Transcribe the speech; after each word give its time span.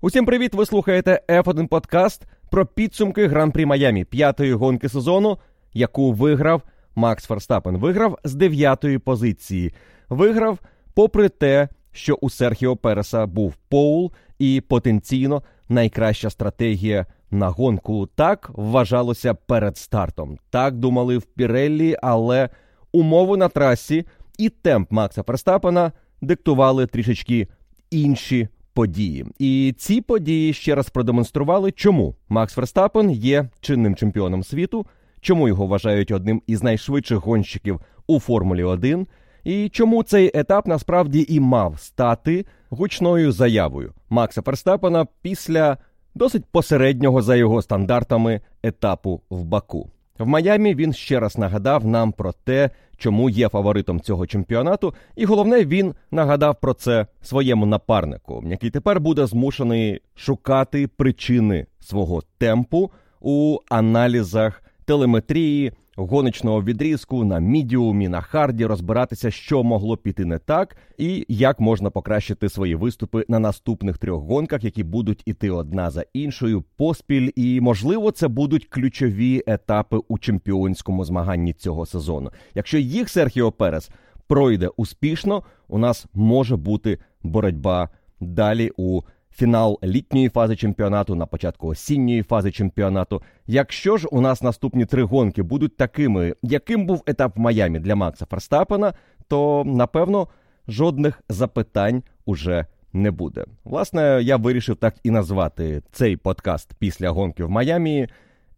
Усім 0.00 0.26
привіт! 0.26 0.54
Ви 0.54 0.66
слухаєте 0.66 1.20
F1 1.28 1.66
подкаст 1.66 2.26
про 2.50 2.66
підсумки 2.66 3.26
гран-прі 3.26 3.66
Майамі 3.66 4.04
п'ятої 4.04 4.52
гонки 4.52 4.88
сезону, 4.88 5.38
яку 5.72 6.12
виграв 6.12 6.62
Макс 6.94 7.24
Ферстапен. 7.26 7.76
Виграв 7.76 8.18
з 8.24 8.34
дев'ятої 8.34 8.98
позиції. 8.98 9.74
Виграв, 10.08 10.58
попри 10.94 11.28
те, 11.28 11.68
що 11.92 12.14
у 12.14 12.30
Серхіо 12.30 12.76
Переса 12.76 13.26
був 13.26 13.54
поул 13.68 14.12
і 14.38 14.62
потенційно 14.68 15.42
найкраща 15.68 16.30
стратегія 16.30 17.06
на 17.30 17.48
гонку. 17.48 18.06
Так 18.06 18.50
вважалося 18.54 19.34
перед 19.34 19.76
стартом. 19.76 20.38
Так 20.50 20.74
думали 20.74 21.18
в 21.18 21.24
Піреллі, 21.24 21.96
але 22.02 22.48
умови 22.92 23.36
на 23.36 23.48
трасі 23.48 24.06
і 24.38 24.48
темп 24.48 24.92
Макса 24.92 25.22
Ферстапена 25.22 25.92
диктували 26.20 26.86
трішечки 26.86 27.48
інші 27.90 28.48
події. 28.78 29.26
І 29.38 29.74
ці 29.78 30.00
події 30.00 30.52
ще 30.52 30.74
раз 30.74 30.90
продемонстрували, 30.90 31.72
чому 31.72 32.14
Макс 32.28 32.54
Ферстапен 32.54 33.10
є 33.10 33.48
чинним 33.60 33.96
чемпіоном 33.96 34.44
світу, 34.44 34.86
чому 35.20 35.48
його 35.48 35.66
вважають 35.66 36.10
одним 36.10 36.42
із 36.46 36.62
найшвидших 36.62 37.18
гонщиків 37.18 37.80
у 38.06 38.20
Формулі 38.20 38.64
1, 38.64 39.06
і 39.44 39.68
чому 39.68 40.02
цей 40.02 40.30
етап 40.34 40.66
насправді 40.66 41.26
і 41.28 41.40
мав 41.40 41.80
стати 41.80 42.44
гучною 42.70 43.32
заявою 43.32 43.92
Макса 44.10 44.42
Ферстапена 44.42 45.06
після 45.22 45.76
досить 46.14 46.44
посереднього 46.44 47.22
за 47.22 47.36
його 47.36 47.62
стандартами 47.62 48.40
етапу 48.62 49.20
в 49.30 49.44
Баку. 49.44 49.90
В 50.18 50.26
Майамі 50.26 50.74
він 50.74 50.92
ще 50.92 51.20
раз 51.20 51.38
нагадав 51.38 51.86
нам 51.86 52.12
про 52.12 52.32
те, 52.32 52.70
чому 52.98 53.30
є 53.30 53.48
фаворитом 53.48 54.00
цього 54.00 54.26
чемпіонату, 54.26 54.94
і 55.16 55.24
головне, 55.24 55.64
він 55.64 55.94
нагадав 56.10 56.56
про 56.60 56.74
це 56.74 57.06
своєму 57.22 57.66
напарнику, 57.66 58.44
який 58.46 58.70
тепер 58.70 59.00
буде 59.00 59.26
змушений 59.26 60.00
шукати 60.14 60.88
причини 60.88 61.66
свого 61.80 62.22
темпу 62.38 62.90
у 63.20 63.58
аналізах 63.70 64.62
телеметрії, 64.84 65.72
гоночного 65.98 66.62
відрізку 66.62 67.24
на 67.24 67.38
мідіумі, 67.38 68.08
на 68.08 68.20
харді, 68.20 68.66
розбиратися, 68.66 69.30
що 69.30 69.62
могло 69.62 69.96
піти 69.96 70.24
не 70.24 70.38
так, 70.38 70.76
і 70.98 71.24
як 71.28 71.60
можна 71.60 71.90
покращити 71.90 72.48
свої 72.48 72.74
виступи 72.74 73.24
на 73.28 73.38
наступних 73.38 73.98
трьох 73.98 74.22
гонках, 74.22 74.64
які 74.64 74.84
будуть 74.84 75.22
іти 75.26 75.50
одна 75.50 75.90
за 75.90 76.04
іншою 76.12 76.64
поспіль. 76.76 77.30
І 77.36 77.60
можливо, 77.60 78.10
це 78.10 78.28
будуть 78.28 78.64
ключові 78.64 79.42
етапи 79.46 80.00
у 80.08 80.18
чемпіонському 80.18 81.04
змаганні 81.04 81.52
цього 81.52 81.86
сезону. 81.86 82.30
Якщо 82.54 82.78
їх 82.78 83.08
Серхіо 83.08 83.52
Перес 83.52 83.90
пройде 84.26 84.68
успішно, 84.76 85.42
у 85.68 85.78
нас 85.78 86.06
може 86.14 86.56
бути 86.56 86.98
боротьба 87.22 87.88
далі 88.20 88.72
у 88.76 89.02
фінал 89.38 89.78
літньої 89.84 90.28
фази 90.28 90.56
чемпіонату, 90.56 91.14
на 91.14 91.26
початку 91.26 91.66
осінньої 91.66 92.22
фази 92.22 92.50
чемпіонату. 92.50 93.22
Якщо 93.46 93.96
ж 93.96 94.08
у 94.10 94.20
нас 94.20 94.42
наступні 94.42 94.86
три 94.86 95.02
гонки 95.02 95.42
будуть 95.42 95.76
такими, 95.76 96.34
яким 96.42 96.86
був 96.86 97.02
етап 97.06 97.36
в 97.36 97.40
Майамі 97.40 97.78
для 97.78 97.96
Макса 97.96 98.26
Ферстапена, 98.26 98.94
то 99.28 99.62
напевно 99.66 100.28
жодних 100.68 101.22
запитань 101.28 102.02
уже 102.24 102.66
не 102.92 103.10
буде. 103.10 103.44
Власне, 103.64 104.20
я 104.22 104.36
вирішив 104.36 104.76
так 104.76 104.94
і 105.02 105.10
назвати 105.10 105.82
цей 105.92 106.16
подкаст 106.16 106.74
після 106.78 107.10
гонки 107.10 107.44
в 107.44 107.50
Майамі. 107.50 108.08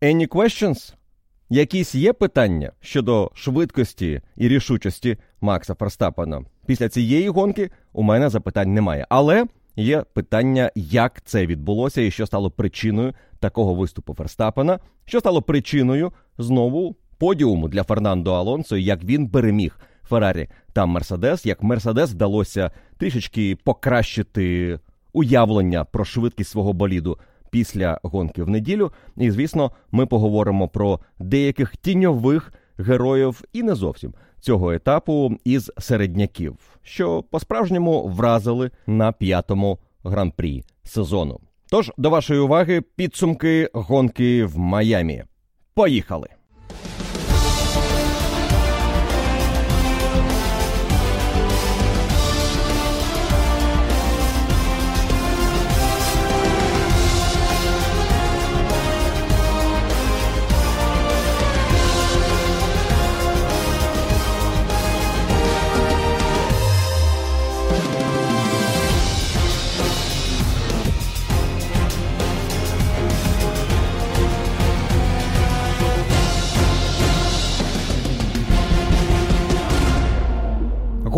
Any 0.02 0.28
questions? 0.28 0.94
Якісь 1.50 1.94
є 1.94 2.12
питання 2.12 2.72
щодо 2.80 3.30
швидкості 3.34 4.20
і 4.36 4.48
рішучості 4.48 5.18
Макса 5.40 5.74
Ферстапена? 5.74 6.44
Після 6.66 6.88
цієї 6.88 7.28
гонки 7.28 7.70
у 7.92 8.02
мене 8.02 8.28
запитань 8.28 8.74
немає. 8.74 9.06
Але 9.08 9.46
Є 9.80 10.04
питання, 10.14 10.70
як 10.74 11.22
це 11.24 11.46
відбулося, 11.46 12.00
і 12.00 12.10
що 12.10 12.26
стало 12.26 12.50
причиною 12.50 13.14
такого 13.38 13.74
виступу 13.74 14.14
Ферстапена, 14.14 14.78
що 15.04 15.20
стало 15.20 15.42
причиною 15.42 16.12
знову 16.38 16.96
подіуму 17.18 17.68
для 17.68 17.82
Фернандо 17.82 18.32
Алонсо, 18.32 18.76
як 18.76 19.04
він 19.04 19.28
переміг 19.28 19.78
Феррарі 20.02 20.48
та 20.72 20.86
Мерседес, 20.86 21.46
як 21.46 21.62
Мерседес 21.62 22.10
вдалося 22.10 22.70
трішечки 22.98 23.56
покращити 23.64 24.78
уявлення 25.12 25.84
про 25.84 26.04
швидкість 26.04 26.50
свого 26.50 26.72
боліду 26.72 27.18
після 27.50 28.00
гонки 28.02 28.42
в 28.42 28.48
неділю. 28.48 28.92
І 29.16 29.30
звісно, 29.30 29.70
ми 29.92 30.06
поговоримо 30.06 30.68
про 30.68 31.00
деяких 31.18 31.76
тіньових 31.76 32.52
героїв 32.78 33.42
і 33.52 33.62
не 33.62 33.74
зовсім 33.74 34.14
цього 34.40 34.72
етапу 34.72 35.32
із 35.44 35.72
середняків, 35.78 36.56
що 36.82 37.22
по-справжньому 37.30 38.08
вразили 38.08 38.70
на 38.86 39.12
п'ятому 39.12 39.78
гран-прі 40.04 40.64
сезону. 40.84 41.40
Тож 41.70 41.92
до 41.96 42.10
вашої 42.10 42.40
уваги 42.40 42.80
підсумки 42.80 43.70
гонки 43.72 44.44
в 44.44 44.58
Майамі. 44.58 45.24
Поїхали! 45.74 46.28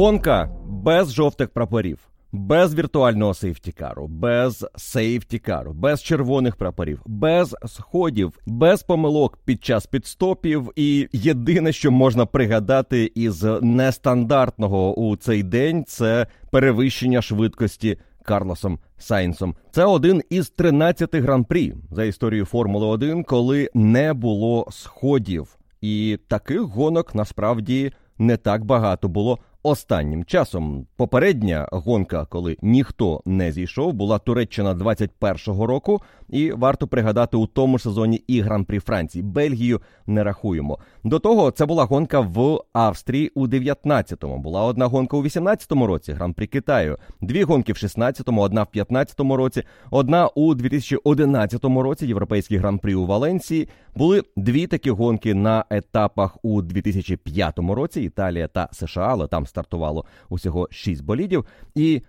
Гонка 0.03 0.51
без 0.67 1.13
жовтих 1.13 1.49
прапорів, 1.49 1.99
без 2.33 2.75
віртуального 2.75 3.35
сейфтікару, 3.35 4.09
без 4.09 4.67
сейфтікару, 4.77 5.73
без 5.73 6.03
червоних 6.03 6.57
прапорів, 6.57 7.03
без 7.07 7.57
сходів, 7.67 8.39
без 8.47 8.83
помилок 8.83 9.39
під 9.45 9.65
час 9.65 9.87
підстопів. 9.87 10.73
І 10.77 11.09
єдине, 11.13 11.73
що 11.73 11.91
можна 11.91 12.27
пригадати 12.27 13.13
із 13.15 13.43
нестандартного 13.61 14.95
у 14.95 15.17
цей 15.17 15.43
день, 15.43 15.85
це 15.85 16.27
перевищення 16.51 17.23
швидкості. 17.23 17.99
Карлосом 18.23 18.79
Сайнсом 18.99 19.55
це 19.71 19.85
один 19.85 20.23
із 20.31 20.51
13 20.51 21.15
гран-прі 21.15 21.75
за 21.91 22.05
історією 22.05 22.45
Формули 22.45 22.87
1, 22.87 23.25
коли 23.25 23.71
не 23.75 24.13
було 24.13 24.69
сходів, 24.71 25.59
і 25.81 26.19
таких 26.29 26.61
гонок 26.61 27.15
насправді 27.15 27.93
не 28.19 28.37
так 28.37 28.65
багато 28.65 29.09
було 29.09 29.39
Останнім 29.65 30.25
часом 30.25 30.87
попередня 30.97 31.69
гонка, 31.73 32.25
коли 32.25 32.57
ніхто 32.63 33.23
не 33.25 33.53
зійшов, 33.53 33.93
була 33.93 34.19
Туреччина 34.19 34.75
21-го 34.75 35.67
року, 35.67 36.03
і 36.29 36.53
варто 36.53 36.87
пригадати 36.87 37.37
у 37.37 37.47
тому 37.47 37.79
ж 37.79 37.85
сезоні 37.85 38.25
і 38.27 38.41
гран-прі 38.41 38.79
Франції. 38.79 39.23
Бельгію 39.23 39.81
не 40.07 40.25
рахуємо. 40.25 40.79
До 41.05 41.19
того 41.19 41.51
це 41.51 41.67
була 41.67 41.85
гонка 41.85 42.21
в 42.21 42.61
Австрії 42.73 43.29
у 43.29 43.47
19-му. 43.47 44.39
Була 44.39 44.63
одна 44.63 44.87
гонка 44.87 45.17
у 45.17 45.23
18-му 45.23 45.87
році, 45.87 46.13
гран-прі 46.13 46.47
Китаю. 46.47 46.99
Дві 47.21 47.43
гонки 47.43 47.73
в 47.73 47.77
16-му, 47.77 48.41
одна 48.41 48.63
в 48.63 48.69
15-му 48.75 49.37
році, 49.37 49.63
одна 49.91 50.27
у 50.27 50.55
2011 50.55 51.65
році. 51.65 52.07
Європейський 52.07 52.59
гран-прі 52.59 52.95
у 52.95 53.07
Валенсії. 53.07 53.69
Були 53.97 54.23
дві 54.37 54.67
такі 54.67 54.91
гонки 54.91 55.35
на 55.35 55.65
етапах 55.71 56.39
у 56.43 56.63
2005 56.63 57.59
році. 57.59 58.03
Італія 58.03 58.49
та 58.49 58.69
США, 58.73 59.07
але 59.11 59.27
там 59.27 59.47
стартувало 59.53 60.05
усього 60.29 60.69
шість 60.71 61.05
болідів. 61.05 61.47
І 61.75 62.03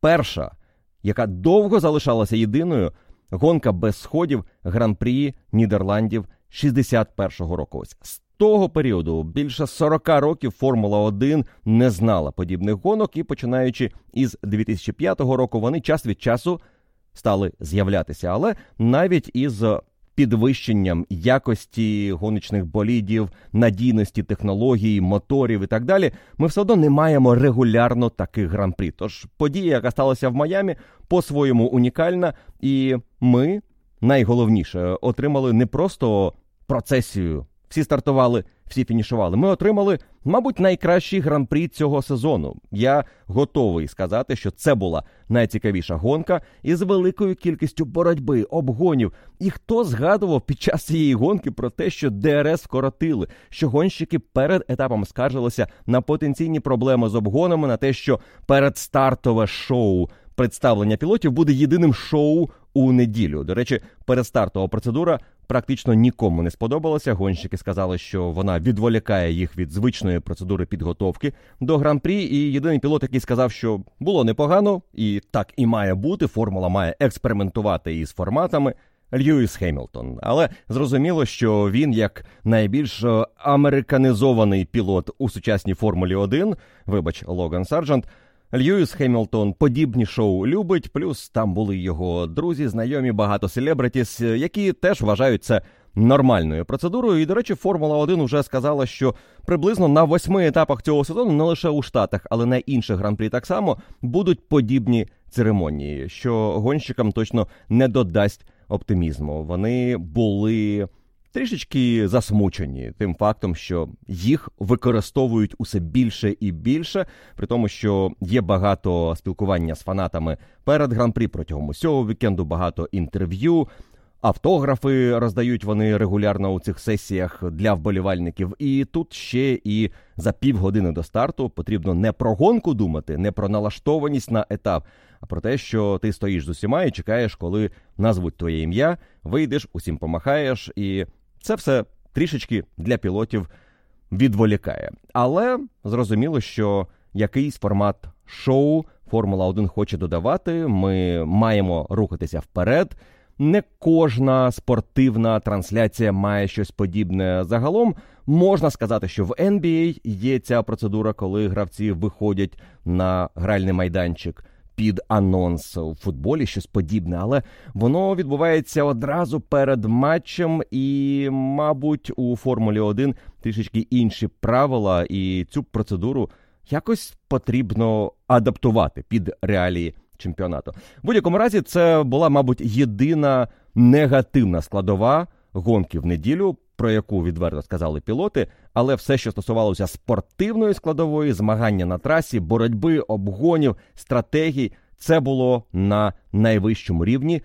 перша, 0.00 0.50
яка 1.02 1.26
довго 1.26 1.80
залишалася 1.80 2.36
єдиною, 2.36 2.92
гонка 3.30 3.72
без 3.72 3.96
сходів 3.96 4.44
гран-прі 4.62 5.34
Нідерландів 5.52 6.24
61-го 6.52 7.56
року. 7.56 7.78
Ось 7.78 7.96
з 8.02 8.22
того 8.36 8.68
періоду 8.68 9.22
більше 9.22 9.66
40 9.66 10.08
років 10.08 10.50
Формула 10.50 10.98
1 10.98 11.44
не 11.64 11.90
знала 11.90 12.30
подібних 12.30 12.74
гонок, 12.74 13.16
і 13.16 13.22
починаючи 13.22 13.90
із 14.12 14.38
2005 14.42 15.20
року, 15.20 15.60
вони 15.60 15.80
час 15.80 16.06
від 16.06 16.22
часу 16.22 16.60
стали 17.12 17.52
з'являтися. 17.60 18.28
Але 18.28 18.54
навіть 18.78 19.30
із 19.34 19.62
підвищенням 20.20 21.06
якості 21.10 22.12
гоночних 22.12 22.66
болідів, 22.66 23.28
надійності 23.52 24.22
технологій, 24.22 25.00
моторів 25.00 25.62
і 25.62 25.66
так 25.66 25.84
далі, 25.84 26.12
ми 26.38 26.46
все 26.46 26.60
одно 26.60 26.76
не 26.76 26.90
маємо 26.90 27.34
регулярно 27.34 28.10
таких 28.10 28.50
гран-прі. 28.50 28.90
Тож 28.90 29.26
подія, 29.36 29.72
яка 29.72 29.90
сталася 29.90 30.28
в 30.28 30.34
Майамі, 30.34 30.76
по-своєму 31.08 31.66
унікальна, 31.66 32.34
і 32.60 32.96
ми 33.20 33.60
найголовніше 34.00 34.96
отримали 35.00 35.52
не 35.52 35.66
просто 35.66 36.32
процесію 36.66 37.46
всі 37.70 37.84
стартували, 37.84 38.44
всі 38.66 38.84
фінішували. 38.84 39.36
Ми 39.36 39.48
отримали, 39.48 39.98
мабуть, 40.24 40.60
найкращий 40.60 41.20
гран-прі 41.20 41.68
цього 41.68 42.02
сезону. 42.02 42.56
Я 42.70 43.04
готовий 43.26 43.88
сказати, 43.88 44.36
що 44.36 44.50
це 44.50 44.74
була 44.74 45.02
найцікавіша 45.28 45.94
гонка 45.96 46.40
із 46.62 46.82
великою 46.82 47.36
кількістю 47.36 47.84
боротьби, 47.84 48.42
обгонів. 48.42 49.12
І 49.38 49.50
хто 49.50 49.84
згадував 49.84 50.40
під 50.40 50.60
час 50.62 50.82
цієї 50.82 51.14
гонки 51.14 51.50
про 51.50 51.70
те, 51.70 51.90
що 51.90 52.10
ДРС 52.10 52.64
вкоротили, 52.64 53.28
що 53.48 53.68
гонщики 53.68 54.18
перед 54.18 54.64
етапом 54.68 55.04
скаржилися 55.04 55.68
на 55.86 56.00
потенційні 56.00 56.60
проблеми 56.60 57.08
з 57.08 57.14
обгонами, 57.14 57.68
на 57.68 57.76
те, 57.76 57.92
що 57.92 58.20
передстартове 58.46 59.46
шоу 59.46 60.08
представлення 60.34 60.96
пілотів 60.96 61.32
буде 61.32 61.52
єдиним 61.52 61.94
шоу 61.94 62.48
у 62.74 62.92
неділю. 62.92 63.44
До 63.44 63.54
речі, 63.54 63.80
перестартова 64.04 64.68
процедура 64.68 65.20
практично 65.46 65.94
нікому 65.94 66.42
не 66.42 66.50
сподобалася. 66.50 67.12
Гонщики 67.12 67.56
сказали, 67.56 67.98
що 67.98 68.30
вона 68.30 68.60
відволікає 68.60 69.32
їх 69.32 69.56
від 69.56 69.70
звичної 69.70 70.20
процедури 70.20 70.66
підготовки 70.66 71.32
до 71.60 71.78
гран-прі. 71.78 72.22
І 72.22 72.52
єдиний 72.52 72.78
пілот, 72.78 73.02
який 73.02 73.20
сказав, 73.20 73.52
що 73.52 73.80
було 74.00 74.24
непогано, 74.24 74.82
і 74.94 75.20
так 75.30 75.52
і 75.56 75.66
має 75.66 75.94
бути. 75.94 76.26
Формула 76.26 76.68
має 76.68 76.96
експериментувати 77.00 77.98
із 77.98 78.12
форматами. 78.12 78.74
Льюіс 79.14 79.56
Хемілтон, 79.56 80.18
але 80.22 80.48
зрозуміло, 80.68 81.26
що 81.26 81.70
він 81.70 81.92
як 81.92 82.24
найбільш 82.44 83.04
е, 83.04 83.26
американізований 83.36 84.64
пілот 84.64 85.10
у 85.18 85.28
сучасній 85.28 85.74
формулі 85.74 86.14
1, 86.14 86.56
вибач, 86.86 87.24
Логан 87.26 87.64
Сарджант, 87.64 88.06
Льюіс 88.54 88.92
Хемілтон 88.92 89.52
подібні 89.52 90.06
шоу 90.06 90.46
любить, 90.46 90.92
плюс 90.92 91.28
там 91.28 91.54
були 91.54 91.78
його 91.78 92.26
друзі, 92.26 92.68
знайомі, 92.68 93.12
багато 93.12 93.48
celebrities, 93.48 94.20
які 94.20 94.72
теж 94.72 95.00
вважають 95.00 95.44
це 95.44 95.62
нормальною 95.94 96.64
процедурою. 96.64 97.20
І, 97.20 97.26
до 97.26 97.34
речі, 97.34 97.54
Формула 97.54 97.96
1 97.96 98.22
вже 98.22 98.42
сказала, 98.42 98.86
що 98.86 99.14
приблизно 99.46 99.88
на 99.88 100.04
восьми 100.04 100.46
етапах 100.46 100.82
цього 100.82 101.04
сезону, 101.04 101.32
не 101.32 101.44
лише 101.44 101.68
у 101.68 101.82
Штатах, 101.82 102.26
але 102.30 102.46
на 102.46 102.56
інших 102.56 102.96
гран-прі 102.96 103.28
так 103.28 103.46
само 103.46 103.78
будуть 104.02 104.48
подібні 104.48 105.06
церемонії, 105.28 106.08
що 106.08 106.60
гонщикам 106.60 107.12
точно 107.12 107.46
не 107.68 107.88
додасть 107.88 108.46
оптимізму. 108.68 109.44
Вони 109.44 109.96
були 109.96 110.88
трішечки 111.32 112.08
засмучені 112.08 112.92
тим 112.98 113.14
фактом, 113.14 113.54
що 113.54 113.88
їх 114.08 114.48
використовують 114.58 115.54
усе 115.58 115.80
більше 115.80 116.34
і 116.40 116.52
більше, 116.52 117.06
при 117.36 117.46
тому, 117.46 117.68
що 117.68 118.10
є 118.20 118.40
багато 118.40 119.14
спілкування 119.16 119.74
з 119.74 119.80
фанатами 119.80 120.36
перед 120.64 120.92
гран-прі 120.92 121.28
протягом 121.28 121.68
усього 121.68 122.06
вікенду, 122.06 122.44
багато 122.44 122.88
інтерв'ю. 122.92 123.68
Автографи 124.20 125.18
роздають 125.18 125.64
вони 125.64 125.96
регулярно 125.96 126.52
у 126.52 126.60
цих 126.60 126.78
сесіях 126.78 127.44
для 127.50 127.74
вболівальників. 127.74 128.54
І 128.58 128.84
тут 128.84 129.12
ще 129.12 129.58
і 129.64 129.90
за 130.16 130.32
півгодини 130.32 130.92
до 130.92 131.02
старту 131.02 131.50
потрібно 131.50 131.94
не 131.94 132.12
про 132.12 132.34
гонку 132.34 132.74
думати, 132.74 133.18
не 133.18 133.32
про 133.32 133.48
налаштованість 133.48 134.30
на 134.30 134.46
етап, 134.50 134.86
а 135.20 135.26
про 135.26 135.40
те, 135.40 135.58
що 135.58 135.98
ти 136.02 136.12
стоїш 136.12 136.44
з 136.44 136.48
усіма 136.48 136.84
і 136.84 136.90
чекаєш, 136.90 137.34
коли 137.34 137.70
назвуть 137.98 138.36
твоє 138.36 138.62
ім'я, 138.62 138.98
вийдеш, 139.22 139.68
усім 139.72 139.98
помахаєш 139.98 140.70
і 140.76 141.06
це 141.40 141.54
все 141.54 141.84
трішечки 142.12 142.64
для 142.76 142.96
пілотів 142.96 143.48
відволікає. 144.12 144.90
Але 145.12 145.58
зрозуміло, 145.84 146.40
що 146.40 146.86
якийсь 147.14 147.58
формат 147.58 147.96
шоу 148.26 148.84
Формула 149.10 149.46
1 149.46 149.68
хоче 149.68 149.96
додавати. 149.96 150.66
Ми 150.66 151.24
маємо 151.24 151.86
рухатися 151.90 152.40
вперед. 152.40 152.96
Не 153.38 153.62
кожна 153.78 154.52
спортивна 154.52 155.40
трансляція 155.40 156.12
має 156.12 156.48
щось 156.48 156.70
подібне. 156.70 157.44
Загалом 157.44 157.94
можна 158.26 158.70
сказати, 158.70 159.08
що 159.08 159.24
в 159.24 159.30
NBA 159.30 160.00
є 160.04 160.38
ця 160.38 160.62
процедура, 160.62 161.12
коли 161.12 161.48
гравці 161.48 161.92
виходять 161.92 162.60
на 162.84 163.28
гральний 163.34 163.72
майданчик 163.72 164.44
під 164.74 165.00
анонс 165.08 165.76
у 165.76 165.94
футболі, 165.94 166.46
щось 166.46 166.66
подібне, 166.66 167.18
але 167.20 167.42
воно 167.74 168.14
відбувається 168.16 168.84
одразу 168.84 169.40
перед 169.40 169.84
матчем, 169.84 170.62
і, 170.70 171.28
мабуть, 171.32 172.12
у 172.16 172.36
Формулі 172.36 172.80
1 172.80 173.14
трішечки 173.40 173.86
інші 173.90 174.28
правила, 174.28 175.06
і 175.10 175.46
цю 175.50 175.62
процедуру 175.62 176.30
якось 176.70 177.16
потрібно 177.28 178.12
адаптувати 178.26 179.04
під 179.08 179.32
реалії 179.42 179.94
чемпіонату. 180.18 180.70
В 181.02 181.06
будь-якому 181.06 181.38
разі, 181.38 181.62
це 181.62 182.02
була, 182.02 182.28
мабуть, 182.28 182.60
єдина 182.60 183.48
негативна 183.74 184.62
складова 184.62 185.26
гонки 185.52 185.98
в 185.98 186.06
неділю. 186.06 186.56
Про 186.80 186.90
яку 186.90 187.24
відверто 187.24 187.62
сказали 187.62 188.00
пілоти, 188.00 188.46
але 188.72 188.94
все, 188.94 189.18
що 189.18 189.30
стосувалося 189.30 189.86
спортивної 189.86 190.74
складової, 190.74 191.32
змагання 191.32 191.86
на 191.86 191.98
трасі, 191.98 192.40
боротьби, 192.40 192.98
обгонів, 192.98 193.76
стратегій, 193.94 194.72
це 194.98 195.20
було 195.20 195.64
на 195.72 196.12
найвищому 196.32 197.04
рівні 197.04 197.42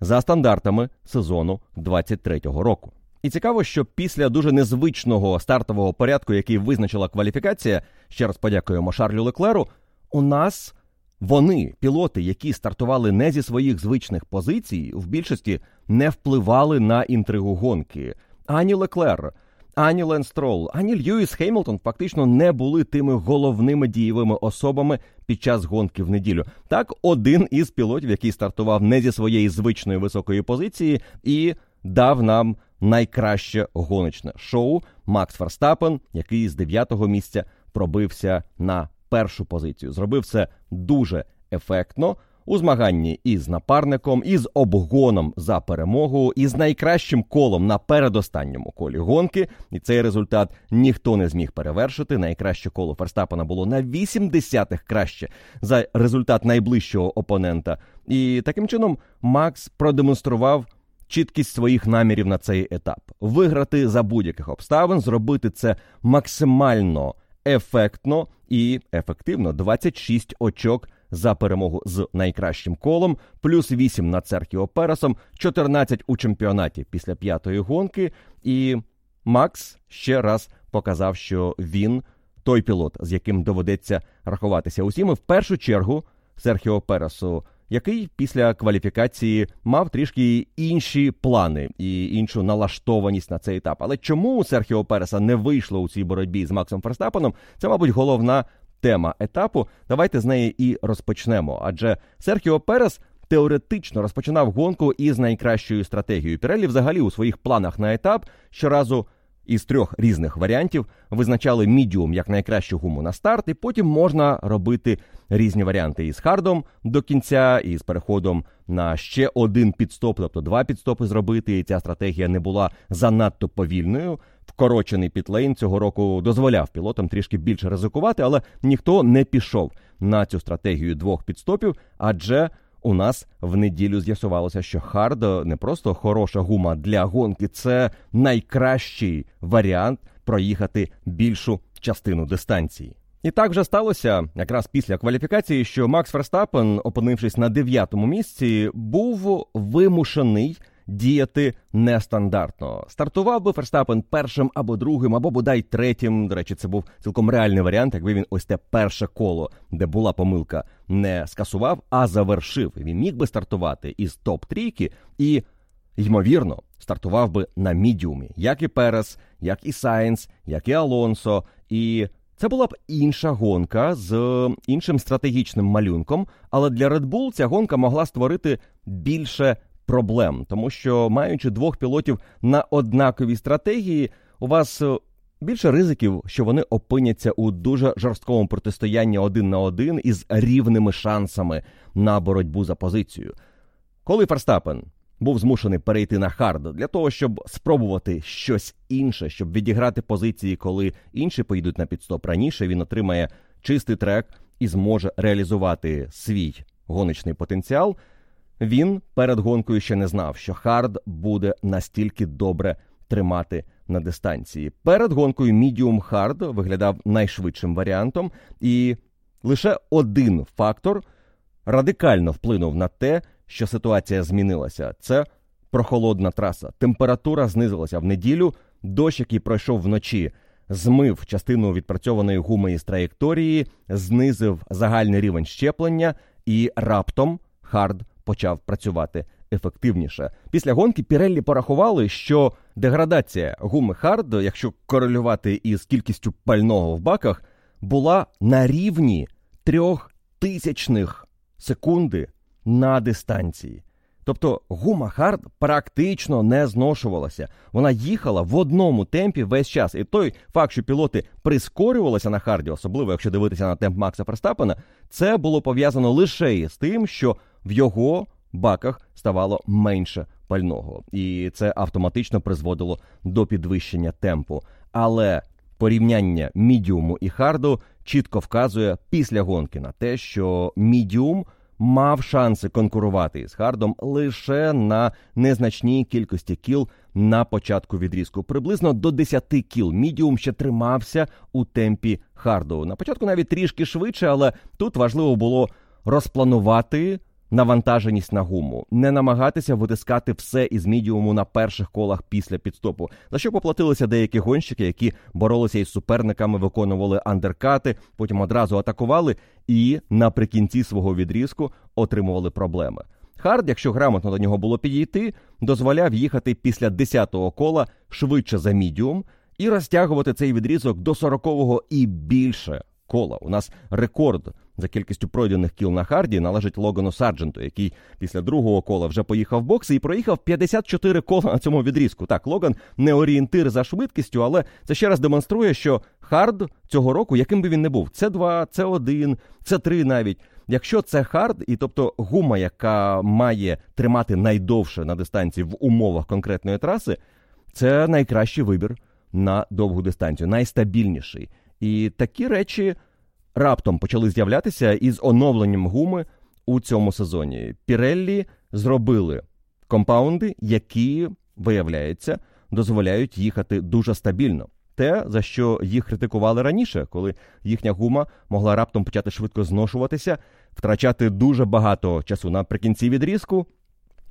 за 0.00 0.20
стандартами 0.20 0.88
сезону 1.04 1.60
23-го 1.76 2.62
року. 2.62 2.92
І 3.22 3.30
цікаво, 3.30 3.64
що 3.64 3.84
після 3.84 4.28
дуже 4.28 4.52
незвичного 4.52 5.40
стартового 5.40 5.92
порядку, 5.92 6.34
який 6.34 6.58
визначила 6.58 7.08
кваліфікація, 7.08 7.82
ще 8.08 8.26
раз 8.26 8.36
подякуємо 8.36 8.92
Шарлю 8.92 9.22
Леклеру. 9.22 9.68
У 10.10 10.22
нас 10.22 10.74
вони, 11.20 11.74
пілоти, 11.80 12.22
які 12.22 12.52
стартували 12.52 13.12
не 13.12 13.32
зі 13.32 13.42
своїх 13.42 13.78
звичних 13.78 14.24
позицій, 14.24 14.92
в 14.94 15.06
більшості 15.06 15.60
не 15.88 16.08
впливали 16.08 16.80
на 16.80 17.02
інтригу 17.02 17.54
гонки. 17.54 18.14
Ані 18.48 18.74
Леклер, 18.74 19.32
ані 19.74 20.02
Ленстрол, 20.02 20.70
ані 20.74 21.02
Льюіс 21.02 21.34
Хеймлтон 21.34 21.80
фактично 21.84 22.26
не 22.26 22.52
були 22.52 22.84
тими 22.84 23.14
головними 23.14 23.88
дієвими 23.88 24.34
особами 24.34 24.98
під 25.26 25.42
час 25.42 25.64
гонки 25.64 26.02
в 26.02 26.10
неділю. 26.10 26.44
Так, 26.68 26.94
один 27.02 27.48
із 27.50 27.70
пілотів, 27.70 28.10
який 28.10 28.32
стартував 28.32 28.82
не 28.82 29.00
зі 29.00 29.12
своєї 29.12 29.48
звичної 29.48 29.98
високої 29.98 30.42
позиції, 30.42 31.00
і 31.22 31.54
дав 31.84 32.22
нам 32.22 32.56
найкраще 32.80 33.68
гоночне 33.74 34.32
шоу 34.36 34.80
Макс 35.06 35.34
Ферстапен, 35.34 36.00
який 36.12 36.48
з 36.48 36.54
дев'ятого 36.54 37.08
місця 37.08 37.44
пробився 37.72 38.42
на 38.58 38.88
першу 39.08 39.44
позицію. 39.44 39.92
Зробив 39.92 40.26
це 40.26 40.48
дуже 40.70 41.24
ефектно 41.52 42.16
у 42.48 42.58
змаганні 42.58 43.20
із 43.24 43.48
напарником, 43.48 44.22
із 44.24 44.48
обгоном 44.54 45.34
за 45.36 45.60
перемогу, 45.60 46.32
із 46.36 46.56
найкращим 46.56 47.22
колом 47.22 47.66
на 47.66 47.78
передостанньому 47.78 48.70
колі 48.70 48.98
гонки. 48.98 49.48
І 49.70 49.80
цей 49.80 50.02
результат 50.02 50.52
ніхто 50.70 51.16
не 51.16 51.28
зміг 51.28 51.52
перевершити. 51.52 52.18
Найкраще 52.18 52.70
коло 52.70 52.94
Ферстапена 52.94 53.44
було 53.44 53.66
на 53.66 53.82
8 53.82 54.28
десятих 54.28 54.82
краще 54.82 55.28
за 55.62 55.88
результат 55.94 56.44
найближчого 56.44 57.18
опонента. 57.18 57.78
І 58.06 58.42
таким 58.44 58.68
чином 58.68 58.98
Макс 59.22 59.68
продемонстрував. 59.68 60.66
Чіткість 61.10 61.54
своїх 61.54 61.86
намірів 61.86 62.26
на 62.26 62.38
цей 62.38 62.68
етап 62.70 63.00
виграти 63.20 63.88
за 63.88 64.02
будь-яких 64.02 64.48
обставин, 64.48 65.00
зробити 65.00 65.50
це 65.50 65.76
максимально 66.02 67.14
ефектно 67.46 68.26
і 68.48 68.80
ефективно 68.94 69.52
26 69.52 70.34
очок 70.38 70.88
за 71.10 71.34
перемогу 71.34 71.82
з 71.86 72.08
найкращим 72.12 72.76
колом, 72.76 73.16
плюс 73.40 73.72
8 73.72 74.10
над 74.10 74.26
Серхіо 74.26 74.66
Пересом, 74.66 75.16
14 75.38 76.04
у 76.06 76.16
чемпіонаті 76.16 76.86
після 76.90 77.14
п'ятої 77.14 77.58
гонки. 77.58 78.12
І 78.42 78.76
Макс 79.24 79.78
ще 79.88 80.22
раз 80.22 80.50
показав, 80.70 81.16
що 81.16 81.54
він 81.58 82.02
той 82.42 82.62
пілот, 82.62 82.96
з 83.00 83.12
яким 83.12 83.42
доведеться 83.42 84.02
рахуватися 84.24 84.82
усім. 84.82 85.08
І 85.08 85.12
в 85.12 85.18
першу 85.18 85.58
чергу 85.58 86.04
Серхіо 86.36 86.80
Пересу. 86.80 87.44
Який 87.70 88.08
після 88.16 88.54
кваліфікації 88.54 89.46
мав 89.64 89.90
трішки 89.90 90.46
інші 90.56 91.10
плани 91.10 91.68
і 91.78 92.16
іншу 92.16 92.42
налаштованість 92.42 93.30
на 93.30 93.38
цей 93.38 93.56
етап. 93.56 93.78
Але 93.80 93.96
чому 93.96 94.44
Серхіо 94.44 94.84
Переса 94.84 95.20
не 95.20 95.34
вийшло 95.34 95.80
у 95.80 95.88
цій 95.88 96.04
боротьбі 96.04 96.46
з 96.46 96.50
Максом 96.50 96.82
Ферстапеном? 96.82 97.34
Це, 97.58 97.68
мабуть, 97.68 97.90
головна 97.90 98.44
тема 98.80 99.14
етапу. 99.18 99.68
Давайте 99.88 100.20
з 100.20 100.24
неї 100.24 100.54
і 100.58 100.78
розпочнемо. 100.82 101.62
Адже 101.64 101.96
Серхіо 102.18 102.60
Перес 102.60 103.00
теоретично 103.28 104.02
розпочинав 104.02 104.50
гонку 104.50 104.92
із 104.92 105.18
найкращою 105.18 105.84
стратегією. 105.84 106.38
Пірелі 106.38 106.66
взагалі 106.66 107.00
у 107.00 107.10
своїх 107.10 107.36
планах 107.36 107.78
на 107.78 107.94
етап 107.94 108.26
щоразу. 108.50 109.06
Із 109.48 109.64
трьох 109.64 109.94
різних 109.98 110.36
варіантів 110.36 110.86
визначали 111.10 111.66
мідіум 111.66 112.14
як 112.14 112.28
найкращу 112.28 112.78
гуму 112.78 113.02
на 113.02 113.12
старт, 113.12 113.48
і 113.48 113.54
потім 113.54 113.86
можна 113.86 114.38
робити 114.42 114.98
різні 115.28 115.64
варіанти 115.64 116.06
із 116.06 116.20
хардом 116.20 116.64
до 116.84 117.02
кінця, 117.02 117.58
і 117.58 117.78
з 117.78 117.82
переходом 117.82 118.44
на 118.66 118.96
ще 118.96 119.30
один 119.34 119.72
підстоп, 119.72 120.16
тобто 120.16 120.40
два 120.40 120.64
підстопи 120.64 121.06
зробити. 121.06 121.58
І 121.58 121.62
ця 121.62 121.80
стратегія 121.80 122.28
не 122.28 122.40
була 122.40 122.70
занадто 122.90 123.48
повільною 123.48 124.18
вкорочений 124.58 125.08
підлейн 125.08 125.54
цього 125.54 125.78
року 125.78 126.20
дозволяв 126.24 126.68
пілотам 126.68 127.08
трішки 127.08 127.38
більше 127.38 127.68
ризикувати, 127.68 128.22
але 128.22 128.42
ніхто 128.62 129.02
не 129.02 129.24
пішов 129.24 129.72
на 130.00 130.26
цю 130.26 130.40
стратегію 130.40 130.94
двох 130.94 131.22
підстопів, 131.22 131.74
адже 131.98 132.50
у 132.82 132.94
нас 132.94 133.26
в 133.40 133.56
неділю 133.56 134.00
з'ясувалося, 134.00 134.62
що 134.62 134.80
Хардо 134.80 135.44
не 135.44 135.56
просто 135.56 135.94
хороша 135.94 136.40
гума 136.40 136.74
для 136.74 137.04
гонки, 137.04 137.48
це 137.48 137.90
найкращий 138.12 139.26
варіант 139.40 140.00
проїхати 140.24 140.90
більшу 141.06 141.60
частину 141.80 142.26
дистанції. 142.26 142.96
І 143.22 143.30
так 143.30 143.50
вже 143.50 143.64
сталося 143.64 144.28
якраз 144.34 144.66
після 144.66 144.98
кваліфікації, 144.98 145.64
що 145.64 145.88
Макс 145.88 146.10
Ферстапен, 146.10 146.80
опинившись 146.84 147.36
на 147.36 147.48
дев'ятому 147.48 148.06
місці, 148.06 148.70
був 148.74 149.46
вимушений 149.54 150.58
діяти 150.88 151.54
нестандартно. 151.72 152.84
Стартував 152.88 153.42
би 153.42 153.52
Ферстапен 153.52 154.02
першим 154.02 154.50
або 154.54 154.76
другим, 154.76 155.14
або 155.14 155.30
бодай 155.30 155.62
третім. 155.62 156.28
До 156.28 156.34
речі, 156.34 156.54
це 156.54 156.68
був 156.68 156.84
цілком 157.00 157.30
реальний 157.30 157.60
варіант, 157.60 157.94
якби 157.94 158.14
він 158.14 158.26
ось 158.30 158.44
те 158.44 158.56
перше 158.56 159.06
коло, 159.06 159.50
де 159.70 159.86
була 159.86 160.12
помилка, 160.12 160.64
не 160.88 161.26
скасував, 161.26 161.82
а 161.90 162.06
завершив. 162.06 162.72
Він 162.76 162.98
міг 162.98 163.16
би 163.16 163.26
стартувати 163.26 163.94
із 163.96 164.16
топ 164.16 164.46
трійки 164.46 164.92
і, 165.18 165.42
ймовірно, 165.96 166.62
стартував 166.78 167.30
би 167.30 167.46
на 167.56 167.72
мідіумі, 167.72 168.30
як 168.36 168.62
і 168.62 168.68
Перес, 168.68 169.18
як 169.40 169.58
і 169.66 169.72
Сайнс, 169.72 170.28
як 170.46 170.68
і 170.68 170.72
Алонсо. 170.72 171.44
І 171.68 172.08
це 172.36 172.48
була 172.48 172.66
б 172.66 172.74
інша 172.88 173.30
гонка 173.30 173.94
з 173.94 174.48
іншим 174.66 174.98
стратегічним 174.98 175.66
малюнком, 175.66 176.26
але 176.50 176.70
для 176.70 176.88
Red 176.88 177.06
Bull 177.06 177.32
ця 177.32 177.46
гонка 177.46 177.76
могла 177.76 178.06
створити 178.06 178.58
більше 178.86 179.56
проблем, 179.88 180.46
тому 180.48 180.70
що 180.70 181.10
маючи 181.10 181.50
двох 181.50 181.76
пілотів 181.76 182.18
на 182.42 182.62
однаковій 182.62 183.36
стратегії, 183.36 184.10
у 184.40 184.46
вас 184.46 184.82
е, 184.82 184.98
більше 185.40 185.70
ризиків, 185.70 186.22
що 186.26 186.44
вони 186.44 186.62
опиняться 186.62 187.30
у 187.30 187.50
дуже 187.50 187.94
жорсткому 187.96 188.48
протистоянні 188.48 189.18
один 189.18 189.50
на 189.50 189.58
один 189.58 190.00
із 190.04 190.26
рівними 190.28 190.92
шансами 190.92 191.62
на 191.94 192.20
боротьбу 192.20 192.64
за 192.64 192.74
позицію. 192.74 193.34
Коли 194.04 194.26
Ферстапен 194.26 194.82
був 195.20 195.38
змушений 195.38 195.78
перейти 195.78 196.18
на 196.18 196.28
хард 196.28 196.62
для 196.62 196.86
того, 196.86 197.10
щоб 197.10 197.42
спробувати 197.46 198.20
щось 198.20 198.74
інше, 198.88 199.30
щоб 199.30 199.52
відіграти 199.52 200.02
позиції, 200.02 200.56
коли 200.56 200.92
інші 201.12 201.42
поїдуть 201.42 201.78
на 201.78 201.86
піт-стоп 201.86 202.26
раніше, 202.26 202.68
він 202.68 202.82
отримає 202.82 203.28
чистий 203.62 203.96
трек 203.96 204.26
і 204.58 204.68
зможе 204.68 205.12
реалізувати 205.16 206.08
свій 206.10 206.54
гоночний 206.86 207.34
потенціал. 207.34 207.96
Він 208.60 209.02
перед 209.14 209.38
гонкою 209.38 209.80
ще 209.80 209.96
не 209.96 210.08
знав, 210.08 210.36
що 210.36 210.54
хард 210.54 210.98
буде 211.06 211.54
настільки 211.62 212.26
добре 212.26 212.76
тримати 213.08 213.64
на 213.88 214.00
дистанції. 214.00 214.70
Перед 214.82 215.12
гонкою 215.12 215.52
Medium 215.52 216.10
Hard 216.10 216.52
виглядав 216.52 216.96
найшвидшим 217.04 217.74
варіантом, 217.74 218.32
і 218.60 218.96
лише 219.42 219.78
один 219.90 220.46
фактор 220.56 221.02
радикально 221.66 222.30
вплинув 222.30 222.76
на 222.76 222.88
те, 222.88 223.22
що 223.46 223.66
ситуація 223.66 224.22
змінилася. 224.22 224.94
Це 225.00 225.24
прохолодна 225.70 226.30
траса. 226.30 226.70
Температура 226.78 227.48
знизилася 227.48 227.98
в 227.98 228.04
неділю. 228.04 228.54
Дощ, 228.82 229.20
який 229.20 229.38
пройшов 229.38 229.80
вночі, 229.80 230.32
змив 230.68 231.26
частину 231.26 231.72
відпрацьованої 231.72 232.38
гуми 232.38 232.72
із 232.72 232.84
траєкторії, 232.84 233.66
знизив 233.88 234.62
загальний 234.70 235.20
рівень 235.20 235.44
зчеплення, 235.44 236.14
і 236.46 236.70
раптом 236.76 237.40
хард 237.60 238.02
почав 238.28 238.58
працювати 238.58 239.24
ефективніше. 239.52 240.30
Після 240.50 240.72
гонки 240.72 241.02
Піреллі 241.02 241.40
порахували, 241.40 242.08
що 242.08 242.52
деградація 242.76 243.56
гуми 243.58 243.94
Хард, 243.94 244.34
якщо 244.34 244.72
корелювати 244.86 245.60
із 245.64 245.84
кількістю 245.84 246.32
пального 246.44 246.96
в 246.96 247.00
баках, 247.00 247.42
була 247.80 248.26
на 248.40 248.66
рівні 248.66 249.28
трьох 249.64 250.10
тисячних 250.38 251.26
секунди 251.58 252.28
на 252.64 253.00
дистанції. 253.00 253.82
Тобто 254.24 254.60
гума 254.68 255.08
Хард 255.08 255.40
практично 255.58 256.42
не 256.42 256.66
зношувалася. 256.66 257.48
Вона 257.72 257.90
їхала 257.90 258.42
в 258.42 258.56
одному 258.56 259.04
темпі 259.04 259.44
весь 259.44 259.68
час. 259.68 259.94
І 259.94 260.04
той 260.04 260.34
факт, 260.52 260.72
що 260.72 260.82
пілоти 260.82 261.24
прискорювалися 261.42 262.30
на 262.30 262.38
харді, 262.38 262.70
особливо 262.70 263.12
якщо 263.12 263.30
дивитися 263.30 263.66
на 263.66 263.76
темп 263.76 263.96
Макса 263.96 264.24
Ферстапена, 264.24 264.76
це 265.08 265.36
було 265.36 265.62
пов'язано 265.62 266.12
лише 266.12 266.54
із 266.54 266.76
тим, 266.76 267.06
що 267.06 267.36
в 267.64 267.72
його 267.72 268.26
баках 268.52 269.00
ставало 269.14 269.60
менше 269.66 270.26
пального, 270.46 271.02
і 271.12 271.50
це 271.54 271.72
автоматично 271.76 272.40
призводило 272.40 272.98
до 273.24 273.46
підвищення 273.46 274.12
темпу. 274.12 274.62
Але 274.92 275.42
порівняння 275.78 276.50
мідіуму 276.54 277.18
і 277.20 277.28
харду 277.28 277.80
чітко 278.04 278.38
вказує 278.38 278.96
після 279.10 279.42
гонки 279.42 279.80
на 279.80 279.92
те, 279.92 280.16
що 280.16 280.72
мідіум 280.76 281.46
мав 281.78 282.22
шанси 282.22 282.68
конкурувати 282.68 283.48
з 283.48 283.54
хардом 283.54 283.94
лише 283.98 284.72
на 284.72 285.12
незначній 285.34 286.04
кількості 286.04 286.56
кіл 286.56 286.88
на 287.14 287.44
початку 287.44 287.98
відрізку. 287.98 288.42
Приблизно 288.42 288.92
до 288.92 289.10
10 289.10 289.44
кіл. 289.68 289.92
Мідіум 289.92 290.38
ще 290.38 290.52
тримався 290.52 291.26
у 291.52 291.64
темпі 291.64 292.20
харду. 292.34 292.84
На 292.84 292.96
початку 292.96 293.26
навіть 293.26 293.48
трішки 293.48 293.86
швидше, 293.86 294.26
але 294.26 294.52
тут 294.76 294.96
важливо 294.96 295.36
було 295.36 295.68
розпланувати 296.04 297.20
навантаженість 297.50 298.32
на 298.32 298.42
гуму, 298.42 298.86
не 298.90 299.10
намагатися 299.10 299.74
витискати 299.74 300.32
все 300.32 300.64
із 300.64 300.86
мідіуму 300.86 301.32
на 301.32 301.44
перших 301.44 301.90
колах 301.90 302.22
після 302.22 302.58
піт-стопу, 302.58 303.08
за 303.30 303.38
що 303.38 303.52
поплатилися 303.52 304.06
деякі 304.06 304.38
гонщики, 304.38 304.86
які 304.86 305.12
боролися 305.34 305.78
із 305.78 305.88
суперниками, 305.88 306.58
виконували 306.58 307.22
андеркати, 307.24 307.96
потім 308.16 308.40
одразу 308.40 308.78
атакували 308.78 309.36
і 309.66 310.00
наприкінці 310.10 310.84
свого 310.84 311.14
відрізку 311.14 311.72
отримували 311.94 312.50
проблеми. 312.50 313.02
Хард, 313.36 313.68
якщо 313.68 313.92
грамотно 313.92 314.30
до 314.30 314.38
нього 314.38 314.58
було 314.58 314.78
підійти, 314.78 315.34
дозволяв 315.60 316.14
їхати 316.14 316.54
після 316.54 316.88
10-го 316.88 317.50
кола 317.50 317.86
швидше 318.08 318.58
за 318.58 318.72
мідіум 318.72 319.24
і 319.58 319.68
розтягувати 319.68 320.32
цей 320.32 320.52
відрізок 320.52 320.98
до 320.98 321.12
40-го 321.12 321.82
і 321.90 322.06
більше 322.06 322.82
кола. 323.08 323.38
У 323.40 323.48
нас 323.48 323.72
рекорд 323.90 324.54
за 324.76 324.88
кількістю 324.88 325.28
пройдених 325.28 325.72
кіл 325.72 325.90
на 325.90 326.04
харді 326.04 326.40
належить 326.40 326.78
Логану 326.78 327.12
Сардженту, 327.12 327.62
який 327.62 327.92
після 328.18 328.40
другого 328.40 328.82
кола 328.82 329.06
вже 329.06 329.22
поїхав 329.22 329.60
в 329.60 329.64
бокси 329.64 329.94
і 329.94 329.98
проїхав 329.98 330.38
54 330.38 331.20
кола 331.20 331.52
на 331.52 331.58
цьому 331.58 331.82
відрізку. 331.82 332.26
Так, 332.26 332.46
Логан 332.46 332.76
не 332.96 333.14
орієнтир 333.14 333.70
за 333.70 333.84
швидкістю, 333.84 334.44
але 334.44 334.64
це 334.84 334.94
ще 334.94 335.08
раз 335.08 335.20
демонструє, 335.20 335.74
що 335.74 336.02
хард 336.20 336.70
цього 336.88 337.12
року, 337.12 337.36
яким 337.36 337.62
би 337.62 337.68
він 337.68 337.82
не 337.82 337.88
був, 337.88 338.10
це 338.12 338.30
2 338.30 338.66
це 338.66 338.84
1 338.84 339.38
це 339.64 339.78
3 339.78 340.04
навіть. 340.04 340.38
Якщо 340.70 341.02
це 341.02 341.24
хард, 341.24 341.64
і 341.66 341.76
тобто 341.76 342.14
гума, 342.16 342.58
яка 342.58 343.22
має 343.22 343.78
тримати 343.94 344.36
найдовше 344.36 345.04
на 345.04 345.14
дистанції 345.14 345.64
в 345.64 345.76
умовах 345.80 346.26
конкретної 346.26 346.78
траси, 346.78 347.16
це 347.72 348.08
найкращий 348.08 348.64
вибір 348.64 348.96
на 349.32 349.66
довгу 349.70 350.02
дистанцію, 350.02 350.46
найстабільніший. 350.48 351.48
І 351.80 352.10
такі 352.16 352.48
речі 352.48 352.94
раптом 353.54 353.98
почали 353.98 354.30
з'являтися 354.30 354.92
із 354.92 355.20
оновленням 355.22 355.86
гуми 355.86 356.26
у 356.66 356.80
цьому 356.80 357.12
сезоні. 357.12 357.74
Піреллі 357.86 358.46
зробили 358.72 359.42
компаунди, 359.86 360.56
які, 360.60 361.28
виявляється, 361.56 362.38
дозволяють 362.70 363.38
їхати 363.38 363.80
дуже 363.80 364.14
стабільно. 364.14 364.68
Те, 364.94 365.24
за 365.26 365.42
що 365.42 365.80
їх 365.82 366.04
критикували 366.04 366.62
раніше, 366.62 367.06
коли 367.10 367.34
їхня 367.64 367.92
гума 367.92 368.26
могла 368.48 368.76
раптом 368.76 369.04
почати 369.04 369.30
швидко 369.30 369.64
зношуватися, 369.64 370.38
втрачати 370.72 371.30
дуже 371.30 371.64
багато 371.64 372.22
часу 372.22 372.50
наприкінці 372.50 373.10
відрізку. 373.10 373.66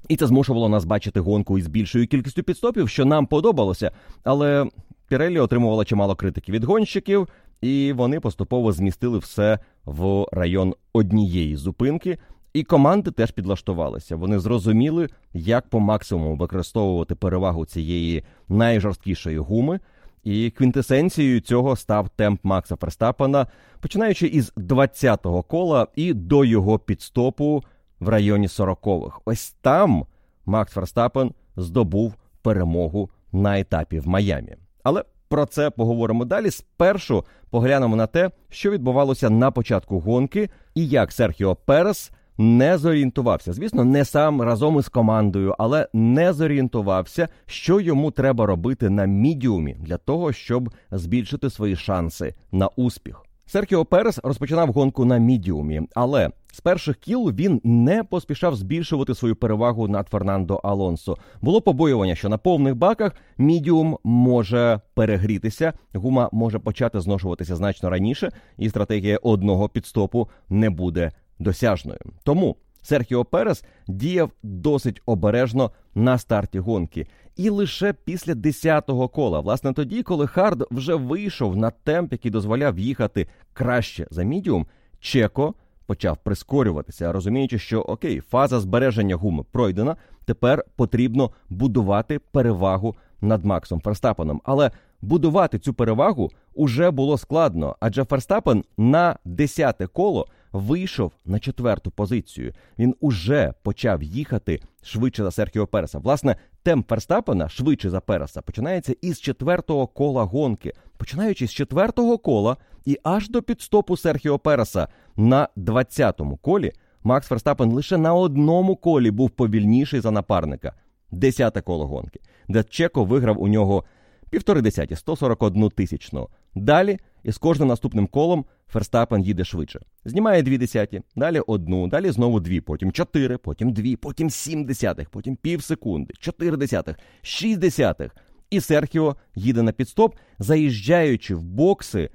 І 0.07 0.15
це 0.15 0.27
змушувало 0.27 0.69
нас 0.69 0.85
бачити 0.85 1.19
гонку 1.19 1.57
із 1.57 1.67
більшою 1.67 2.07
кількістю 2.07 2.43
підстопів, 2.43 2.89
що 2.89 3.05
нам 3.05 3.25
подобалося. 3.25 3.91
Але 4.23 4.67
Піреллі 5.07 5.39
отримувала 5.39 5.85
чимало 5.85 6.15
критики 6.15 6.51
від 6.51 6.63
гонщиків, 6.63 7.27
і 7.61 7.93
вони 7.93 8.19
поступово 8.19 8.71
змістили 8.71 9.17
все 9.17 9.59
в 9.85 10.25
район 10.31 10.75
однієї 10.93 11.55
зупинки. 11.55 12.17
І 12.53 12.63
команди 12.63 13.11
теж 13.11 13.31
підлаштувалися. 13.31 14.15
Вони 14.15 14.39
зрозуміли, 14.39 15.09
як 15.33 15.69
по 15.69 15.79
максимуму 15.79 16.35
використовувати 16.35 17.15
перевагу 17.15 17.65
цієї 17.65 18.23
найжорсткішої 18.49 19.37
гуми. 19.37 19.79
І 20.23 20.49
квінтесенцією 20.49 21.39
цього 21.39 21.75
став 21.75 22.09
темп 22.09 22.39
Макса 22.43 22.75
Ферстапена, 22.75 23.47
починаючи 23.79 24.27
із 24.27 24.53
20-го 24.53 25.43
кола 25.43 25.87
і 25.95 26.13
до 26.13 26.45
його 26.45 26.79
підстопу 26.79 27.63
в 27.99 28.09
районі 28.09 28.47
40-х. 28.47 29.19
Ось 29.25 29.55
там 29.61 30.05
Макс 30.45 30.73
Ферстапен 30.73 31.31
здобув 31.55 32.15
перемогу 32.41 33.09
на 33.31 33.59
етапі 33.59 33.99
в 33.99 34.07
Майамі. 34.07 34.55
Але 34.83 35.03
про 35.29 35.45
це 35.45 35.69
поговоримо 35.69 36.25
далі. 36.25 36.51
Спершу 36.51 37.25
поглянемо 37.49 37.95
на 37.95 38.07
те, 38.07 38.31
що 38.49 38.71
відбувалося 38.71 39.29
на 39.29 39.51
початку 39.51 39.99
гонки, 39.99 40.49
і 40.75 40.87
як 40.87 41.11
Серхіо 41.11 41.55
Перес 41.55 42.11
не 42.37 42.77
зорієнтувався. 42.77 43.53
Звісно, 43.53 43.85
не 43.85 44.05
сам 44.05 44.41
разом 44.41 44.79
із 44.79 44.89
командою, 44.89 45.55
але 45.57 45.87
не 45.93 46.33
зорієнтувався, 46.33 47.27
що 47.45 47.79
йому 47.79 48.11
треба 48.11 48.45
робити 48.45 48.89
на 48.89 49.05
мідіумі 49.05 49.75
для 49.79 49.97
того, 49.97 50.33
щоб 50.33 50.69
збільшити 50.91 51.49
свої 51.49 51.75
шанси 51.75 52.35
на 52.51 52.67
успіх. 52.67 53.26
Серхіо 53.49 53.85
Перес 53.85 54.19
розпочинав 54.23 54.71
гонку 54.71 55.05
на 55.05 55.17
мідіумі, 55.17 55.81
але 55.95 56.29
з 56.53 56.61
перших 56.61 56.97
кіл 56.97 57.31
він 57.31 57.61
не 57.63 58.03
поспішав 58.03 58.55
збільшувати 58.55 59.15
свою 59.15 59.35
перевагу 59.35 59.87
над 59.87 60.07
Фернандо 60.07 60.55
Алонсо. 60.55 61.17
Було 61.41 61.61
побоювання, 61.61 62.15
що 62.15 62.29
на 62.29 62.37
повних 62.37 62.75
баках 62.75 63.15
мідіум 63.37 63.97
може 64.03 64.79
перегрітися, 64.93 65.73
гума 65.93 66.29
може 66.31 66.59
почати 66.59 66.99
зношуватися 66.99 67.55
значно 67.55 67.89
раніше, 67.89 68.31
і 68.57 68.69
стратегія 68.69 69.17
одного 69.17 69.69
підстопу 69.69 70.29
не 70.49 70.69
буде 70.69 71.11
досяжною. 71.39 71.99
Тому 72.23 72.55
Серхіо 72.87 73.25
Перес 73.25 73.63
діяв 73.87 74.31
досить 74.43 75.01
обережно 75.05 75.71
на 75.95 76.17
старті 76.17 76.59
гонки. 76.59 77.07
І 77.35 77.49
лише 77.49 77.93
після 77.93 78.33
10-го 78.33 79.07
кола, 79.07 79.39
власне, 79.39 79.73
тоді, 79.73 80.03
коли 80.03 80.27
Хард 80.27 80.67
вже 80.71 80.95
вийшов 80.95 81.57
на 81.57 81.71
темп, 81.71 82.11
який 82.11 82.31
дозволяв 82.31 82.79
їхати 82.79 83.27
краще 83.53 84.07
за 84.11 84.23
мідіум, 84.23 84.67
Чеко 84.99 85.53
почав 85.85 86.17
прискорюватися, 86.17 87.11
розуміючи, 87.11 87.59
що 87.59 87.81
окей, 87.81 88.19
фаза 88.19 88.59
збереження 88.59 89.15
гуми 89.15 89.43
пройдена. 89.51 89.95
Тепер 90.25 90.65
потрібно 90.75 91.31
будувати 91.49 92.19
перевагу 92.19 92.95
над 93.21 93.45
Максом 93.45 93.81
Ферстапеном. 93.81 94.41
Але 94.45 94.71
будувати 95.01 95.59
цю 95.59 95.73
перевагу 95.73 96.31
уже 96.53 96.91
було 96.91 97.17
складно, 97.17 97.75
адже 97.79 98.03
Ферстапен 98.03 98.63
на 98.77 99.17
10-те 99.25 99.87
коло 99.87 100.27
вийшов 100.51 101.11
на 101.25 101.39
четверту 101.39 101.91
позицію. 101.91 102.53
Він 102.79 102.95
уже 102.99 103.53
почав 103.63 104.03
їхати 104.03 104.61
швидше 104.83 105.23
за 105.23 105.31
Серхіо 105.31 105.67
Переса. 105.67 105.99
Власне, 105.99 106.35
темп 106.63 106.89
Ферстапена 106.89 107.49
швидше 107.49 107.89
за 107.89 107.99
Переса 107.99 108.41
починається 108.41 108.95
із 109.01 109.21
четвертого 109.21 109.87
кола 109.87 110.23
гонки. 110.23 110.73
Починаючи 110.97 111.47
з 111.47 111.53
четвертого 111.53 112.17
кола 112.17 112.57
і 112.85 112.97
аж 113.03 113.29
до 113.29 113.41
підстопу 113.41 113.97
Серхіо 113.97 114.39
Переса 114.39 114.87
на 115.15 115.47
20-му 115.57 116.37
колі, 116.37 116.71
Макс 117.03 117.27
Ферстапен 117.27 117.71
лише 117.71 117.97
на 117.97 118.13
одному 118.13 118.75
колі 118.75 119.11
був 119.11 119.29
повільніший 119.29 119.99
за 119.99 120.11
напарника. 120.11 120.73
Десяте 121.11 121.61
коло 121.61 121.87
гонки, 121.87 122.19
де 122.47 122.63
Чеко 122.63 123.05
виграв 123.05 123.41
у 123.41 123.47
нього 123.47 123.83
півтори 124.29 124.61
десяті, 124.61 124.95
141 124.95 125.69
тисячну. 125.69 126.29
Далі 126.55 126.99
із 127.27 127.37
кожним 127.37 127.67
наступним 127.67 128.07
колом 128.07 128.45
Ферстапен 128.67 129.23
їде 129.23 129.43
швидше. 129.43 129.79
Знімає 130.05 130.43
дві 130.43 130.57
десяті, 130.57 131.01
далі 131.15 131.39
одну, 131.39 131.87
далі 131.87 132.11
знову 132.11 132.39
дві, 132.39 132.61
потім 132.61 132.91
чотири, 132.91 133.37
потім 133.37 133.73
дві, 133.73 133.95
потім 133.95 134.29
сім 134.29 134.65
десятих, 134.65 135.09
потім 135.09 135.35
пів 135.35 135.63
секунди, 135.63 136.13
чотири 136.19 136.57
десятих, 136.57 136.95
шість 137.21 137.59
десятих. 137.59 138.15
І 138.49 138.61
Серхіо 138.61 139.15
їде 139.35 139.61
на 139.61 139.71
підстоп, 139.71 140.15
заїжджаючи 140.39 141.35
в 141.35 141.41
бокси 141.41 142.09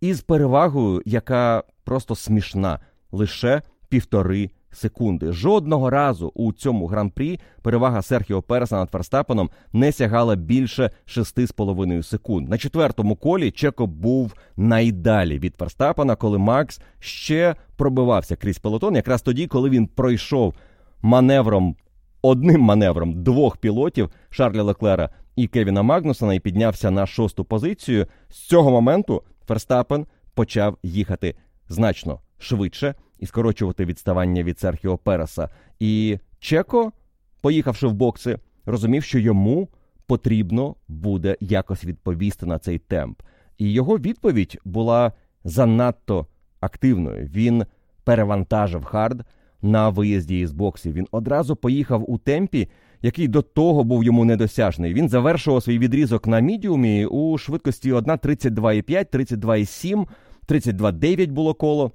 із 0.00 0.20
перевагою, 0.20 1.02
яка 1.06 1.62
просто 1.84 2.14
смішна, 2.14 2.80
лише 3.12 3.62
півтори 3.88 4.50
секунди. 4.70 5.32
Жодного 5.32 5.90
разу 5.90 6.32
у 6.34 6.52
цьому 6.52 6.86
гран-прі 6.86 7.40
перевага 7.62 8.02
Серхіо 8.02 8.42
Переса 8.42 8.76
над 8.76 8.90
Ферстапеном 8.90 9.50
не 9.72 9.92
сягала 9.92 10.36
більше 10.36 10.90
6,5 11.06 12.02
секунд. 12.02 12.48
На 12.48 12.58
четвертому 12.58 13.16
колі 13.16 13.50
Чеко 13.50 13.86
був 13.86 14.34
найдалі 14.56 15.38
від 15.38 15.56
Ферстапена, 15.56 16.16
коли 16.16 16.38
Макс 16.38 16.80
ще 16.98 17.56
пробивався 17.76 18.36
крізь 18.36 18.58
пелотон, 18.58 18.96
якраз 18.96 19.22
тоді, 19.22 19.46
коли 19.46 19.70
він 19.70 19.86
пройшов 19.86 20.54
маневром. 21.02 21.76
Одним 22.22 22.60
маневром 22.60 23.22
двох 23.22 23.56
пілотів 23.56 24.10
Шарля 24.30 24.62
Леклера 24.62 25.10
і 25.36 25.46
Кевіна 25.46 25.82
Магнусона 25.82 26.34
і 26.34 26.40
піднявся 26.40 26.90
на 26.90 27.06
шосту 27.06 27.44
позицію. 27.44 28.06
З 28.28 28.36
цього 28.36 28.70
моменту 28.70 29.22
Ферстапен 29.46 30.06
почав 30.34 30.78
їхати 30.82 31.34
значно 31.68 32.20
швидше 32.38 32.94
і 33.18 33.26
скорочувати 33.26 33.84
відставання 33.84 34.42
від 34.42 34.58
Серхіо 34.58 34.98
Переса. 34.98 35.48
І 35.80 36.18
Чеко, 36.40 36.92
поїхавши 37.40 37.86
в 37.86 37.92
бокси, 37.92 38.38
розумів, 38.66 39.04
що 39.04 39.18
йому 39.18 39.68
потрібно 40.06 40.74
буде 40.88 41.36
якось 41.40 41.84
відповісти 41.84 42.46
на 42.46 42.58
цей 42.58 42.78
темп. 42.78 43.22
І 43.58 43.72
його 43.72 43.98
відповідь 43.98 44.58
була 44.64 45.12
занадто 45.44 46.26
активною. 46.60 47.30
Він 47.34 47.64
перевантажив 48.04 48.84
хард 48.84 49.24
на 49.62 49.88
виїзді 49.88 50.40
із 50.40 50.52
боксів. 50.52 50.92
Він 50.92 51.06
одразу 51.10 51.56
поїхав 51.56 52.10
у 52.10 52.18
темпі, 52.18 52.68
який 53.02 53.28
до 53.28 53.42
того 53.42 53.84
був 53.84 54.04
йому 54.04 54.24
недосяжний. 54.24 54.94
Він 54.94 55.08
завершував 55.08 55.62
свій 55.62 55.78
відрізок 55.78 56.26
на 56.26 56.40
мідіумі 56.40 57.06
у 57.06 57.38
швидкості 57.38 57.92
1.32,5, 57.92 59.16
32,7, 59.16 60.06
32,9 60.48 61.32
було 61.32 61.54
коло. 61.54 61.92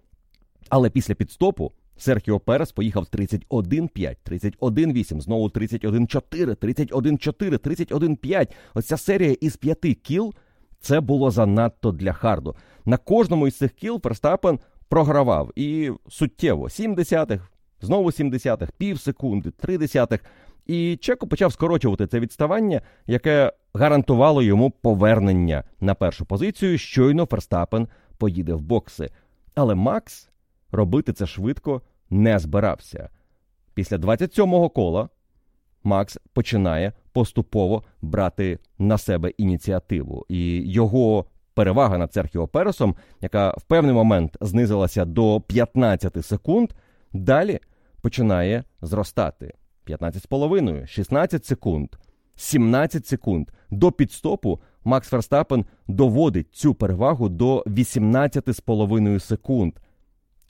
Але 0.70 0.90
після 0.90 1.16
підстопу 1.16 1.72
Серхіо 1.98 2.40
Перес 2.40 2.72
поїхав 2.72 3.04
31-5, 3.04 4.16
31-8, 4.26 5.22
знову 5.22 5.48
31-4, 5.48 6.56
31-4, 6.56 7.58
31-5. 7.58 8.52
Оця 8.74 8.98
серія 8.98 9.36
із 9.42 9.58
п'яти 9.58 9.94
кіл 9.94 10.34
це 10.80 11.00
було 11.00 11.32
занадто 11.32 11.92
для 11.92 12.14
Харду. 12.14 12.56
На 12.86 12.98
кожному 12.98 13.48
із 13.48 13.58
цих 13.58 13.72
кіл 13.72 14.02
Ферстапен 14.02 14.60
програвав 14.90 15.52
і 15.56 15.92
суттєво 16.10 16.70
7 16.70 16.96
десятих, 16.96 17.52
знову 17.82 18.12
7 18.12 18.30
десятих, 18.30 18.72
пів 18.72 19.00
секунди, 19.00 19.52
3 19.52 19.78
десятих. 19.78 20.24
І 20.68 20.98
Чеко 21.02 21.28
почав 21.28 21.54
скорочувати 21.54 22.08
це 22.08 22.20
відставання, 22.20 22.82
яке 23.08 23.54
гарантувало 23.74 24.42
йому 24.42 24.72
повернення 24.72 25.64
на 25.80 25.96
першу 25.96 26.26
позицію. 26.26 26.78
Щойно 26.78 27.26
Ферстапен 27.26 27.88
поїде 28.18 28.54
в 28.54 28.62
бокси. 28.62 29.10
Але 29.56 29.76
Макс 29.76 30.30
робити 30.74 31.14
це 31.14 31.26
швидко 31.26 31.82
не 32.10 32.40
збирався. 32.40 33.10
Після 33.74 33.98
27-го 33.98 34.70
кола 34.70 35.10
Макс 35.84 36.20
починає 36.34 36.94
поступово 37.12 37.84
брати 38.02 38.60
на 38.80 38.98
себе 38.98 39.30
ініціативу, 39.30 40.26
і 40.30 40.72
його 40.72 41.26
перевага 41.54 41.98
над 41.98 42.14
Серхіо 42.14 42.48
Пересом, 42.48 42.96
яка 43.22 43.52
в 43.52 43.62
певний 43.62 43.94
момент 43.94 44.38
знизилася 44.42 45.06
до 45.06 45.42
15 45.42 46.26
секунд, 46.26 46.70
далі 47.14 47.60
починає 48.02 48.64
зростати. 48.82 49.54
15,5, 49.88 50.88
16 50.88 51.46
секунд, 51.46 51.90
17 52.36 53.08
секунд. 53.08 53.50
До 53.70 53.92
підстопу 53.92 54.60
Макс 54.84 55.10
Ферстапен 55.10 55.66
доводить 55.88 56.56
цю 56.56 56.74
перевагу 56.74 57.30
до 57.30 57.64
18,5 57.68 59.20
секунд. 59.20 59.74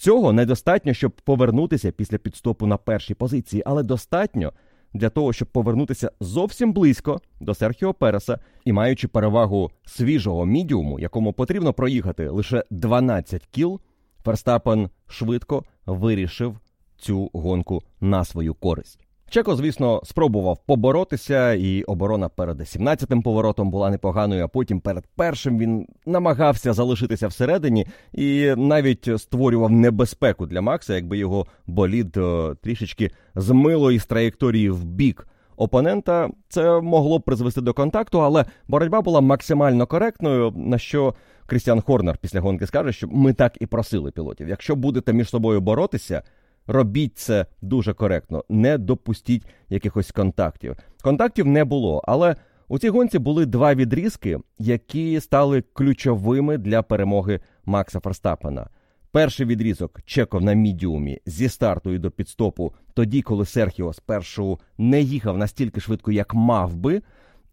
Цього 0.04 0.34
недостатньо, 0.34 0.94
щоб 0.94 1.12
повернутися 1.12 1.92
після 1.92 2.18
підстопу 2.18 2.68
на 2.68 2.78
першій 2.78 3.14
позиції, 3.14 3.64
але 3.66 3.84
достатньо 3.84 4.54
для 4.94 5.10
того, 5.10 5.34
щоб 5.34 5.48
повернутися 5.48 6.12
зовсім 6.20 6.74
близько 6.74 7.22
до 7.40 7.54
Серхіо 7.54 7.94
Переса 7.94 8.40
і 8.66 8.74
маючи 8.74 9.08
перевагу 9.08 9.72
свіжого 9.86 10.46
мідіуму, 10.46 11.00
якому 11.00 11.34
потрібно 11.34 11.74
проїхати 11.74 12.30
лише 12.30 12.64
12 12.70 13.46
кіл, 13.46 13.80
Ферстапен 14.24 14.90
швидко 15.08 15.64
вирішив 15.86 16.60
цю 16.98 17.30
гонку 17.34 17.84
на 18.02 18.26
свою 18.26 18.54
користь. 18.54 19.06
Чеко, 19.34 19.56
звісно, 19.56 20.02
спробував 20.04 20.58
поборотися, 20.66 21.54
і 21.54 21.84
оборона 21.84 22.30
перед 22.30 22.60
17-тим 22.60 23.22
поворотом 23.22 23.72
була 23.72 23.90
непоганою. 23.90 24.44
А 24.44 24.48
потім 24.48 24.80
перед 24.80 25.04
першим 25.16 25.60
він 25.60 25.88
намагався 26.06 26.74
залишитися 26.74 27.28
всередині 27.28 27.88
і 28.12 28.54
навіть 28.58 29.10
створював 29.18 29.72
небезпеку 29.72 30.46
для 30.46 30.62
Макса, 30.62 30.96
якби 30.96 31.18
його 31.18 31.48
болід 31.68 32.18
трішечки 32.62 33.12
змило 33.36 33.92
із 33.92 34.06
траєкторії 34.06 34.70
в 34.70 34.84
бік 34.86 35.28
опонента. 35.58 36.30
Це 36.50 36.82
могло 36.82 37.20
б 37.20 37.24
призвести 37.24 37.62
до 37.62 37.74
контакту, 37.74 38.22
але 38.22 38.46
боротьба 38.68 39.02
була 39.02 39.22
максимально 39.22 39.88
коректною. 39.88 40.54
На 40.56 40.78
що 40.78 41.14
Крістіан 41.46 41.82
Хорнер 41.82 42.18
після 42.18 42.40
гонки 42.40 42.68
скаже, 42.68 42.92
що 42.92 43.08
ми 43.08 43.34
так 43.34 43.58
і 43.60 43.66
просили 43.66 44.12
пілотів. 44.12 44.50
Якщо 44.50 44.76
будете 44.76 45.14
між 45.14 45.30
собою 45.30 45.62
боротися. 45.62 46.24
Робіть 46.68 47.18
це 47.18 47.46
дуже 47.62 47.94
коректно, 47.94 48.44
не 48.50 48.78
допустіть 48.78 49.46
якихось 49.70 50.12
контактів. 50.12 50.76
Контактів 51.02 51.46
не 51.46 51.66
було, 51.66 52.02
але 52.08 52.36
у 52.68 52.80
цій 52.80 52.90
гонці 52.90 53.20
були 53.20 53.46
два 53.46 53.76
відрізки, 53.76 54.40
які 54.60 55.20
стали 55.20 55.64
ключовими 55.74 56.58
для 56.58 56.82
перемоги 56.82 57.40
Макса 57.66 58.00
Ферстапена. 58.00 58.70
Перший 59.12 59.46
відрізок 59.46 60.00
чекав 60.06 60.42
на 60.42 60.54
мідіумі 60.54 61.20
зі 61.26 61.50
старту 61.50 61.94
і 61.94 62.00
до 62.00 62.12
підстопу, 62.12 62.74
тоді, 62.94 63.22
коли 63.22 63.46
Серхіо 63.46 63.94
спершу 63.94 64.60
не 64.78 65.02
їхав 65.02 65.38
настільки 65.38 65.80
швидко, 65.80 66.12
як 66.12 66.34
мав 66.34 66.76
би. 66.76 67.02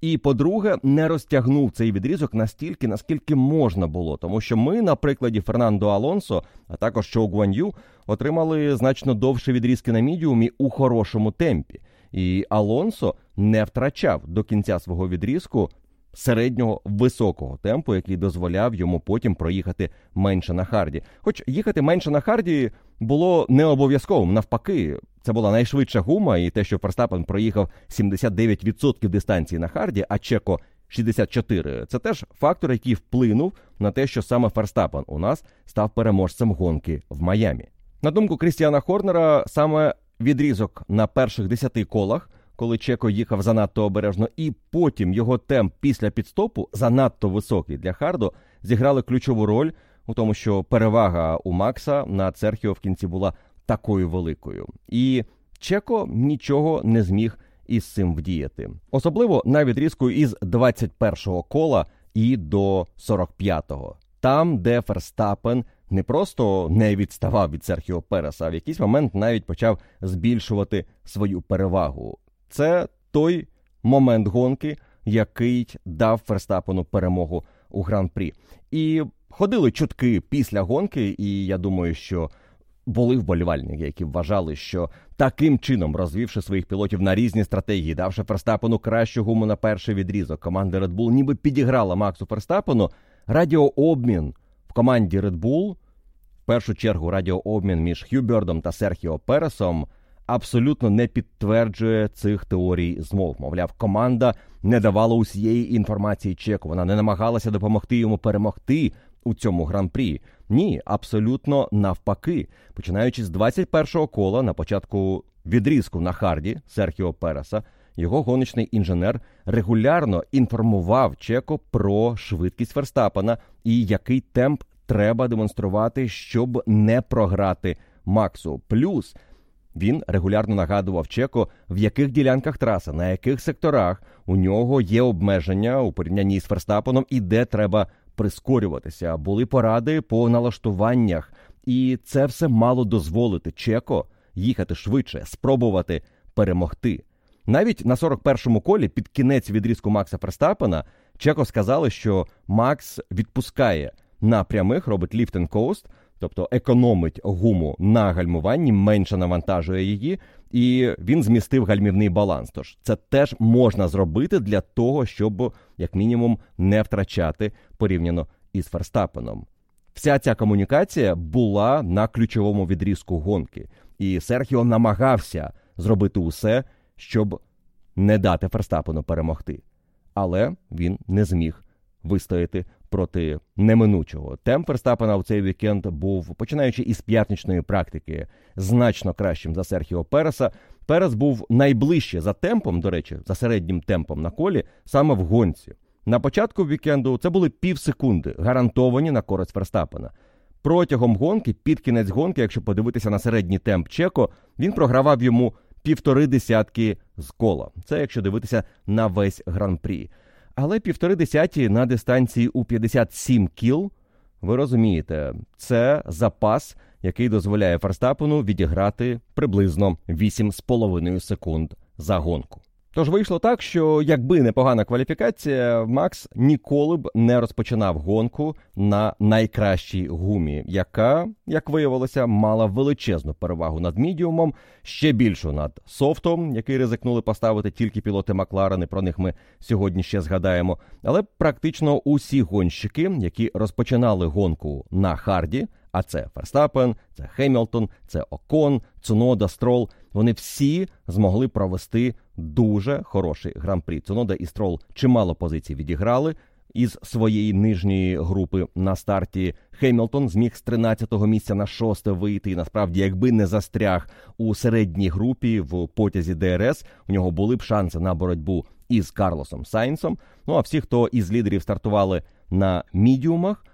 І, 0.00 0.18
по-друге, 0.18 0.76
не 0.82 1.08
розтягнув 1.08 1.70
цей 1.70 1.92
відрізок 1.92 2.34
настільки, 2.34 2.88
наскільки 2.88 3.34
можна 3.34 3.86
було, 3.86 4.16
тому 4.16 4.40
що 4.40 4.56
ми, 4.56 4.82
на 4.82 4.96
прикладі 4.96 5.40
Фернандо 5.40 5.88
Алонсо, 5.88 6.42
а 6.68 6.76
також 6.76 7.06
Чоу 7.06 7.28
Гуан'ю, 7.28 7.72
отримали 8.06 8.76
значно 8.76 9.14
довше 9.14 9.52
відрізки 9.52 9.92
на 9.92 10.00
мідіумі 10.00 10.50
у 10.58 10.70
хорошому 10.70 11.30
темпі. 11.30 11.80
І 12.12 12.46
Алонсо 12.48 13.14
не 13.36 13.64
втрачав 13.64 14.22
до 14.26 14.44
кінця 14.44 14.78
свого 14.78 15.08
відрізку 15.08 15.70
середнього 16.12 16.80
високого 16.84 17.58
темпу, 17.62 17.94
який 17.94 18.16
дозволяв 18.16 18.74
йому 18.74 19.00
потім 19.00 19.34
проїхати 19.34 19.90
менше 20.14 20.52
на 20.52 20.64
харді. 20.64 21.02
Хоч 21.18 21.42
їхати 21.46 21.82
менше 21.82 22.10
на 22.10 22.20
харді 22.20 22.70
було 23.00 23.46
не 23.48 23.64
обов'язковим. 23.64 24.34
Навпаки, 24.34 24.98
це 25.22 25.32
була 25.32 25.52
найшвидша 25.52 26.00
гума, 26.00 26.38
і 26.38 26.50
те, 26.50 26.64
що 26.64 26.78
Ферстапен 26.78 27.24
проїхав 27.24 27.68
79% 27.88 29.08
дистанції 29.08 29.58
на 29.58 29.68
харді, 29.68 30.04
а 30.08 30.18
Чеко 30.18 30.60
64. 30.88 31.86
Це 31.88 31.98
теж 31.98 32.24
фактор, 32.34 32.72
який 32.72 32.94
вплинув 32.94 33.52
на 33.78 33.90
те, 33.90 34.06
що 34.06 34.22
саме 34.22 34.48
Ферстапен 34.48 35.04
у 35.06 35.18
нас 35.18 35.44
став 35.66 35.90
переможцем 35.90 36.52
гонки 36.52 37.02
в 37.08 37.22
Майамі. 37.22 37.68
На 38.02 38.10
думку 38.10 38.36
Крістіана 38.36 38.80
Хорнера, 38.80 39.44
саме 39.46 39.94
відрізок 40.20 40.82
на 40.88 41.06
перших 41.06 41.48
10 41.48 41.84
колах 41.84 42.30
коли 42.60 42.78
Чеко 42.78 43.10
їхав 43.10 43.42
занадто 43.42 43.84
обережно, 43.84 44.28
і 44.36 44.52
потім 44.70 45.12
його 45.12 45.38
темп 45.38 45.74
після 45.80 46.10
підстопу 46.10 46.68
занадто 46.72 47.28
високий 47.28 47.78
для 47.78 47.92
Хардо, 47.92 48.32
зіграли 48.62 49.02
ключову 49.02 49.46
роль 49.46 49.70
у 50.06 50.14
тому, 50.14 50.34
що 50.34 50.64
перевага 50.64 51.36
у 51.36 51.52
Макса 51.52 52.04
на 52.06 52.32
Серхіо 52.32 52.72
в 52.72 52.80
кінці 52.80 53.06
була 53.06 53.32
такою 53.66 54.10
великою. 54.10 54.66
І 54.88 55.24
Чеко 55.58 56.08
нічого 56.10 56.80
не 56.84 57.02
зміг 57.02 57.38
із 57.66 57.84
цим 57.84 58.14
вдіяти. 58.14 58.70
Особливо 58.90 59.42
на 59.46 59.64
відрізку 59.64 60.10
із 60.10 60.34
21-го 60.34 61.42
кола 61.42 61.86
і 62.14 62.36
до 62.36 62.86
45-го. 62.98 63.96
Там, 64.20 64.58
де 64.58 64.80
Ферстапен 64.80 65.64
не 65.90 66.02
просто 66.02 66.68
не 66.70 66.96
відставав 66.96 67.50
від 67.50 67.64
Серхіо 67.64 68.02
Переса, 68.02 68.46
а 68.46 68.50
в 68.50 68.54
якийсь 68.54 68.80
момент 68.80 69.14
навіть 69.14 69.44
почав 69.44 69.78
збільшувати 70.00 70.84
свою 71.04 71.42
перевагу. 71.42 72.18
Це 72.50 72.88
той 73.10 73.48
момент 73.82 74.28
гонки, 74.28 74.76
який 75.04 75.68
дав 75.84 76.20
Ферстапену 76.26 76.84
перемогу 76.84 77.44
у 77.70 77.82
гран-прі. 77.82 78.32
І 78.70 79.02
ходили 79.28 79.70
чутки 79.70 80.20
після 80.20 80.62
гонки, 80.62 81.14
і 81.18 81.46
я 81.46 81.58
думаю, 81.58 81.94
що 81.94 82.30
були 82.86 83.16
вболівальники, 83.16 83.82
які 83.82 84.04
вважали, 84.04 84.56
що 84.56 84.90
таким 85.16 85.58
чином, 85.58 85.96
розвівши 85.96 86.42
своїх 86.42 86.66
пілотів 86.66 87.02
на 87.02 87.14
різні 87.14 87.44
стратегії, 87.44 87.94
давши 87.94 88.22
Ферстапену 88.22 88.78
кращу 88.78 89.24
гуму 89.24 89.46
на 89.46 89.56
перший 89.56 89.94
відрізок, 89.94 90.40
команда 90.40 90.80
Red 90.80 90.94
Bull 90.94 91.10
ніби 91.10 91.34
підіграла 91.34 91.94
Максу 91.94 92.26
Ферстапену. 92.26 92.90
Радіообмін 93.26 94.34
в 94.68 94.72
команді 94.72 95.20
Red 95.20 95.36
Bull, 95.36 95.72
в 95.72 96.44
першу 96.44 96.74
чергу 96.74 97.10
радіообмін 97.10 97.80
між 97.80 98.02
Х'юбердом 98.02 98.60
та 98.60 98.72
Серхіо 98.72 99.18
Пересом 99.18 99.86
абсолютно 100.34 100.90
не 100.90 101.06
підтверджує 101.06 102.08
цих 102.08 102.44
теорій 102.44 102.96
змов. 103.00 103.36
Мовляв, 103.38 103.72
команда 103.72 104.34
не 104.62 104.80
давала 104.80 105.14
усієї 105.14 105.74
інформації 105.74 106.34
чеку. 106.34 106.68
Вона 106.68 106.84
не 106.84 106.96
намагалася 106.96 107.50
допомогти 107.50 107.96
йому 107.96 108.18
перемогти 108.18 108.92
у 109.24 109.34
цьому 109.34 109.64
гран-прі. 109.64 110.20
Ні, 110.48 110.82
абсолютно 110.84 111.68
навпаки. 111.72 112.48
Починаючи 112.74 113.24
з 113.24 113.30
21-го 113.30 114.06
кола 114.06 114.42
на 114.42 114.52
початку 114.52 115.24
відрізку 115.46 116.00
на 116.00 116.12
харді 116.12 116.58
Серхіо 116.66 117.12
Переса. 117.12 117.62
Його 117.96 118.22
гоночний 118.22 118.68
інженер 118.72 119.20
регулярно 119.46 120.24
інформував 120.32 121.16
Чеко 121.16 121.58
про 121.58 122.16
швидкість 122.16 122.72
Ферстапена 122.72 123.38
і 123.64 123.84
який 123.84 124.20
темп 124.20 124.62
треба 124.86 125.28
демонструвати, 125.28 126.08
щоб 126.08 126.62
не 126.66 127.02
програти 127.02 127.76
Максу. 128.04 128.60
Плюс 128.68 129.14
він 129.76 130.02
регулярно 130.06 130.54
нагадував 130.54 131.08
Чеко, 131.08 131.48
в 131.70 131.78
яких 131.78 132.10
ділянках 132.10 132.58
траси, 132.58 132.92
на 132.92 133.08
яких 133.08 133.40
секторах 133.40 134.02
у 134.26 134.36
нього 134.36 134.80
є 134.80 135.02
обмеження 135.02 135.82
у 135.82 135.92
порівнянні 135.92 136.40
з 136.40 136.44
Ферстапеном 136.44 137.06
і 137.10 137.20
де 137.20 137.44
треба 137.44 137.86
прискорюватися. 138.14 139.16
Були 139.16 139.46
поради 139.46 140.00
по 140.00 140.28
налаштуваннях, 140.28 141.32
і 141.64 141.98
це 142.04 142.26
все 142.26 142.48
мало 142.48 142.84
дозволити 142.84 143.52
Чеко 143.52 144.06
їхати 144.34 144.74
швидше, 144.74 145.22
спробувати 145.26 146.02
перемогти. 146.34 147.04
Навіть 147.46 147.86
на 147.86 147.94
41-му 147.94 148.60
колі 148.60 148.88
під 148.88 149.08
кінець 149.08 149.50
відрізку 149.50 149.90
Макса 149.90 150.18
Ферстапена 150.18 150.84
Чеко 151.18 151.44
сказали, 151.44 151.90
що 151.90 152.26
Макс 152.48 153.00
відпускає 153.10 153.92
на 154.20 154.44
прямих, 154.44 154.86
робить 154.86 155.14
ліфт 155.14 155.36
коуст, 155.50 155.86
тобто 156.20 156.48
економить 156.50 157.20
гуму 157.24 157.76
на 157.78 158.12
гальмуванні, 158.12 158.72
менше 158.72 159.16
навантажує 159.16 159.84
її, 159.84 160.18
і 160.50 160.90
він 160.98 161.22
змістив 161.22 161.64
гальмівний 161.64 162.08
баланс. 162.08 162.50
Тож 162.50 162.78
це 162.82 162.96
теж 162.96 163.36
можна 163.38 163.88
зробити 163.88 164.40
для 164.40 164.60
того, 164.60 165.06
щоб 165.06 165.54
як 165.78 165.94
мінімум 165.94 166.38
не 166.58 166.82
втрачати 166.82 167.52
порівняно 167.76 168.26
із 168.52 168.66
Ферстапеном. 168.66 169.46
Вся 169.94 170.18
ця 170.18 170.34
комунікація 170.34 171.14
була 171.14 171.82
на 171.82 172.08
ключовому 172.08 172.66
відрізку 172.66 173.18
гонки, 173.18 173.68
і 173.98 174.20
Серхіо 174.20 174.64
намагався 174.64 175.52
зробити 175.76 176.20
усе, 176.20 176.64
щоб 176.96 177.40
не 177.96 178.18
дати 178.18 178.48
Ферстапену 178.48 179.02
перемогти. 179.02 179.62
Але 180.14 180.52
він 180.70 180.98
не 181.08 181.24
зміг 181.24 181.64
вистояти 182.02 182.64
проти 182.88 183.38
неминучого. 183.56 184.36
Темп 184.36 184.68
Верстапена 184.68 185.16
в 185.16 185.24
цей 185.24 185.42
вікенд 185.42 185.86
був, 185.86 186.34
починаючи 186.34 186.82
із 186.82 187.00
п'ятничної 187.00 187.62
практики, 187.62 188.26
значно 188.56 189.14
кращим 189.14 189.54
за 189.54 189.64
Серхіо 189.64 190.04
Переса. 190.04 190.50
Перес 190.86 191.14
був 191.14 191.46
найближче 191.50 192.20
за 192.20 192.32
темпом, 192.32 192.80
до 192.80 192.90
речі, 192.90 193.18
за 193.26 193.34
середнім 193.34 193.80
темпом 193.80 194.22
на 194.22 194.30
колі, 194.30 194.64
саме 194.84 195.14
в 195.14 195.18
гонці. 195.18 195.72
На 196.06 196.20
початку 196.20 196.66
вікенду 196.66 197.18
це 197.18 197.30
були 197.30 197.48
пів 197.48 197.78
секунди, 197.78 198.34
гарантовані 198.38 199.10
на 199.10 199.22
користь 199.22 199.54
Верстапена. 199.54 200.10
Протягом 200.62 201.16
гонки, 201.16 201.52
під 201.52 201.80
кінець 201.80 202.10
гонки, 202.10 202.40
якщо 202.40 202.62
подивитися 202.62 203.10
на 203.10 203.18
середній 203.18 203.58
темп 203.58 203.88
Чеко, 203.88 204.30
він 204.58 204.72
програвав 204.72 205.22
йому 205.22 205.54
півтори 205.82 206.26
десятки 206.26 206.96
з 207.16 207.30
кола. 207.30 207.70
Це 207.84 208.00
якщо 208.00 208.22
дивитися 208.22 208.64
на 208.86 209.06
весь 209.06 209.42
гран-прі. 209.46 210.10
Але 210.62 210.80
півтори 210.80 211.16
десяті 211.16 211.68
на 211.68 211.86
дистанції 211.86 212.48
у 212.48 212.64
57 212.64 213.48
кіл, 213.48 213.92
ви 214.40 214.56
розумієте, 214.56 215.34
це 215.56 216.02
запас, 216.06 216.76
який 217.02 217.28
дозволяє 217.28 217.78
Ферстапену 217.78 218.42
відіграти 218.42 219.20
приблизно 219.34 219.96
8,5 220.08 221.20
секунд 221.20 221.74
за 221.98 222.18
гонку. 222.18 222.60
Тож 222.94 223.08
вийшло 223.08 223.38
так, 223.38 223.62
що 223.62 224.02
якби 224.02 224.42
непогана 224.42 224.84
кваліфікація, 224.84 225.84
Макс 225.84 226.28
ніколи 226.34 226.96
б 226.96 227.10
не 227.14 227.40
розпочинав 227.40 227.98
гонку 227.98 228.56
на 228.76 229.14
найкращій 229.20 230.08
гумі, 230.08 230.64
яка, 230.66 231.28
як 231.46 231.70
виявилося, 231.70 232.26
мала 232.26 232.66
величезну 232.66 233.34
перевагу 233.34 233.80
над 233.80 233.98
мідіумом, 233.98 234.54
ще 234.82 235.12
більшу 235.12 235.52
над 235.52 235.80
софтом, 235.86 236.52
який 236.52 236.78
ризикнули 236.78 237.22
поставити 237.22 237.70
тільки 237.70 238.00
пілоти 238.00 238.34
Макларени. 238.34 238.86
Про 238.86 239.02
них 239.02 239.18
ми 239.18 239.34
сьогодні 239.58 240.02
ще 240.02 240.20
згадаємо. 240.20 240.78
Але 241.02 241.22
практично 241.22 241.98
усі 241.98 242.42
гонщики, 242.42 243.12
які 243.20 243.50
розпочинали 243.54 244.26
гонку 244.26 244.86
на 244.90 245.16
харді. 245.16 245.66
А 245.92 246.02
це 246.02 246.28
Ферстапен, 246.34 246.96
це 247.14 247.26
Хемілтон, 247.26 247.88
це 248.06 248.24
Окон, 248.30 248.82
Цунода, 249.00 249.48
Строл. 249.48 249.90
Вони 250.12 250.32
всі 250.32 250.88
змогли 251.06 251.48
провести 251.48 252.14
дуже 252.40 253.02
хороший 253.04 253.52
гран-прі. 253.56 254.00
Цунода 254.00 254.34
і 254.34 254.46
Строл 254.46 254.80
чимало 254.94 255.34
позицій 255.34 255.74
відіграли. 255.74 256.34
Із 256.74 256.98
своєї 257.02 257.52
нижньої 257.52 258.16
групи 258.16 258.66
на 258.74 258.96
старті 258.96 259.54
Хемілтон 259.70 260.28
зміг 260.28 260.56
з 260.56 260.64
13-го 260.64 261.26
місця 261.26 261.54
на 261.54 261.66
6 261.66 262.06
вийти. 262.06 262.50
І 262.50 262.56
насправді, 262.56 263.00
якби 263.00 263.32
не 263.32 263.46
застряг 263.46 264.10
у 264.38 264.54
середній 264.54 265.08
групі 265.08 265.60
в 265.60 265.88
потязі 265.88 266.34
ДРС, 266.34 266.84
у 267.08 267.12
нього 267.12 267.30
були 267.30 267.56
б 267.56 267.62
шанси 267.62 268.00
на 268.00 268.14
боротьбу 268.14 268.66
із 268.88 269.10
Карлосом 269.10 269.64
Сайнсом. 269.64 270.18
Ну 270.46 270.54
а 270.54 270.60
всі, 270.60 270.80
хто 270.80 271.06
із 271.06 271.32
лідерів 271.32 271.62
стартували 271.62 272.22
на 272.50 272.84
мідіумах, 272.92 273.66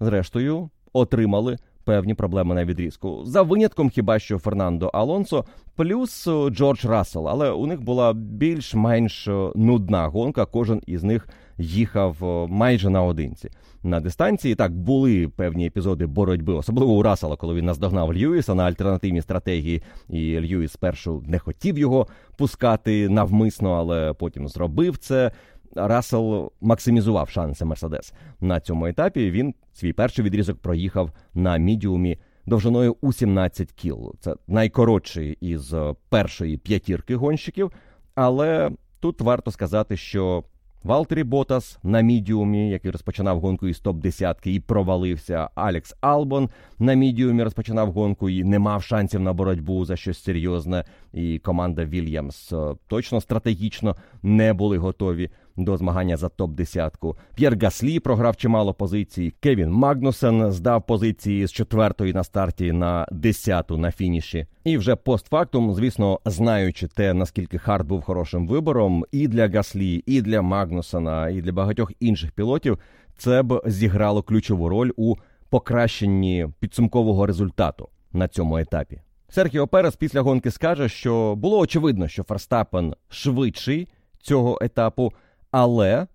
зрештою 0.00 0.70
отримали 0.92 1.56
певні 1.84 2.14
проблеми 2.14 2.54
на 2.54 2.64
відрізку. 2.64 3.24
За 3.24 3.42
винятком 3.42 3.90
хіба 3.90 4.18
що 4.18 4.38
Фернандо 4.38 4.86
Алонсо, 4.86 5.44
плюс 5.76 6.26
е, 6.26 6.50
Джордж 6.50 6.84
Рассел. 6.84 7.28
Але 7.28 7.50
у 7.50 7.66
них 7.66 7.82
була 7.82 8.12
більш-менш 8.12 9.28
е, 9.28 9.50
нудна 9.54 10.06
гонка. 10.06 10.46
Кожен 10.46 10.82
із 10.86 11.02
них 11.02 11.28
їхав 11.58 12.16
е, 12.22 12.46
майже 12.52 12.90
наодинці. 12.90 13.50
На 13.82 14.00
дистанції 14.00 14.54
так 14.54 14.72
були 14.72 15.28
певні 15.28 15.66
епізоди 15.66 16.06
боротьби, 16.06 16.52
особливо 16.52 16.92
у 16.92 17.02
Рассела, 17.02 17.36
коли 17.36 17.54
він 17.54 17.64
наздогнав 17.64 18.14
Льюіса 18.14 18.54
на 18.54 18.64
альтернативній 18.64 19.22
стратегії, 19.22 19.82
і 20.08 20.40
Льюіс 20.40 20.72
спершу 20.72 21.22
не 21.26 21.38
хотів 21.38 21.78
його 21.78 22.06
пускати 22.36 23.08
навмисно, 23.08 23.72
але 23.72 24.12
потім 24.12 24.48
зробив 24.48 24.98
це. 24.98 25.32
Рассел 25.74 26.52
максимізував 26.60 27.28
шанси 27.28 27.64
Мерседес 27.64 28.12
на 28.40 28.60
цьому 28.60 28.86
етапі. 28.86 29.30
Він 29.30 29.54
свій 29.72 29.92
перший 29.92 30.24
відрізок 30.24 30.58
проїхав 30.58 31.10
на 31.34 31.56
мідіумі 31.56 32.18
довжиною 32.46 32.96
у 33.00 33.12
17 33.12 33.72
кіл. 33.72 34.14
Це 34.20 34.34
найкоротший 34.48 35.38
із 35.40 35.74
першої 36.08 36.56
п'ятірки 36.56 37.16
гонщиків. 37.16 37.72
Але 38.14 38.70
тут 39.00 39.20
варто 39.20 39.50
сказати, 39.50 39.96
що 39.96 40.44
Валтері 40.84 41.24
Ботас 41.24 41.78
на 41.82 42.00
мідіумі, 42.00 42.70
який 42.70 42.90
розпочинав 42.90 43.40
гонку 43.40 43.68
із 43.68 43.78
топ 43.78 43.96
10 43.96 44.38
і 44.44 44.60
провалився. 44.60 45.48
Алекс 45.54 45.94
Албон 46.00 46.50
на 46.78 46.94
мідіумі 46.94 47.42
розпочинав 47.42 47.92
гонку 47.92 48.30
і 48.30 48.44
не 48.44 48.58
мав 48.58 48.82
шансів 48.82 49.20
на 49.20 49.32
боротьбу 49.32 49.84
за 49.84 49.96
щось 49.96 50.22
серйозне. 50.22 50.84
І 51.12 51.38
команда 51.38 51.84
Вільямс 51.84 52.52
е, 52.52 52.74
точно 52.88 53.20
стратегічно 53.20 53.96
не 54.22 54.52
були 54.52 54.78
готові 54.78 55.30
до 55.56 55.76
змагання 55.76 56.16
за 56.16 56.28
топ 56.28 56.50
10 56.50 56.98
П'єр 57.34 57.58
Гаслі 57.62 58.00
програв 58.00 58.36
чимало 58.36 58.74
позицій. 58.74 59.34
Кевін 59.40 59.70
Магнусен 59.70 60.52
здав 60.52 60.86
позиції 60.86 61.46
з 61.46 61.52
четвертої 61.52 62.12
на 62.12 62.24
старті 62.24 62.72
на 62.72 63.06
десяту 63.12 63.78
на 63.78 63.92
фініші. 63.92 64.46
І 64.64 64.78
вже 64.78 64.96
постфактум, 64.96 65.74
звісно, 65.74 66.20
знаючи 66.24 66.86
те, 66.86 67.14
наскільки 67.14 67.58
Харт 67.58 67.86
був 67.86 68.02
хорошим 68.02 68.48
вибором, 68.48 69.04
і 69.12 69.28
для 69.28 69.48
Гаслі, 69.48 70.02
і 70.06 70.22
для 70.22 70.42
Магнусена, 70.42 71.28
і 71.28 71.40
для 71.40 71.52
багатьох 71.52 71.92
інших 72.00 72.32
пілотів, 72.32 72.78
це 73.16 73.42
б 73.42 73.62
зіграло 73.66 74.22
ключову 74.22 74.68
роль 74.68 74.90
у 74.96 75.14
покращенні 75.50 76.48
підсумкового 76.60 77.26
результату 77.26 77.88
на 78.12 78.28
цьому 78.28 78.58
етапі. 78.58 79.00
Серхіо 79.28 79.66
Перес 79.66 79.96
після 79.96 80.20
гонки 80.20 80.50
скаже, 80.50 80.88
що 80.88 81.34
було 81.34 81.58
очевидно, 81.58 82.08
що 82.08 82.22
Ферстапен 82.22 82.94
швидший 83.08 83.88
цього 84.22 84.58
етапу, 84.62 85.12
але 85.56 86.06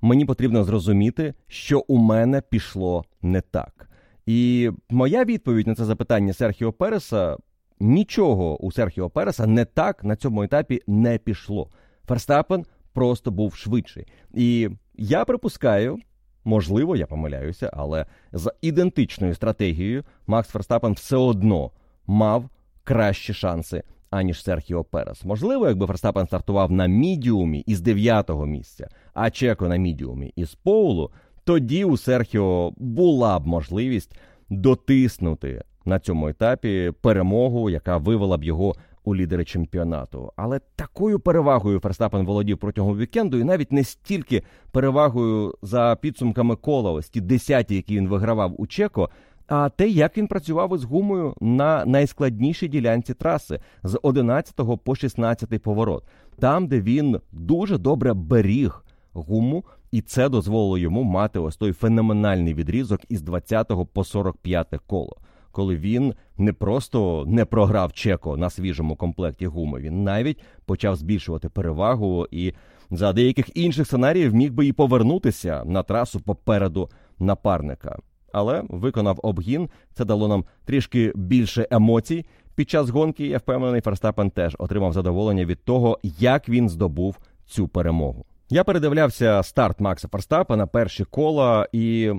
мені 0.00 0.24
потрібно 0.24 0.64
зрозуміти, 0.64 1.34
що 1.48 1.84
у 1.88 1.98
мене 1.98 2.40
пішло 2.40 3.04
не 3.22 3.40
так. 3.40 3.90
І 4.26 4.70
моя 4.90 5.24
відповідь 5.24 5.66
на 5.66 5.74
це 5.74 5.84
запитання 5.84 6.32
Серхіо 6.32 6.72
Переса 6.72 7.36
нічого 7.80 8.56
у 8.56 8.72
Серхіо 8.72 9.10
Переса 9.10 9.46
не 9.46 9.64
так 9.64 10.04
на 10.04 10.16
цьому 10.16 10.42
етапі 10.42 10.82
не 10.86 11.18
пішло. 11.18 11.70
Ферстапен 12.08 12.66
просто 12.92 13.30
був 13.30 13.54
швидший. 13.54 14.06
І 14.34 14.68
я 14.94 15.24
припускаю, 15.24 15.98
можливо, 16.44 16.96
я 16.96 17.06
помиляюся, 17.06 17.70
але 17.72 18.06
за 18.32 18.52
ідентичною 18.62 19.34
стратегією 19.34 20.04
Макс 20.26 20.48
Ферстапен 20.48 20.92
все 20.92 21.16
одно 21.16 21.70
мав 22.06 22.48
кращі 22.84 23.34
шанси 23.34 23.82
аніж 24.10 24.42
Серхіо 24.42 24.84
Перес. 24.84 25.24
Можливо, 25.24 25.68
якби 25.68 25.86
Ферстапен 25.86 26.26
стартував 26.26 26.72
на 26.72 26.86
мідіумі 26.86 27.60
із 27.60 27.80
дев'ятого 27.80 28.46
місця, 28.46 28.88
а 29.14 29.30
Чеко 29.30 29.68
на 29.68 29.76
мідіумі 29.76 30.32
із 30.36 30.54
Поулу, 30.54 31.10
тоді 31.44 31.84
у 31.84 31.96
Серхіо 31.96 32.72
була 32.76 33.38
б 33.38 33.46
можливість 33.46 34.18
дотиснути 34.50 35.62
на 35.84 35.98
цьому 35.98 36.28
етапі 36.28 36.92
перемогу, 37.00 37.70
яка 37.70 37.96
вивела 37.96 38.36
б 38.36 38.44
його 38.44 38.74
у 39.04 39.16
лідери 39.16 39.44
чемпіонату. 39.44 40.32
Але 40.36 40.60
такою 40.76 41.20
перевагою 41.20 41.80
Ферстапен 41.80 42.26
володів 42.26 42.58
протягом 42.58 42.98
вікенду, 42.98 43.38
і 43.38 43.44
навіть 43.44 43.72
не 43.72 43.84
стільки 43.84 44.42
перевагою 44.72 45.54
за 45.62 45.96
підсумками 46.00 46.56
кола, 46.56 46.92
ось 46.92 47.08
ті 47.08 47.20
десяті, 47.20 47.74
які 47.74 47.96
він 47.96 48.08
вигравав 48.08 48.60
у 48.60 48.66
Чеко 48.66 49.10
а 49.48 49.68
те, 49.68 49.88
як 49.88 50.18
він 50.18 50.26
працював 50.26 50.74
із 50.74 50.84
гумою 50.84 51.34
на 51.40 51.84
найскладнішій 51.84 52.68
ділянці 52.68 53.14
траси 53.14 53.60
з 53.82 53.98
11 54.02 54.54
по 54.84 54.94
16 54.94 55.62
поворот, 55.62 56.04
там, 56.38 56.66
де 56.66 56.80
він 56.80 57.20
дуже 57.32 57.78
добре 57.78 58.14
беріг 58.14 58.84
гуму, 59.12 59.64
і 59.92 60.00
це 60.00 60.28
дозволило 60.28 60.78
йому 60.78 61.02
мати 61.02 61.38
ось 61.38 61.56
той 61.56 61.72
феноменальний 61.72 62.54
відрізок 62.54 63.00
із 63.08 63.22
20 63.22 63.72
по 63.92 64.04
45 64.04 64.66
коло. 64.86 65.16
Коли 65.52 65.76
він 65.76 66.14
не 66.38 66.52
просто 66.52 67.24
не 67.26 67.44
програв 67.44 67.92
Чеко 67.92 68.36
на 68.36 68.50
свіжому 68.50 68.96
комплекті 68.96 69.46
гуми, 69.46 69.80
він 69.80 70.04
навіть 70.04 70.42
почав 70.66 70.96
збільшувати 70.96 71.48
перевагу 71.48 72.26
і 72.30 72.52
за 72.90 73.12
деяких 73.12 73.56
інших 73.56 73.86
сценаріїв 73.86 74.34
міг 74.34 74.52
би 74.52 74.66
і 74.66 74.72
повернутися 74.72 75.64
на 75.64 75.82
трасу 75.82 76.20
попереду 76.20 76.90
напарника 77.18 77.98
але 78.38 78.62
виконав 78.68 79.20
обгін. 79.22 79.68
Це 79.94 80.04
дало 80.04 80.28
нам 80.28 80.44
трішки 80.64 81.12
більше 81.14 81.68
емоцій. 81.70 82.26
Під 82.54 82.70
час 82.70 82.90
гонки 82.90 83.26
я 83.26 83.38
впевнений, 83.38 83.80
Ферстапен 83.80 84.30
теж 84.30 84.56
отримав 84.58 84.92
задоволення 84.92 85.44
від 85.44 85.64
того, 85.64 85.98
як 86.02 86.48
він 86.48 86.68
здобув 86.68 87.18
цю 87.46 87.68
перемогу. 87.68 88.24
Я 88.50 88.64
передивлявся 88.64 89.42
старт 89.42 89.80
Макса 89.80 90.08
Ферстапена, 90.08 90.66
перші 90.66 91.04
кола, 91.04 91.68
і 91.72 92.12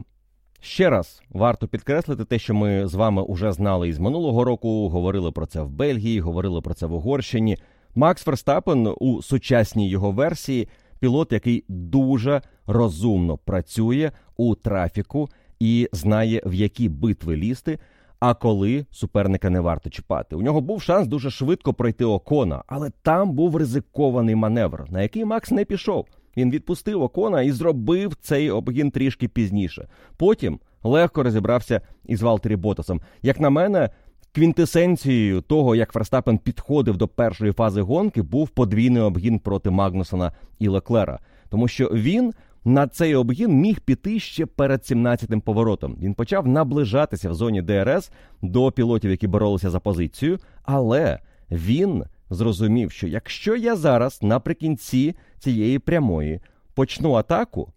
ще 0.59 0.89
раз 0.89 1.21
варто 1.29 1.67
підкреслити 1.67 2.25
те, 2.25 2.39
що 2.39 2.53
ми 2.53 2.87
з 2.87 2.93
вами 2.93 3.25
вже 3.29 3.51
знали 3.51 3.89
із 3.89 3.99
минулого 3.99 4.43
року. 4.43 4.89
Говорили 4.89 5.31
про 5.31 5.45
це 5.45 5.61
в 5.61 5.69
Бельгії, 5.69 6.19
говорили 6.19 6.61
про 6.61 6.73
це 6.73 6.85
в 6.85 6.93
Угорщині. 6.93 7.57
Макс 7.95 8.23
Ферстапен 8.23 8.93
у 8.99 9.21
сучасній 9.21 9.89
його 9.89 10.11
версії 10.11 10.67
пілот, 10.99 11.31
який 11.31 11.65
дуже 11.67 12.41
розумно 12.67 13.37
працює 13.37 14.11
у 14.37 14.55
трафіку 14.55 15.29
і 15.59 15.89
знає, 15.91 16.41
в 16.45 16.53
які 16.53 16.89
битви 16.89 17.35
лізти, 17.35 17.79
а 18.19 18.33
коли 18.33 18.85
суперника 18.91 19.49
не 19.49 19.59
варто 19.59 19.89
чіпати. 19.89 20.35
У 20.35 20.41
нього 20.41 20.61
був 20.61 20.81
шанс 20.81 21.07
дуже 21.07 21.31
швидко 21.31 21.73
пройти 21.73 22.05
окона, 22.05 22.63
але 22.67 22.91
там 23.01 23.31
був 23.31 23.55
ризикований 23.55 24.35
маневр, 24.35 24.85
на 24.89 25.01
який 25.01 25.25
Макс 25.25 25.51
не 25.51 25.65
пішов. 25.65 26.05
Він 26.37 26.51
відпустив 26.51 27.01
окона 27.01 27.41
і 27.41 27.51
зробив 27.51 28.15
цей 28.21 28.51
обгін 28.51 28.91
трішки 28.91 29.27
пізніше. 29.27 29.87
Потім 30.17 30.59
легко 30.83 31.23
розібрався 31.23 31.81
із 32.05 32.21
Валтері 32.21 32.55
Ботасом. 32.55 33.01
Як 33.21 33.39
на 33.39 33.49
мене, 33.49 33.89
квінтесенцією 34.31 35.41
того, 35.41 35.75
як 35.75 35.91
Ферстапен 35.91 36.37
підходив 36.37 36.97
до 36.97 37.07
першої 37.07 37.51
фази 37.51 37.81
гонки, 37.81 38.21
був 38.21 38.49
подвійний 38.49 39.01
обгін 39.01 39.39
проти 39.39 39.69
Магнусона 39.69 40.31
і 40.59 40.67
Леклера, 40.67 41.19
тому 41.49 41.67
що 41.67 41.85
він 41.85 42.33
на 42.65 42.87
цей 42.87 43.15
обгін 43.15 43.51
міг 43.51 43.79
піти 43.79 44.19
ще 44.19 44.45
перед 44.45 44.81
17-тим 44.81 45.41
поворотом. 45.41 45.97
Він 46.01 46.13
почав 46.13 46.47
наближатися 46.47 47.29
в 47.29 47.33
зоні 47.33 47.61
ДРС 47.61 48.11
до 48.41 48.71
пілотів, 48.71 49.11
які 49.11 49.27
боролися 49.27 49.69
за 49.69 49.79
позицію, 49.79 50.39
але 50.63 51.19
він 51.51 52.03
зрозумів, 52.29 52.91
що 52.91 53.07
якщо 53.07 53.55
я 53.55 53.75
зараз 53.75 54.19
наприкінці 54.21 55.15
цієї 55.39 55.79
прямої 55.79 56.39
почну 56.73 57.13
атаку. 57.13 57.73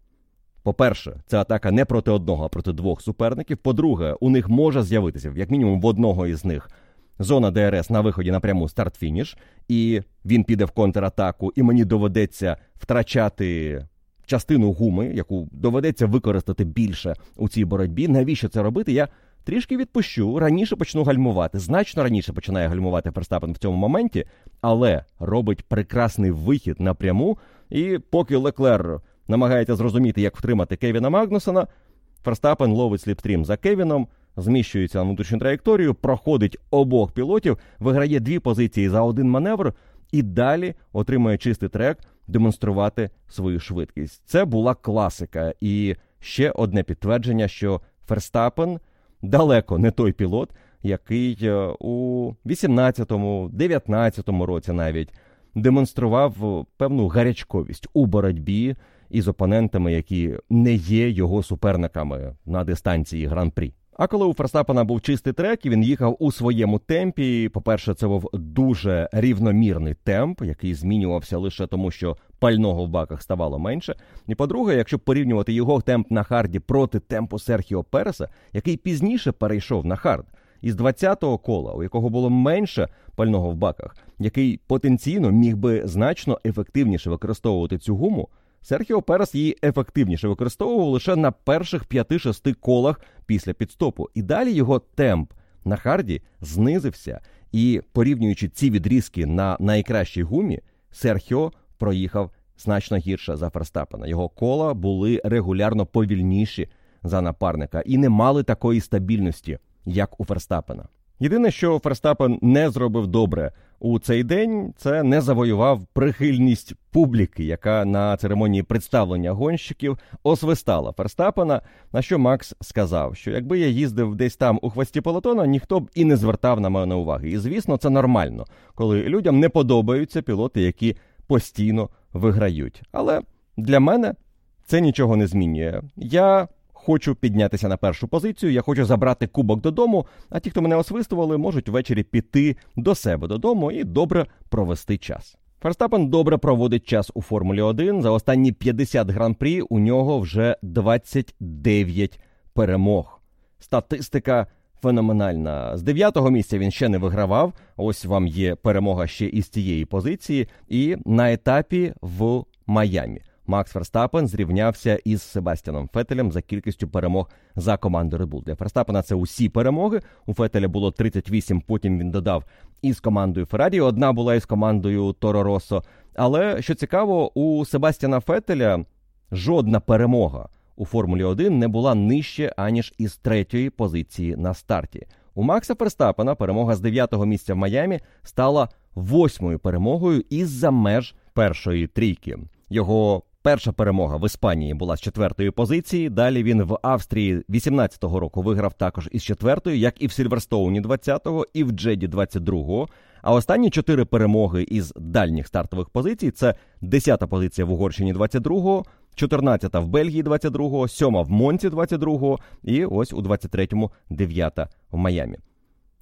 По-перше, 0.63 1.21
це 1.27 1.39
атака 1.39 1.71
не 1.71 1.85
проти 1.85 2.11
одного, 2.11 2.45
а 2.45 2.49
проти 2.49 2.73
двох 2.73 3.03
суперників. 3.03 3.59
По-друге, 3.59 4.17
у 4.21 4.31
них 4.31 4.49
може 4.49 4.83
з'явитися, 4.83 5.33
як 5.37 5.51
мінімум, 5.51 5.81
в 5.81 5.87
одного 5.87 6.27
із 6.27 6.45
них 6.45 6.71
зона 7.19 7.51
ДРС 7.51 7.91
на 7.91 8.01
виході 8.01 8.31
на 8.31 8.41
пряму 8.41 8.69
старт-фініш, 8.69 9.37
і 9.69 10.03
він 10.25 10.45
піде 10.45 10.65
в 10.65 10.71
контратаку, 10.71 11.53
і 11.57 11.63
мені 11.63 11.85
доведеться 11.85 12.57
втрачати 12.75 13.87
частину 14.27 14.73
гуми, 14.73 15.07
яку 15.07 15.49
доведеться 15.53 16.07
використати 16.07 16.65
більше 16.65 17.15
у 17.37 17.49
цій 17.49 17.65
боротьбі. 17.65 18.09
Навіщо 18.09 18.49
це 18.49 18.63
робити? 18.63 18.93
Я 18.93 19.09
трішки 19.45 19.77
відпущу, 19.77 20.39
раніше 20.39 20.77
почну 20.77 21.05
гальмувати. 21.05 21.59
Значно 21.59 22.03
раніше 22.03 22.33
починає 22.33 22.69
гальмувати 22.69 23.11
Ферстапен 23.11 23.53
в 23.53 23.59
цьому 23.59 23.77
моменті, 23.77 24.25
але 24.61 25.05
робить 25.19 25.63
прекрасний 25.63 26.31
вихід 26.31 26.81
напряму. 26.81 27.39
І 27.71 27.99
поки 28.11 28.37
Леклер 28.37 29.01
намагається 29.29 29.77
зрозуміти, 29.77 30.21
як 30.21 30.37
втримати 30.37 30.77
Кевіна 30.77 31.11
Магнусона, 31.11 31.67
Ферстапен 32.25 32.71
ловить 32.71 33.01
сліпстрім 33.01 33.45
за 33.45 33.57
Кевіном. 33.57 34.09
Зміщується 34.37 34.99
на 34.99 35.05
внутрішню 35.05 35.39
траєкторію, 35.39 35.95
проходить 35.95 36.59
обох 36.71 37.13
пілотів, 37.13 37.59
виграє 37.79 38.21
дві 38.21 38.39
позиції 38.39 38.89
за 38.89 39.03
один 39.03 39.31
маневр 39.31 39.75
і 40.13 40.23
далі 40.23 40.75
отримує 40.93 41.39
чистий 41.39 41.69
трек 41.69 41.99
демонструвати 42.27 43.11
свою 43.29 43.61
швидкість. 43.61 44.23
Це 44.27 44.45
була 44.45 44.75
класика, 44.75 45.55
і 45.61 45.97
ще 46.21 46.51
одне 46.51 46.83
підтвердження, 46.83 47.49
що 47.49 47.81
Ферстапен 48.07 48.79
далеко 49.23 49.79
не 49.79 49.91
той 49.91 50.13
пілот, 50.13 50.51
який 50.83 51.39
е, 51.43 51.75
у 51.81 52.33
18-му, 52.47 53.51
19-му 53.55 54.47
році 54.47 54.73
навіть 54.73 55.15
демонстрував 55.55 56.67
певну 56.77 57.09
гарячковість 57.09 57.89
у 57.93 58.07
боротьбі 58.07 58.77
із 59.11 59.29
опонентами, 59.29 59.93
які 59.93 60.35
не 60.51 60.75
є 60.75 61.11
його 61.11 61.43
суперниками 61.43 62.37
на 62.47 62.65
дистанції 62.65 63.27
гран-прі. 63.27 63.75
А 63.97 64.07
коли 64.07 64.27
у 64.27 64.35
Ферстапена 64.35 64.85
був 64.85 65.01
чистий 65.01 65.33
трек, 65.33 65.67
і 65.67 65.71
він 65.71 65.83
їхав 65.83 66.17
у 66.19 66.33
своєму 66.33 66.79
темпі. 66.79 67.49
По-перше, 67.49 67.95
це 67.95 68.07
був 68.07 68.31
дуже 68.33 69.09
рівномірний 69.13 69.95
темп, 69.95 70.43
який 70.43 70.75
змінювався 70.75 71.39
лише 71.39 71.67
тому, 71.67 71.91
що 71.91 72.17
пального 72.39 72.85
в 72.85 72.89
баках 72.89 73.23
ставало 73.23 73.59
менше. 73.59 73.95
І 74.27 74.35
по-друге, 74.35 74.77
якщо 74.77 74.99
порівнювати 74.99 75.53
його 75.53 75.81
темп 75.81 76.11
на 76.11 76.23
харді 76.23 76.59
проти 76.59 77.01
темпу 77.01 77.39
Серхіо 77.39 77.85
Переса, 77.85 78.29
який 78.53 78.77
пізніше 78.77 79.33
перейшов 79.33 79.87
на 79.87 79.97
хард. 79.97 80.27
Із 80.61 80.77
20-го 80.77 81.39
кола, 81.39 81.73
у 81.73 81.83
якого 81.83 82.09
було 82.09 82.31
менше 82.31 82.89
пального 83.17 83.51
в 83.51 83.57
баках, 83.57 83.97
який 84.19 84.61
потенційно 84.67 85.31
міг 85.31 85.57
би 85.57 85.83
значно 85.85 86.41
ефективніше 86.45 87.11
використовувати 87.11 87.79
цю 87.79 87.97
гуму, 87.97 88.29
Серхіо 88.63 89.03
Перес 89.03 89.35
її 89.35 89.57
ефективніше 89.63 90.29
використовував 90.29 90.89
лише 90.89 91.17
на 91.17 91.31
перших 91.31 91.87
5-6 91.87 92.55
колах 92.55 93.01
після 93.27 93.53
піт-стопу. 93.53 94.09
І 94.15 94.23
далі 94.23 94.53
його 94.53 94.79
темп 94.79 95.33
на 95.65 95.77
харді 95.77 96.23
знизився. 96.41 97.21
І 97.53 97.81
порівнюючи 97.93 98.49
ці 98.49 98.71
відрізки 98.71 99.27
на 99.27 99.57
найкращій 99.61 100.23
гумі, 100.23 100.61
Серхіо 100.91 101.53
проїхав 101.79 102.31
значно 102.59 102.97
гірше 102.97 103.37
за 103.37 103.51
Ферстапена. 103.51 104.07
Його 104.07 104.29
кола 104.29 104.75
були 104.75 105.21
регулярно 105.25 105.87
повільніші 105.87 106.69
за 107.03 107.21
напарника 107.21 107.81
і 107.81 107.99
не 107.99 108.09
мали 108.09 108.43
такої 108.43 108.81
стабільності, 108.81 109.59
як 109.85 110.21
у 110.21 110.25
Ферстапена. 110.25 110.89
Єдине, 111.21 111.51
що 111.51 111.79
Ферстапен 111.79 112.39
не 112.43 112.71
зробив 112.71 113.07
добре 113.07 113.53
у 113.83 113.99
цей 113.99 114.25
день, 114.25 114.75
це 114.77 115.03
не 115.03 115.21
завоював 115.21 115.87
прихильність 115.93 116.75
публіки, 116.91 117.45
яка 117.45 117.85
на 117.85 118.17
церемонії 118.17 118.63
представлення 118.63 119.33
гонщиків 119.33 119.99
освистала 120.23 120.93
Ферстапена. 120.93 121.63
На 121.93 122.03
що 122.03 122.19
Макс 122.19 122.55
сказав, 122.61 123.17
що 123.17 123.31
якби 123.31 123.59
я 123.59 123.67
їздив 123.67 124.15
десь 124.15 124.37
там 124.37 124.59
у 124.63 124.71
хвості 124.71 125.01
полотона, 125.01 125.47
ніхто 125.47 125.81
б 125.81 125.91
і 125.95 126.05
не 126.05 126.17
звертав 126.17 126.61
на 126.61 126.69
мене 126.69 126.95
уваги. 126.95 127.31
І 127.31 127.39
звісно, 127.39 127.77
це 127.77 127.91
нормально, 127.91 128.45
коли 128.75 129.03
людям 129.03 129.41
не 129.41 129.49
подобаються 129.49 130.23
пілоти, 130.23 130.63
які 130.63 130.97
постійно 131.27 131.89
виграють. 132.13 132.83
Але 132.93 133.21
для 133.57 133.81
мене 133.81 134.15
це 134.65 134.81
нічого 134.81 135.17
не 135.17 135.27
змінює. 135.27 135.83
Я 135.97 136.49
хочу 136.85 137.15
піднятися 137.15 137.69
на 137.69 137.77
першу 137.77 138.09
позицію, 138.09 138.53
я 138.53 138.61
хочу 138.61 138.85
забрати 138.85 139.27
кубок 139.27 139.61
додому. 139.61 140.07
А 140.31 140.41
ті, 140.41 140.51
хто 140.51 140.63
мене 140.63 140.77
освистували, 140.77 141.39
можуть 141.39 141.69
ввечері 141.69 142.03
піти 142.03 142.57
до 142.77 142.95
себе 142.95 143.29
додому 143.29 143.73
і 143.73 143.85
добре 143.85 144.27
провести 144.49 144.99
час. 144.99 145.37
Ферстапен 145.63 146.09
добре 146.09 146.39
проводить 146.39 146.85
час 146.85 147.11
у 147.15 147.23
Формулі 147.23 147.61
1. 147.61 148.03
За 148.03 148.11
останні 148.11 148.53
50 148.53 149.11
гран-прі 149.11 149.61
у 149.61 149.79
нього 149.79 150.19
вже 150.19 150.57
29 150.63 152.21
перемог. 152.55 153.21
Статистика 153.59 154.47
феноменальна. 154.83 155.77
З 155.77 155.83
дев'ятого 155.83 156.31
місця 156.31 156.59
він 156.59 156.71
ще 156.71 156.89
не 156.89 156.99
вигравав. 156.99 157.53
Ось 157.77 158.05
вам 158.05 158.27
є 158.27 158.55
перемога 158.55 159.07
ще 159.07 159.27
із 159.27 159.49
цієї 159.49 159.85
позиції, 159.85 160.49
і 160.69 160.97
на 161.05 161.33
етапі 161.33 161.93
в 162.01 162.45
Майамі. 162.67 163.21
Макс 163.53 163.73
Ферстапен 163.73 164.27
зрівнявся 164.27 164.99
із 165.05 165.23
Себастьяном 165.23 165.89
Фетелем 165.93 166.33
за 166.33 166.43
кількістю 166.43 166.89
перемог 166.89 167.31
за 167.57 167.77
команду 167.77 168.17
Red 168.17 168.27
Bull. 168.27 168.45
Для 168.45 168.55
Ферстапена 168.55 169.03
це 169.03 169.15
усі 169.15 169.49
перемоги. 169.49 170.01
У 170.27 170.35
Фетеля 170.35 170.69
було 170.69 170.91
38, 170.91 171.61
Потім 171.61 171.99
він 171.99 172.11
додав 172.11 172.45
із 172.83 173.01
командою 173.01 173.47
Феррарі. 173.47 173.81
Одна 173.81 174.13
була 174.13 174.35
із 174.35 174.47
командою 174.47 175.13
Торо 175.13 175.43
Росо. 175.43 175.83
Але 176.15 176.63
що 176.63 176.75
цікаво, 176.75 177.39
у 177.39 177.65
Себастьяна 177.65 178.21
Фетеля 178.21 178.85
жодна 179.33 179.81
перемога 179.81 180.49
у 180.77 180.85
Формулі 180.85 181.25
1 181.25 181.59
не 181.59 181.69
була 181.69 181.95
нижче 181.95 182.55
аніж 182.57 182.95
із 182.99 183.17
третьої 183.17 183.71
позиції 183.71 184.37
на 184.37 184.55
старті. 184.55 185.07
У 185.35 185.43
Макса 185.43 185.75
Ферстапена 185.75 186.35
перемога 186.35 186.75
з 186.75 186.81
дев'ятого 186.81 187.27
місця 187.27 187.55
в 187.55 187.57
Майамі 187.57 188.01
стала 188.23 188.69
восьмою 188.95 189.59
перемогою 189.59 190.25
із-за 190.31 190.71
меж 190.71 191.15
першої 191.33 191.87
трійки. 191.87 192.39
Його 192.71 193.23
Перша 193.43 193.73
перемога 193.73 194.17
в 194.17 194.27
Іспанії 194.27 194.75
була 194.75 194.97
з 194.97 195.01
четвертої 195.01 195.51
позиції. 195.51 196.11
Далі 196.11 196.43
він 196.43 196.63
в 196.63 196.79
Австрії 196.83 197.43
18-го 197.49 198.21
року 198.21 198.43
виграв 198.43 198.75
також 198.75 199.09
із 199.13 199.23
четвертої, 199.23 199.81
як 199.81 200.03
і 200.03 200.07
в 200.07 200.13
Сільверстоуні 200.13 200.81
20-го, 200.81 201.47
і 201.55 201.65
в 201.65 201.71
Джеді 201.71 202.09
22-го. 202.09 202.89
А 203.23 203.33
останні 203.33 203.71
чотири 203.71 204.05
перемоги 204.05 204.63
із 204.63 204.93
дальніх 204.97 205.47
стартових 205.47 205.89
позицій 205.89 206.31
це 206.31 206.55
10-та 206.83 207.27
позиція 207.27 207.65
в 207.65 207.73
Угорщині 207.73 208.15
22-го, 208.15 208.85
14-та 209.17 209.81
в 209.81 209.89
Бельгії 209.89 210.23
22-го, 210.23 210.83
7-та 210.83 211.23
в 211.23 211.31
Монці 211.31 211.69
22-го 211.69 212.39
і 212.63 212.85
ось 212.85 213.13
у 213.13 213.23
23-му 213.23 213.91
9-та 214.11 214.69
в 214.91 214.97
Майамі. 214.97 215.39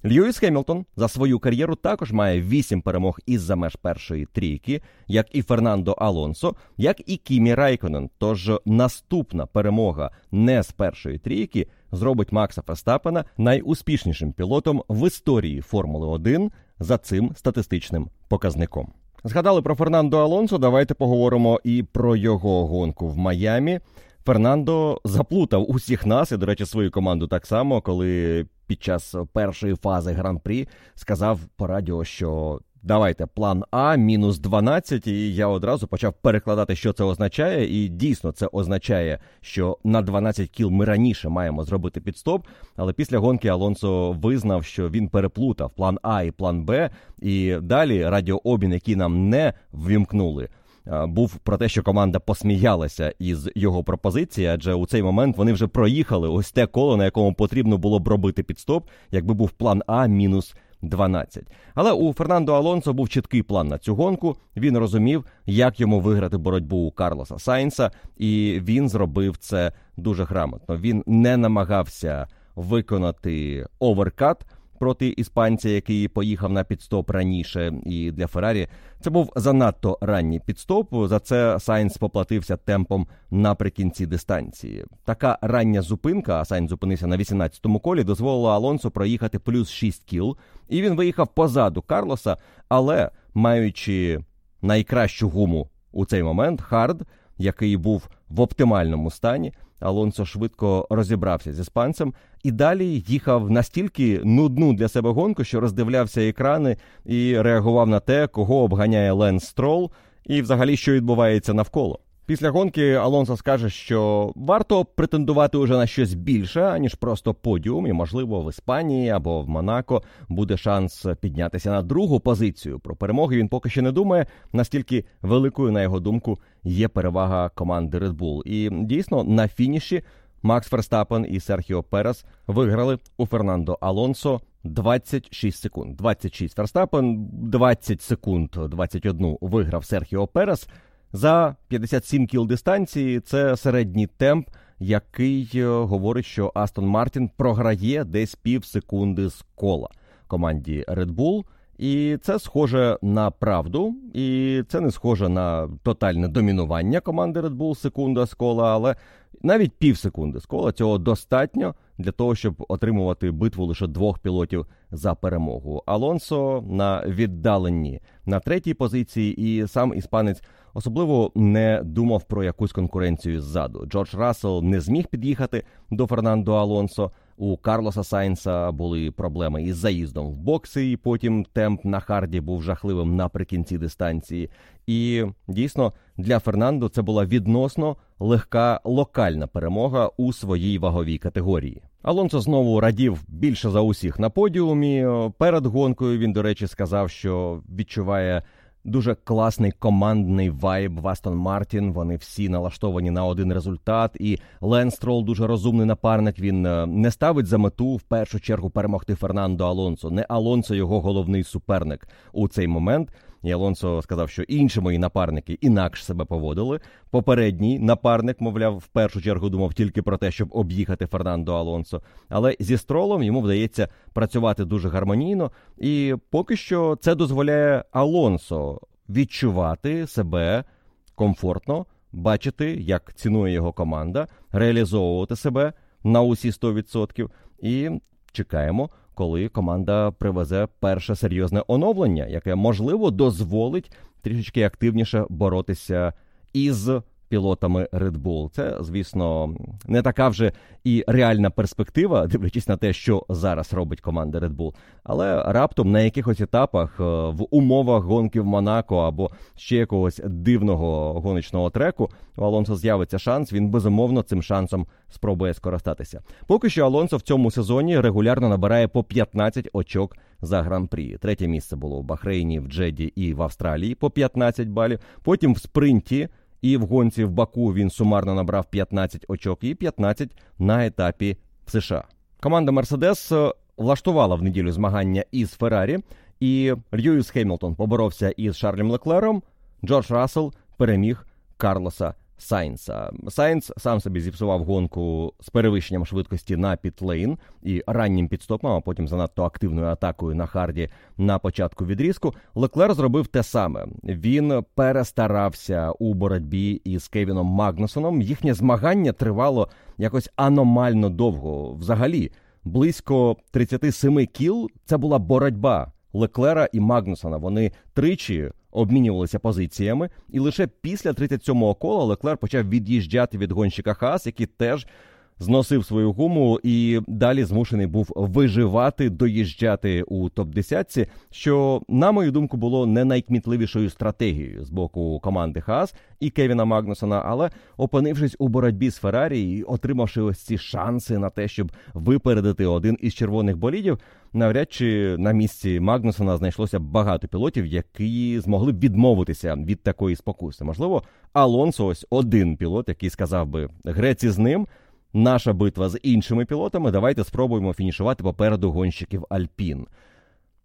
Льюіс 0.05 0.37
Хемілтон 0.37 0.85
за 0.95 1.07
свою 1.07 1.39
кар'єру 1.39 1.75
також 1.75 2.11
має 2.11 2.41
вісім 2.41 2.81
перемог 2.81 3.19
із-за 3.25 3.55
меж 3.55 3.75
першої 3.75 4.25
трійки, 4.25 4.81
як 5.07 5.35
і 5.35 5.41
Фернандо 5.41 5.91
Алонсо, 5.91 6.55
як 6.77 7.09
і 7.09 7.17
Кімі 7.17 7.53
Райконен. 7.53 8.09
Тож 8.17 8.51
наступна 8.65 9.45
перемога 9.45 10.11
не 10.31 10.63
з 10.63 10.71
першої 10.71 11.17
трійки 11.17 11.67
зробить 11.91 12.31
Макса 12.31 12.61
Ферстапена 12.61 13.25
найуспішнішим 13.37 14.33
пілотом 14.33 14.83
в 14.89 15.07
історії 15.07 15.61
Формули 15.61 16.07
1 16.07 16.51
за 16.79 16.97
цим 16.97 17.31
статистичним 17.35 18.09
показником. 18.27 18.93
Згадали 19.23 19.61
про 19.61 19.75
Фернандо 19.75 20.17
Алонсо. 20.17 20.57
Давайте 20.57 20.93
поговоримо 20.93 21.59
і 21.63 21.83
про 21.83 22.15
його 22.15 22.67
гонку 22.67 23.07
в 23.07 23.17
Майамі. 23.17 23.79
Фернандо 24.25 25.01
заплутав 25.05 25.71
усіх 25.71 26.05
нас 26.05 26.31
і, 26.31 26.37
до 26.37 26.45
речі, 26.45 26.65
свою 26.65 26.91
команду 26.91 27.27
так 27.27 27.45
само, 27.45 27.81
коли 27.81 28.45
під 28.71 28.83
час 28.83 29.15
першої 29.33 29.75
фази 29.75 30.11
гран-прі 30.11 30.67
сказав 30.95 31.39
по 31.55 31.67
радіо, 31.67 32.03
що 32.03 32.59
давайте 32.83 33.25
план 33.25 33.63
А 33.71 33.95
мінус 33.95 34.39
12, 34.39 35.07
і 35.07 35.35
я 35.35 35.47
одразу 35.47 35.87
почав 35.87 36.13
перекладати, 36.13 36.75
що 36.75 36.93
це 36.93 37.03
означає. 37.03 37.83
І 37.83 37.89
дійсно 37.89 38.31
це 38.31 38.49
означає, 38.51 39.19
що 39.41 39.77
на 39.83 40.01
12 40.01 40.49
кіл 40.49 40.69
ми 40.69 40.85
раніше 40.85 41.29
маємо 41.29 41.63
зробити 41.63 42.01
підстоп. 42.01 42.45
Але 42.75 42.93
після 42.93 43.17
гонки 43.17 43.47
Алонсо 43.47 44.11
визнав, 44.11 44.65
що 44.65 44.89
він 44.89 45.07
переплутав 45.07 45.71
план 45.71 45.99
А 46.01 46.23
і 46.23 46.31
план 46.31 46.63
Б. 46.63 46.89
І 47.21 47.55
далі 47.61 48.09
радіообмін, 48.09 48.73
який 48.73 48.95
нам 48.95 49.29
не 49.29 49.53
ввімкнули. 49.73 50.49
Був 50.85 51.35
про 51.35 51.57
те, 51.57 51.69
що 51.69 51.83
команда 51.83 52.19
посміялася 52.19 53.13
із 53.19 53.49
його 53.55 53.83
пропозиції, 53.83 54.47
адже 54.47 54.73
у 54.73 54.85
цей 54.85 55.03
момент 55.03 55.37
вони 55.37 55.53
вже 55.53 55.67
проїхали 55.67 56.29
ось 56.29 56.51
те 56.51 56.67
коло, 56.67 56.97
на 56.97 57.05
якому 57.05 57.33
потрібно 57.33 57.77
було 57.77 57.99
б 57.99 58.07
робити 58.07 58.43
підстоп, 58.43 58.87
якби 59.11 59.33
був 59.33 59.51
план 59.51 59.81
А 59.87 60.07
мінус 60.07 60.55
12. 60.81 61.43
Але 61.75 61.91
у 61.91 62.13
Фернандо 62.13 62.53
Алонсо 62.53 62.93
був 62.93 63.09
чіткий 63.09 63.43
план 63.43 63.67
на 63.67 63.77
цю 63.77 63.95
гонку. 63.95 64.35
Він 64.57 64.77
розумів, 64.77 65.25
як 65.45 65.79
йому 65.79 65.99
виграти 65.99 66.37
боротьбу 66.37 66.77
у 66.77 66.91
Карлоса 66.91 67.39
Сайнса, 67.39 67.91
і 68.17 68.59
він 68.63 68.89
зробив 68.89 69.37
це 69.37 69.71
дуже 69.97 70.23
грамотно. 70.23 70.77
Він 70.77 71.03
не 71.05 71.37
намагався 71.37 72.27
виконати 72.55 73.65
оверкат 73.79 74.45
проти 74.81 75.07
іспанця, 75.07 75.69
який 75.69 76.07
поїхав 76.07 76.51
на 76.51 76.63
піт-стоп 76.63 77.09
раніше. 77.09 77.73
І 77.85 78.11
для 78.11 78.27
Феррарі 78.27 78.67
це 78.99 79.09
був 79.09 79.33
занадто 79.35 79.97
ранній 80.01 80.39
піт-стоп. 80.39 81.07
За 81.07 81.19
це 81.19 81.59
Сайнс 81.59 81.97
поплатився 81.97 82.57
темпом 82.57 83.07
наприкінці 83.31 84.05
дистанції. 84.05 84.85
Така 85.05 85.37
рання 85.41 85.81
зупинка, 85.81 86.41
а 86.41 86.45
Сайнс 86.45 86.69
зупинився 86.69 87.07
на 87.07 87.17
18-му 87.17 87.79
колі, 87.79 88.03
дозволила 88.03 88.55
Алонсо 88.55 88.91
проїхати 88.91 89.39
плюс 89.39 89.69
6 89.69 90.03
кіл. 90.03 90.37
І 90.69 90.81
він 90.81 90.95
виїхав 90.95 91.27
позаду 91.27 91.81
Карлоса, 91.81 92.37
але 92.69 93.11
маючи 93.33 94.19
найкращу 94.61 95.29
гуму 95.29 95.69
у 95.91 96.05
цей 96.05 96.23
момент, 96.23 96.61
хард, 96.61 97.05
який 97.41 97.77
був 97.77 98.09
в 98.29 98.41
оптимальному 98.41 99.11
стані. 99.11 99.53
Алонсо 99.79 100.25
швидко 100.25 100.87
розібрався 100.89 101.53
з 101.53 101.59
іспанцем 101.59 102.13
і 102.43 102.51
далі 102.51 103.03
їхав 103.07 103.51
настільки 103.51 104.21
нудну 104.23 104.73
для 104.73 104.87
себе 104.87 105.09
гонку, 105.09 105.43
що 105.43 105.59
роздивлявся 105.59 106.21
екрани 106.21 106.77
і 107.05 107.41
реагував 107.41 107.87
на 107.87 107.99
те, 107.99 108.27
кого 108.27 108.55
обганяє 108.55 109.11
Ленс 109.11 109.39
Стролл, 109.39 109.91
і 110.25 110.41
взагалі 110.41 110.77
що 110.77 110.91
відбувається 110.93 111.53
навколо. 111.53 111.99
Після 112.31 112.49
гонки 112.49 112.93
Алонсо 112.93 113.37
скаже, 113.37 113.69
що 113.69 114.31
варто 114.35 114.85
претендувати 114.85 115.57
уже 115.57 115.73
на 115.73 115.87
щось 115.87 116.13
більше, 116.13 116.63
аніж 116.63 116.95
просто 116.95 117.33
подіум, 117.33 117.87
і 117.87 117.93
можливо 117.93 118.41
в 118.41 118.49
Іспанії 118.49 119.09
або 119.09 119.41
в 119.41 119.49
Монако 119.49 120.03
буде 120.29 120.57
шанс 120.57 121.05
піднятися 121.21 121.71
на 121.71 121.81
другу 121.81 122.19
позицію. 122.19 122.79
Про 122.79 122.95
перемоги 122.95 123.37
він 123.37 123.47
поки 123.47 123.69
що 123.69 123.81
не 123.81 123.91
думає. 123.91 124.25
Настільки 124.53 125.05
великою, 125.21 125.71
на 125.71 125.81
його 125.81 125.99
думку, 125.99 126.39
є 126.63 126.87
перевага 126.87 127.49
команди 127.49 127.99
Red 127.99 128.13
Bull. 128.13 128.41
І 128.45 128.69
дійсно 128.85 129.23
на 129.23 129.47
фініші 129.47 130.03
Макс 130.43 130.67
Ферстапен 130.67 131.25
і 131.29 131.39
Серхіо 131.39 131.83
Перес 131.83 132.25
виграли 132.47 132.97
у 133.17 133.25
Фернандо 133.25 133.77
Алонсо 133.81 134.41
26 134.63 135.61
секунд. 135.61 135.97
26 135.97 136.55
Ферстапен, 136.55 137.29
20 137.31 138.01
секунд, 138.01 138.49
21 138.51 139.37
виграв 139.41 139.85
Серхіо 139.85 140.27
Перес. 140.27 140.67
За 141.13 141.55
57 141.67 142.27
кіл 142.27 142.47
дистанції 142.47 143.19
це 143.19 143.57
середній 143.57 144.07
темп, 144.07 144.49
який 144.79 145.49
е, 145.55 145.67
говорить, 145.67 146.25
що 146.25 146.51
Астон 146.55 146.85
Мартін 146.85 147.29
програє 147.37 148.03
десь 148.03 148.35
пів 148.35 148.65
секунди 148.65 149.29
з 149.29 149.45
кола 149.55 149.89
команді 150.27 150.85
Red 150.87 151.15
Bull. 151.15 151.43
І 151.77 152.17
це 152.21 152.39
схоже 152.39 152.97
на 153.01 153.31
правду, 153.31 153.95
і 154.13 154.63
це 154.67 154.79
не 154.79 154.91
схоже 154.91 155.29
на 155.29 155.69
тотальне 155.83 156.27
домінування 156.27 156.99
команди 156.99 157.39
Red 157.41 157.57
Bull 157.57 157.75
секунда 157.75 158.25
з 158.25 158.33
кола, 158.33 158.73
але 158.73 158.95
навіть 159.43 159.71
пів 159.71 159.97
секунди 159.97 160.39
з 160.39 160.45
кола 160.45 160.71
цього 160.71 160.97
достатньо 160.97 161.75
для 161.97 162.11
того, 162.11 162.35
щоб 162.35 162.65
отримувати 162.67 163.31
битву 163.31 163.65
лише 163.65 163.87
двох 163.87 164.19
пілотів 164.19 164.65
за 164.91 165.15
перемогу. 165.15 165.83
Алонсо 165.85 166.63
на 166.69 167.05
віддаленні 167.07 168.01
на 168.25 168.39
третій 168.39 168.73
позиції, 168.73 169.33
і 169.33 169.67
сам 169.67 169.93
іспанець 169.93 170.41
особливо 170.73 171.31
не 171.35 171.81
думав 171.83 172.23
про 172.23 172.43
якусь 172.43 172.71
конкуренцію 172.71 173.41
ззаду. 173.41 173.85
Джордж 173.85 174.15
Рассел 174.15 174.63
не 174.63 174.81
зміг 174.81 175.07
під'їхати 175.07 175.63
до 175.91 176.07
Фернандо 176.07 176.53
Алонсо. 176.53 177.11
У 177.37 177.57
Карлоса 177.57 178.03
Сайнса 178.03 178.71
були 178.71 179.11
проблеми 179.11 179.63
із 179.63 179.77
заїздом 179.77 180.27
в 180.27 180.35
бокси, 180.35 180.91
і 180.91 180.97
потім 180.97 181.45
темп 181.53 181.85
на 181.85 181.99
харді 181.99 182.41
був 182.41 182.63
жахливим 182.63 183.15
наприкінці 183.15 183.77
дистанції. 183.77 184.49
І 184.87 185.23
дійсно 185.47 185.93
для 186.17 186.39
Фернандо 186.39 186.89
це 186.89 187.01
була 187.01 187.25
відносно 187.25 187.95
легка 188.19 188.81
локальна 188.83 189.47
перемога 189.47 190.09
у 190.17 190.33
своїй 190.33 190.77
ваговій 190.77 191.17
категорії. 191.17 191.81
Алонсо 192.01 192.39
знову 192.41 192.79
радів 192.79 193.23
більше 193.27 193.69
за 193.69 193.81
усіх 193.81 194.19
на 194.19 194.29
подіумі. 194.29 195.07
Перед 195.37 195.65
гонкою 195.65 196.19
він, 196.19 196.33
до 196.33 196.41
речі, 196.41 196.67
сказав, 196.67 197.09
що 197.09 197.61
відчуває. 197.77 198.43
Дуже 198.83 199.15
класний 199.15 199.71
командний 199.71 200.49
вайб 200.49 200.99
в 200.99 201.07
Астон 201.07 201.35
Мартін. 201.35 201.93
Вони 201.93 202.15
всі 202.15 202.49
налаштовані 202.49 203.11
на 203.11 203.25
один 203.25 203.53
результат. 203.53 204.17
І 204.19 204.39
Лен 204.61 204.91
Строл 204.91 205.25
дуже 205.25 205.47
розумний 205.47 205.85
напарник. 205.85 206.39
Він 206.39 206.65
е, 206.65 206.85
не 206.85 207.11
ставить 207.11 207.45
за 207.45 207.57
мету 207.57 207.95
в 207.95 208.01
першу 208.01 208.39
чергу 208.39 208.69
перемогти 208.69 209.15
Фернандо 209.15 209.65
Алонсо. 209.65 210.09
Не 210.09 210.25
Алонсо 210.29 210.75
його 210.75 211.01
головний 211.01 211.43
суперник 211.43 212.07
у 212.33 212.47
цей 212.47 212.67
момент. 212.67 213.09
І 213.43 213.51
Алонсо 213.51 214.01
сказав, 214.01 214.29
що 214.29 214.43
інші 214.43 214.81
мої 214.81 214.97
напарники 214.97 215.57
інакше 215.61 216.03
себе 216.03 216.25
поводили. 216.25 216.79
Попередній 217.09 217.79
напарник, 217.79 218.41
мовляв, 218.41 218.77
в 218.77 218.87
першу 218.87 219.21
чергу 219.21 219.49
думав 219.49 219.73
тільки 219.73 220.01
про 220.01 220.17
те, 220.17 220.31
щоб 220.31 220.49
об'їхати 220.51 221.07
Фернандо 221.07 221.53
Алонсо. 221.53 222.01
Але 222.29 222.55
зі 222.59 222.77
стролом 222.77 223.23
йому 223.23 223.41
вдається 223.41 223.87
працювати 224.13 224.65
дуже 224.65 224.89
гармонійно, 224.89 225.51
і 225.77 226.15
поки 226.29 226.57
що 226.57 226.97
це 227.01 227.15
дозволяє 227.15 227.83
Алонсо 227.91 228.81
відчувати 229.09 230.07
себе 230.07 230.63
комфортно, 231.15 231.85
бачити, 232.11 232.73
як 232.73 233.13
цінує 233.13 233.53
його 233.53 233.73
команда, 233.73 234.27
реалізовувати 234.51 235.35
себе 235.35 235.73
на 236.03 236.21
усі 236.21 236.49
100%. 236.49 237.29
І 237.59 237.89
чекаємо 238.31 238.89
коли 239.13 239.47
команда 239.47 240.11
привезе 240.11 240.67
перше 240.79 241.15
серйозне 241.15 241.63
оновлення, 241.67 242.25
яке 242.25 242.55
можливо 242.55 243.11
дозволить 243.11 243.91
трішечки 244.21 244.63
активніше 244.63 245.25
боротися 245.29 246.13
із 246.53 246.89
пілотами 247.31 247.87
Red 247.93 248.17
Bull. 248.17 248.49
Це, 248.49 248.77
звісно, 248.79 249.55
не 249.87 250.01
така 250.01 250.29
вже 250.29 250.51
і 250.83 251.03
реальна 251.07 251.49
перспектива, 251.49 252.27
дивлячись 252.27 252.67
на 252.67 252.77
те, 252.77 252.93
що 252.93 253.25
зараз 253.29 253.73
робить 253.73 254.01
команда 254.01 254.39
Red 254.39 254.55
Bull. 254.55 254.73
Але 255.03 255.43
раптом 255.43 255.91
на 255.91 256.01
якихось 256.01 256.41
етапах 256.41 256.99
е, 256.99 257.03
в 257.29 257.47
умовах 257.51 258.03
гонки 258.03 258.41
в 258.41 258.45
Монако 258.45 258.97
або 258.97 259.29
ще 259.55 259.75
якогось 259.75 260.21
дивного 260.25 261.13
гоночного 261.21 261.69
треку 261.69 262.09
у 262.37 262.43
Алонсо 262.43 262.75
з'явиться 262.75 263.19
шанс. 263.19 263.53
Він 263.53 263.69
безумовно 263.69 264.21
цим 264.21 264.41
шансом 264.41 264.87
спробує 265.09 265.53
скористатися. 265.53 266.21
Поки 266.47 266.69
що 266.69 266.85
Алонсо 266.85 267.17
в 267.17 267.21
цьому 267.21 267.51
сезоні 267.51 267.99
регулярно 267.99 268.49
набирає 268.49 268.87
по 268.87 269.03
15 269.03 269.69
очок. 269.73 270.17
За 270.43 270.61
гран-прі 270.61 271.17
третє 271.17 271.47
місце 271.47 271.75
було 271.75 271.99
в 271.99 272.03
Бахрейні, 272.03 272.59
в 272.59 272.67
Джеді 272.67 273.03
і 273.03 273.33
в 273.33 273.41
Австралії 273.41 273.95
по 273.95 274.09
15 274.09 274.67
балів. 274.67 274.99
Потім 275.23 275.53
в 275.53 275.59
спринті 275.59 276.29
і 276.61 276.77
в 276.77 276.81
гонці 276.81 277.23
в 277.23 277.31
Баку 277.31 277.73
він 277.73 277.89
сумарно 277.89 278.35
набрав 278.35 278.65
15 278.65 279.25
очок 279.27 279.63
і 279.63 279.75
15 279.75 280.31
на 280.59 280.85
етапі 280.85 281.37
в 281.65 281.71
США. 281.71 282.03
Команда 282.39 282.71
Мерседес 282.71 283.31
влаштувала 283.77 284.35
в 284.35 284.43
неділю 284.43 284.71
змагання 284.71 285.23
із 285.31 285.51
Феррарі, 285.51 285.99
і 286.39 286.73
Льюіс 286.93 287.29
Хемілтон 287.29 287.75
поборовся 287.75 288.29
із 288.29 288.57
Шарлем 288.57 288.91
Леклером. 288.91 289.43
Джордж 289.85 290.11
Рассел 290.11 290.53
переміг 290.77 291.27
Карлоса 291.57 292.13
Сайнса. 292.41 293.11
Сайнс 293.29 293.71
сам 293.77 293.99
собі 293.99 294.21
зіпсував 294.21 294.63
гонку 294.63 295.33
з 295.39 295.49
перевищенням 295.49 296.05
швидкості 296.05 296.57
на 296.57 296.75
пітлейн 296.75 297.37
і 297.63 297.83
раннім 297.87 298.27
пітстопом, 298.27 298.71
а 298.71 298.81
потім 298.81 299.07
занадто 299.07 299.43
активною 299.43 299.87
атакою 299.87 300.35
на 300.35 300.45
харді 300.45 300.89
на 301.17 301.39
початку 301.39 301.85
відрізку. 301.85 302.33
Леклер 302.55 302.93
зробив 302.93 303.27
те 303.27 303.43
саме. 303.43 303.87
Він 304.03 304.63
перестарався 304.75 305.91
у 305.91 306.13
боротьбі 306.13 306.71
із 306.71 307.07
Кевіном 307.07 307.47
Магнусоном. 307.47 308.21
Їхнє 308.21 308.53
змагання 308.53 309.11
тривало 309.11 309.69
якось 309.97 310.29
аномально 310.35 311.09
довго. 311.09 311.73
Взагалі, 311.73 312.31
близько 312.63 313.35
37 313.51 314.25
кіл 314.27 314.69
це 314.85 314.97
була 314.97 315.19
боротьба. 315.19 315.91
Леклера 316.13 316.69
і 316.73 316.79
Магнусона 316.79 317.37
вони 317.37 317.71
тричі 317.93 318.51
обмінювалися 318.71 319.39
позиціями, 319.39 320.09
і 320.29 320.39
лише 320.39 320.67
після 320.67 321.11
37-го 321.11 321.75
кола 321.75 322.03
Леклер 322.03 322.37
почав 322.37 322.69
від'їжджати 322.69 323.37
від 323.37 323.51
гонщика 323.51 323.93
Хас, 323.93 324.25
який 324.25 324.45
теж 324.45 324.87
зносив 325.41 325.85
свою 325.85 326.11
гуму 326.11 326.59
і 326.63 326.99
далі 327.07 327.43
змушений 327.43 327.87
був 327.87 328.11
виживати, 328.15 329.09
доїжджати 329.09 330.03
у 330.03 330.29
топ 330.29 330.49
10 330.49 331.09
що, 331.31 331.81
на 331.89 332.11
мою 332.11 332.31
думку, 332.31 332.57
було 332.57 332.85
не 332.85 333.05
найкмітливішою 333.05 333.89
стратегією 333.89 334.65
з 334.65 334.69
боку 334.69 335.19
команди 335.19 335.61
Хас 335.61 335.95
і 336.19 336.29
Кевіна 336.29 336.65
Магнусона. 336.65 337.23
Але 337.25 337.49
опинившись 337.77 338.35
у 338.39 338.47
боротьбі 338.47 338.89
з 338.89 338.97
Феррарі 338.97 339.41
і 339.41 339.63
отримавши 339.63 340.21
ось 340.21 340.39
ці 340.39 340.57
шанси 340.57 341.17
на 341.17 341.29
те, 341.29 341.47
щоб 341.47 341.71
випередити 341.93 342.65
один 342.65 342.97
із 343.01 343.13
червоних 343.13 343.57
болідів, 343.57 343.99
навряд 344.33 344.71
чи 344.71 345.15
на 345.19 345.31
місці 345.31 345.79
Магнусона 345.79 346.37
знайшлося 346.37 346.79
багато 346.79 347.27
пілотів, 347.27 347.65
які 347.65 348.39
змогли 348.39 348.71
б 348.71 348.79
відмовитися 348.79 349.55
від 349.55 349.83
такої 349.83 350.15
спокуси. 350.15 350.63
Можливо, 350.63 351.03
Алонсо 351.33 351.85
ось 351.85 352.05
один 352.09 352.57
пілот, 352.57 352.89
який 352.89 353.09
сказав 353.09 353.47
би 353.47 353.69
грецi 353.85 354.29
з 354.29 354.37
ним 354.37 354.67
наша 355.13 355.53
битва 355.53 355.89
з 355.89 355.99
іншими 356.03 356.45
пілотами. 356.45 356.91
Давайте 356.91 357.23
спробуємо 357.23 357.73
фінішувати 357.73 358.23
попереду 358.23 358.71
гонщиків 358.71 359.25
Альпін. 359.29 359.87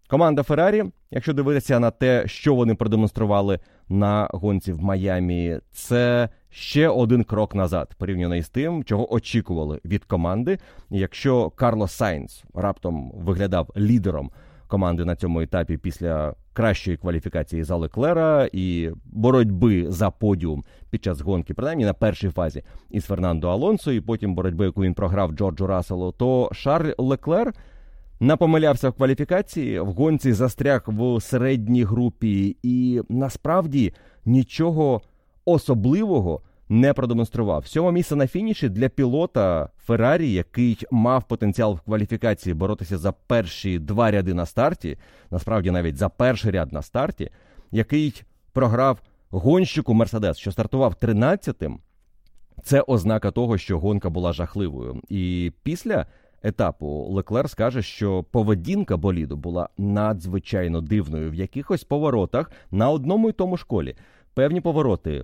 Команда 0.09 0.43
Феррарі, 0.43 0.83
якщо 1.11 1.33
дивитися 1.33 1.79
на 1.79 1.91
те, 1.91 2.27
що 2.27 2.55
вони 2.55 2.75
продемонстрували 2.75 3.59
на 3.89 4.29
гонці 4.31 4.73
в 4.73 4.81
Майамі, 4.81 5.59
це 5.71 6.29
ще 6.49 6.89
один 6.89 7.23
крок 7.23 7.55
назад, 7.55 7.95
порівняно 7.97 8.35
із 8.35 8.49
тим, 8.49 8.83
чого 8.83 9.13
очікували 9.13 9.79
від 9.85 10.03
команди. 10.03 10.57
Якщо 10.89 11.49
Карлос 11.49 11.91
Сайнс 11.91 12.43
раптом 12.53 13.11
виглядав 13.15 13.69
лідером 13.77 14.31
команди 14.67 15.05
на 15.05 15.15
цьому 15.15 15.41
етапі 15.41 15.77
після 15.77 16.35
кращої 16.57 16.97
кваліфікації 16.97 17.63
за 17.63 17.75
Леклера 17.75 18.49
і 18.53 18.91
боротьби 19.05 19.85
за 19.91 20.09
подіум 20.09 20.63
під 20.89 21.03
час 21.03 21.21
гонки, 21.21 21.53
принаймні 21.53 21.85
на 21.85 21.93
першій 21.93 22.29
фазі 22.29 22.63
із 22.89 23.05
Фернандо 23.05 23.49
Алонсо, 23.49 23.91
і 23.91 24.01
потім 24.01 24.35
боротьби, 24.35 24.65
яку 24.65 24.81
він 24.81 24.93
програв 24.93 25.31
Джорджу 25.31 25.67
Расселу, 25.67 26.11
то 26.11 26.49
Шарль 26.53 26.91
Леклер 26.97 27.53
напомилявся 28.19 28.89
в 28.89 28.93
кваліфікації, 28.93 29.79
в 29.79 29.85
гонці 29.85 30.33
застряг 30.33 30.83
в 30.87 31.21
середній 31.21 31.83
групі, 31.83 32.57
і 32.63 33.01
насправді 33.09 33.93
нічого 34.25 35.01
особливого 35.45 36.41
не 36.69 36.93
продемонстрував. 36.93 37.67
Сьоме 37.67 37.91
місце 37.91 38.15
на 38.15 38.27
фініші 38.27 38.69
для 38.69 38.89
пілота 38.89 39.69
Феррарі, 39.85 40.31
який 40.31 40.77
мав 40.91 41.23
потенціал 41.23 41.73
в 41.73 41.79
кваліфікації 41.79 42.53
боротися 42.53 42.97
за 42.97 43.11
перші 43.11 43.79
два 43.79 44.11
ряди 44.11 44.33
на 44.33 44.45
старті, 44.45 44.97
насправді 45.31 45.71
навіть 45.71 45.97
за 45.97 46.09
перший 46.09 46.51
ряд 46.51 46.73
на 46.73 46.81
старті, 46.81 47.29
який 47.71 48.23
програв 48.53 49.01
гонщику 49.29 49.93
Мерседес, 49.93 50.37
що 50.37 50.51
стартував 50.51 50.93
13-тим, 51.01 51.79
це 52.63 52.83
ознака 52.87 53.31
того, 53.31 53.57
що 53.57 53.79
гонка 53.79 54.09
була 54.09 54.33
жахливою. 54.33 55.01
І 55.09 55.51
після 55.63 56.05
етапу 56.43 57.07
Леклер 57.09 57.49
скаже, 57.49 57.81
що 57.81 58.23
поведінка 58.23 58.97
боліду 58.97 59.37
була 59.37 59.69
надзвичайно 59.77 60.81
дивною 60.81 61.31
в 61.31 61.35
якихось 61.35 61.83
поворотах 61.83 62.51
на 62.71 62.89
одному 62.89 63.29
й 63.29 63.31
тому 63.31 63.57
школі. 63.57 63.95
Певні 64.33 64.61
повороти 64.61 65.23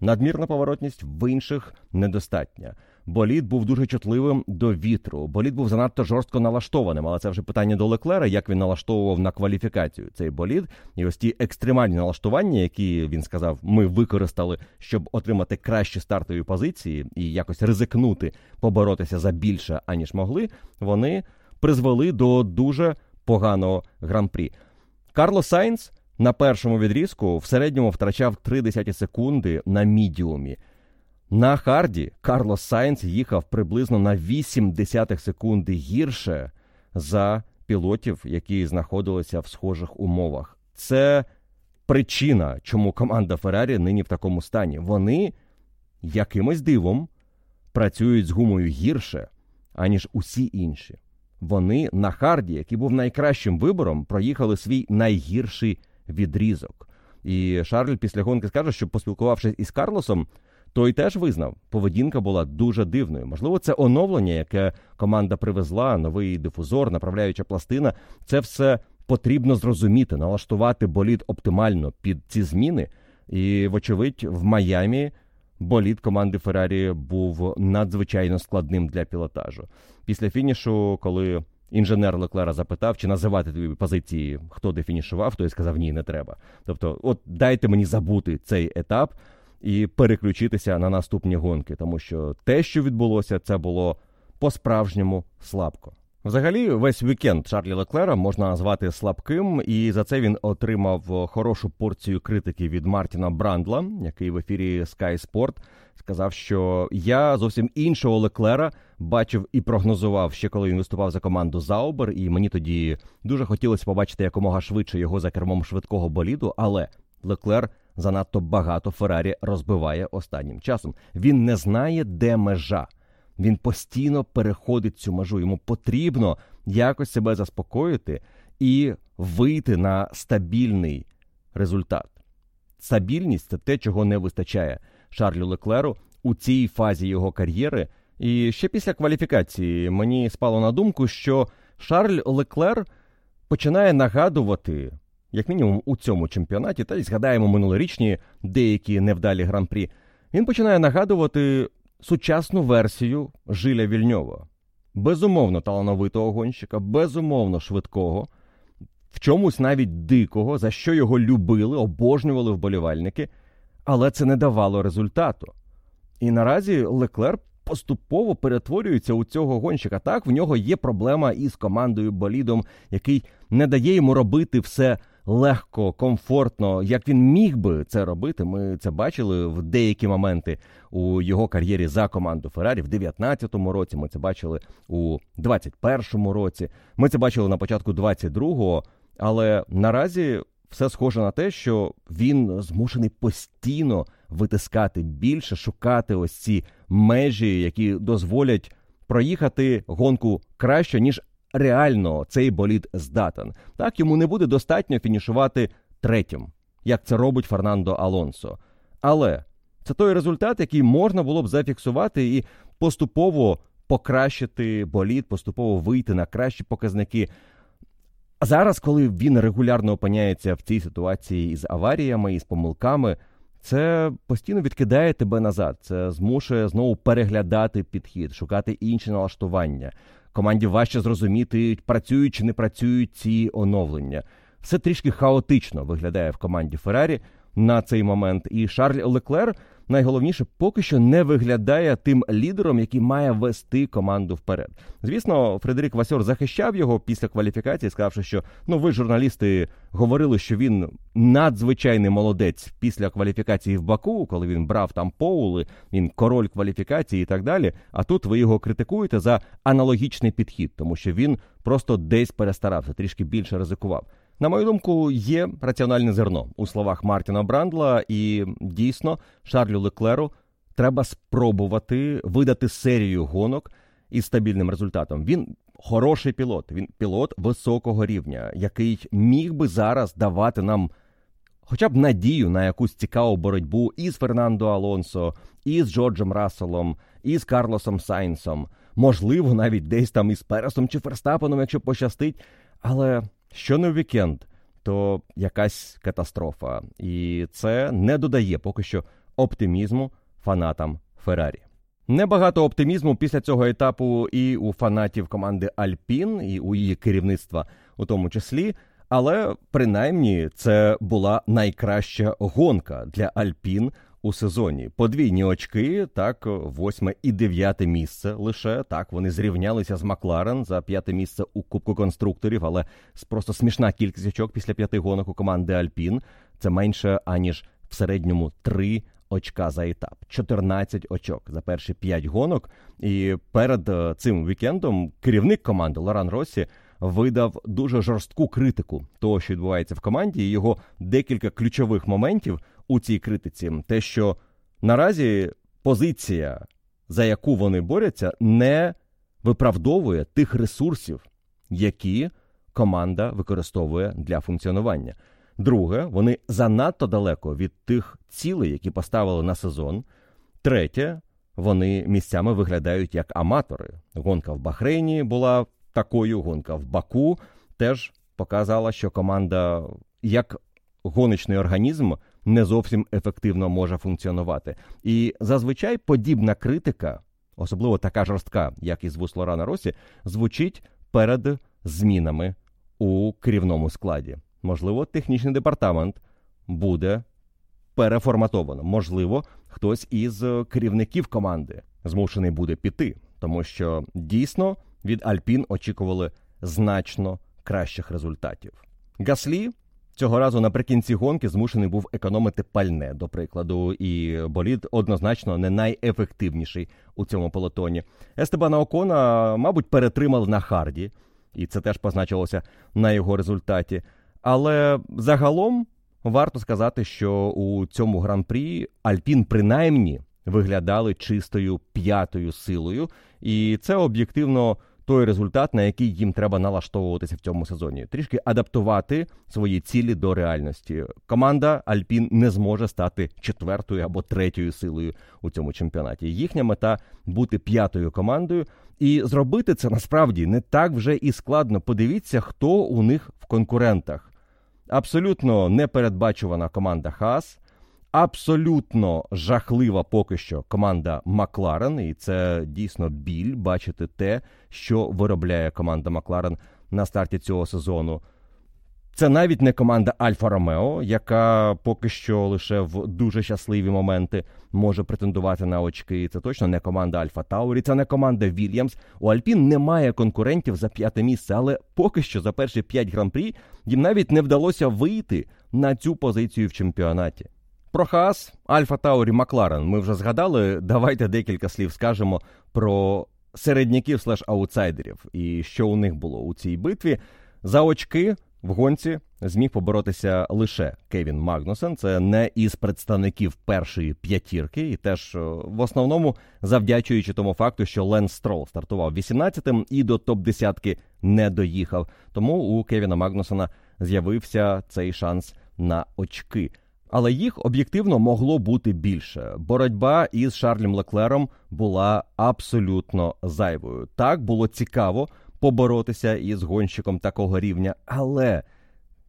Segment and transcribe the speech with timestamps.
[0.00, 2.74] Надмірна поворотність в інших недостатня.
[3.06, 5.26] Болід був дуже чутливим до вітру.
[5.26, 9.32] Болід був занадто жорстко налаштованим, але це вже питання до Леклера, як він налаштовував на
[9.32, 10.64] кваліфікацію цей болід.
[10.96, 17.06] І ось ті екстремальні налаштування, які він сказав, ми використали, щоб отримати кращі стартові позиції
[17.16, 20.48] і якось ризикнути поборотися за більше, аніж могли.
[20.80, 21.24] Вони
[21.60, 24.52] призвели до дуже поганого гран-прі.
[25.12, 30.56] Карло Сайнс на першому відрізку в середньому втрачав 3 секунди на мідіумі.
[31.30, 36.50] На харді Карлос Сайнц їхав приблизно на 8 десятих секунди гірше
[36.94, 40.58] за пілотів, які знаходилися в схожих умовах.
[40.74, 41.24] Це
[41.86, 44.78] причина, чому команда Феррарі нині в такому стані.
[44.78, 45.32] Вони
[46.02, 47.08] якимось дивом
[47.72, 49.28] працюють з гумою гірше,
[49.74, 50.98] аніж усі інші.
[51.40, 55.78] Вони на Харді, який був найкращим вибором, проїхали свій найгірший
[56.10, 56.88] відрізок.
[57.24, 60.26] І Шарль після гонки скаже, що поспілкувавшись із Карлосом,
[60.72, 63.26] той теж визнав, поведінка була дуже дивною.
[63.26, 67.94] Можливо, це оновлення, яке команда привезла, новий дифузор, направляюча пластина.
[68.24, 72.88] Це все потрібно зрозуміти, налаштувати болід оптимально під ці зміни.
[73.28, 75.10] І, вочевидь, в Майамі
[75.60, 79.64] болід команди Феррарі був надзвичайно складним для пілотажу.
[80.04, 85.76] Після фінішу, коли інженер Леклера запитав, чи називати тобі позиції, хто де фінішував, той сказав,
[85.76, 86.36] ні, не треба.
[86.66, 89.14] Тобто, от дайте мені забути цей етап
[89.60, 93.96] і переключитися на наступні гонки, тому що те, що відбулося, це було
[94.38, 95.92] по-справжньому слабко.
[96.24, 102.20] Взагалі, весь вікенд Чарлі Леклера можна назвати слабким, і за це він отримав хорошу порцію
[102.20, 105.56] критики від Мартіна Брандла, який в ефірі Sky Sport
[105.94, 111.60] сказав, що я зовсім іншого Леклера бачив і прогнозував ще коли він виступав за команду
[111.60, 116.88] Заубер, і мені тоді дуже хотілося побачити якомога швидше його за кермом швидкого боліду, але
[117.22, 120.94] Леклер занадто багато Феррарі розбиває останнім часом.
[121.14, 122.86] Він не знає, де межа.
[123.40, 125.40] Він постійно переходить цю межу.
[125.40, 128.20] Йому потрібно якось себе заспокоїти
[128.58, 131.06] і вийти на стабільний
[131.54, 132.06] результат.
[132.78, 134.78] Стабільність це те, чого не вистачає
[135.10, 137.88] Шарлю Леклеру у цій фазі його кар'єри.
[138.18, 142.86] І ще після кваліфікації мені спало на думку, що Шарль Леклер
[143.48, 144.92] починає нагадувати,
[145.32, 149.90] як мінімум у цьому чемпіонаті, та й згадаємо минулорічні деякі невдалі гран-прі.
[150.34, 151.68] Він починає нагадувати
[152.00, 154.46] сучасну версію Жиля Вільньова.
[154.94, 158.28] Безумовно, талановитого гонщика, безумовно, швидкого,
[159.10, 163.28] в чомусь навіть дикого, за що його любили, обожнювали вболівальники,
[163.84, 165.52] але це не давало результату.
[166.20, 169.98] І наразі Леклер поступово перетворюється у цього гонщика.
[169.98, 174.98] Так, в нього є проблема із командою болідом, який не дає йому робити все
[175.30, 178.44] легко, комфортно, як він міг би це робити.
[178.44, 180.58] Ми це бачили в деякі моменти
[180.90, 183.96] у його кар'єрі за команду Феррарі в 19-му році.
[183.96, 186.68] Ми це бачили у 21-му році.
[186.96, 188.84] Ми це бачили на початку 22-го,
[189.18, 190.42] але наразі.
[190.70, 197.94] Все схоже на те, що він змушений постійно витискати більше, шукати ось ці межі, які
[197.94, 198.72] дозволять
[199.06, 201.20] проїхати гонку краще, ніж
[201.52, 203.52] реально цей болід здатен.
[203.76, 205.70] Так йому не буде достатньо фінішувати
[206.00, 206.46] третім,
[206.84, 208.58] як це робить Фернандо Алонсо.
[209.00, 209.44] Але
[209.84, 212.44] це той результат, який можна було б зафіксувати і
[212.78, 217.28] поступово покращити болід, поступово вийти на кращі показники.
[218.38, 223.16] А зараз, коли він регулярно опиняється в цій ситуації із аваріями, із помилками,
[223.60, 225.78] це постійно відкидає тебе назад.
[225.80, 229.92] Це змушує знову переглядати підхід, шукати інші налаштування.
[230.32, 234.22] Команді важче зрозуміти, працюють чи не працюють ці оновлення.
[234.60, 237.20] Все трішки хаотично виглядає в команді Феррарі
[237.56, 238.46] на цей момент.
[238.50, 239.54] І Шарль Леклер
[239.90, 244.68] найголовніше поки що не виглядає тим лідером, який має вести команду вперед.
[245.02, 250.88] Звісно, Фредерік Васьор захищав його після кваліфікації, сказавши, що ну ви журналісти говорили, що він
[251.14, 257.26] надзвичайний молодець після кваліфікації в Баку, коли він брав там поули, він король кваліфікації і
[257.26, 257.72] так далі.
[257.92, 263.24] А тут ви його критикуєте за аналогічний підхід, тому що він просто десь перестарався, трішки
[263.24, 264.06] більше ризикував.
[264.42, 270.32] На мою думку, є раціональне зерно у словах Мартіна Брандла, і дійсно Шарлю Леклеру
[270.74, 273.70] треба спробувати видати серію гонок
[274.10, 275.24] із стабільним результатом.
[275.24, 280.90] Він хороший пілот, він пілот високого рівня, який міг би зараз давати нам.
[281.60, 285.34] Хоча б надію на якусь цікаву боротьбу із Фернандо Алонсо,
[285.64, 291.00] і з Джорджем Расселом, і з Карлосом Сайнсом, можливо, навіть десь там із Пересом чи
[291.00, 292.40] Ферстапеном, якщо пощастить.
[292.80, 293.22] Але
[293.52, 294.44] що не вікенд,
[294.82, 299.04] то якась катастрофа, і це не додає поки що
[299.36, 301.62] оптимізму фанатам Феррарі.
[302.08, 308.06] Небагато оптимізму після цього етапу і у фанатів команди Альпін, і у її керівництва, у
[308.06, 308.74] тому числі.
[309.08, 313.92] Але принаймні це була найкраща гонка для Альпін
[314.22, 314.88] у сезоні.
[314.96, 319.12] Подвійні очки, так, восьме і дев'яте місце лише так.
[319.12, 322.84] Вони зрівнялися з Макларен за п'яте місце у Кубку конструкторів, але
[323.28, 326.22] просто смішна кількість очок після п'яти гонок у команди Альпін.
[326.58, 332.70] Це менше аніж в середньому три очка за етап, 14 очок за перші п'ять гонок.
[332.98, 336.66] І перед е, цим вікендом керівник команди Лоран Росі
[337.00, 340.42] видав дуже жорстку критику того, що відбувається в команді.
[340.42, 342.60] і Його декілька ключових моментів
[342.90, 344.36] у цій критиці, те, що
[344.82, 346.66] наразі позиція,
[347.08, 348.94] за яку вони борються, не
[349.42, 351.24] виправдовує тих ресурсів,
[351.70, 352.30] які
[352.72, 355.14] команда використовує для функціонування.
[355.58, 360.04] Друге, вони занадто далеко від тих цілей, які поставили на сезон.
[360.62, 361.20] Третє,
[361.56, 363.90] вони місцями виглядають як аматори.
[364.14, 367.38] Гонка в Бахрейні була такою, гонка в Баку
[367.76, 369.82] теж показала, що команда
[370.22, 370.56] як
[371.02, 372.12] гоночний організм
[372.44, 374.76] не зовсім ефективно може функціонувати.
[375.02, 377.20] І зазвичай подібна критика,
[377.56, 382.54] особливо така жорстка, як із вуз Лорана Росі, звучить перед змінами
[382.98, 384.36] у керівному складі.
[384.62, 386.16] Можливо, технічний департамент
[386.66, 387.22] буде
[387.94, 388.82] переформатовано.
[388.82, 396.30] Можливо, хтось із керівників команди змушений буде піти, тому що дійсно від Альпін очікували
[396.62, 398.72] значно кращих результатів.
[399.18, 399.70] Гаслі
[400.20, 406.88] цього разу наприкінці гонки змушений був економити пальне, до прикладу, і болід однозначно не найефективніший
[407.16, 408.02] у цьому полотоні.
[408.38, 411.12] Естебана Окона, мабуть, перетримали на харді,
[411.54, 412.62] і це теж позначилося
[412.94, 414.02] на його результаті.
[414.42, 415.86] Але загалом
[416.24, 423.10] варто сказати, що у цьому гран-прі Альпін принаймні виглядали чистою п'ятою силою,
[423.40, 424.76] і це об'єктивно
[425.10, 430.34] той результат, на який їм треба налаштовуватися в цьому сезоні, трішки адаптувати свої цілі до
[430.34, 431.04] реальності.
[431.26, 436.34] Команда Альпін не зможе стати четвертою або третьою силою у цьому чемпіонаті.
[436.34, 438.64] Їхня мета бути п'ятою командою,
[438.98, 441.80] і зробити це насправді не так вже і складно.
[441.80, 444.30] Подивіться, хто у них в конкурентах.
[444.88, 447.58] Абсолютно непередбачувана команда Хас
[448.12, 456.10] абсолютно жахлива поки що команда Макларен, і це дійсно біль бачити те, що виробляє команда
[456.10, 456.58] Макларен
[456.90, 458.22] на старті цього сезону.
[459.14, 465.02] Це навіть не команда Альфа Ромео, яка поки що лише в дуже щасливі моменти може
[465.02, 466.28] претендувати на очки.
[466.28, 468.96] Це точно не команда Альфа Таурі, це не команда Вільямс.
[469.20, 473.54] У Альпін немає конкурентів за п'яте місце, але поки що за перші п'ять гран-прі
[473.86, 477.46] їм навіть не вдалося вийти на цю позицію в чемпіонаті.
[477.92, 480.80] Про Хаас, Альфа Таурі Макларен ми вже згадали.
[480.80, 482.40] Давайте декілька слів скажемо
[482.72, 487.18] про середняків слеш аутсайдерів і що у них було у цій битві.
[487.62, 491.96] За очки в гонці зміг поборотися лише Кевін Магнусен.
[491.96, 495.34] Це не із представників першої п'ятірки, і теж
[495.64, 501.50] в основному завдячуючи тому факту, що Лен Строл стартував 18-тим і до топ десятки не
[501.50, 502.08] доїхав.
[502.32, 503.68] Тому у Кевіна Магнусена
[504.00, 506.70] з'явився цей шанс на очки.
[507.10, 509.54] Але їх об'єктивно могло бути більше.
[509.58, 514.08] Боротьба із Шарлем Леклером була абсолютно зайвою.
[514.16, 518.62] Так було цікаво поборотися із гонщиком такого рівня, але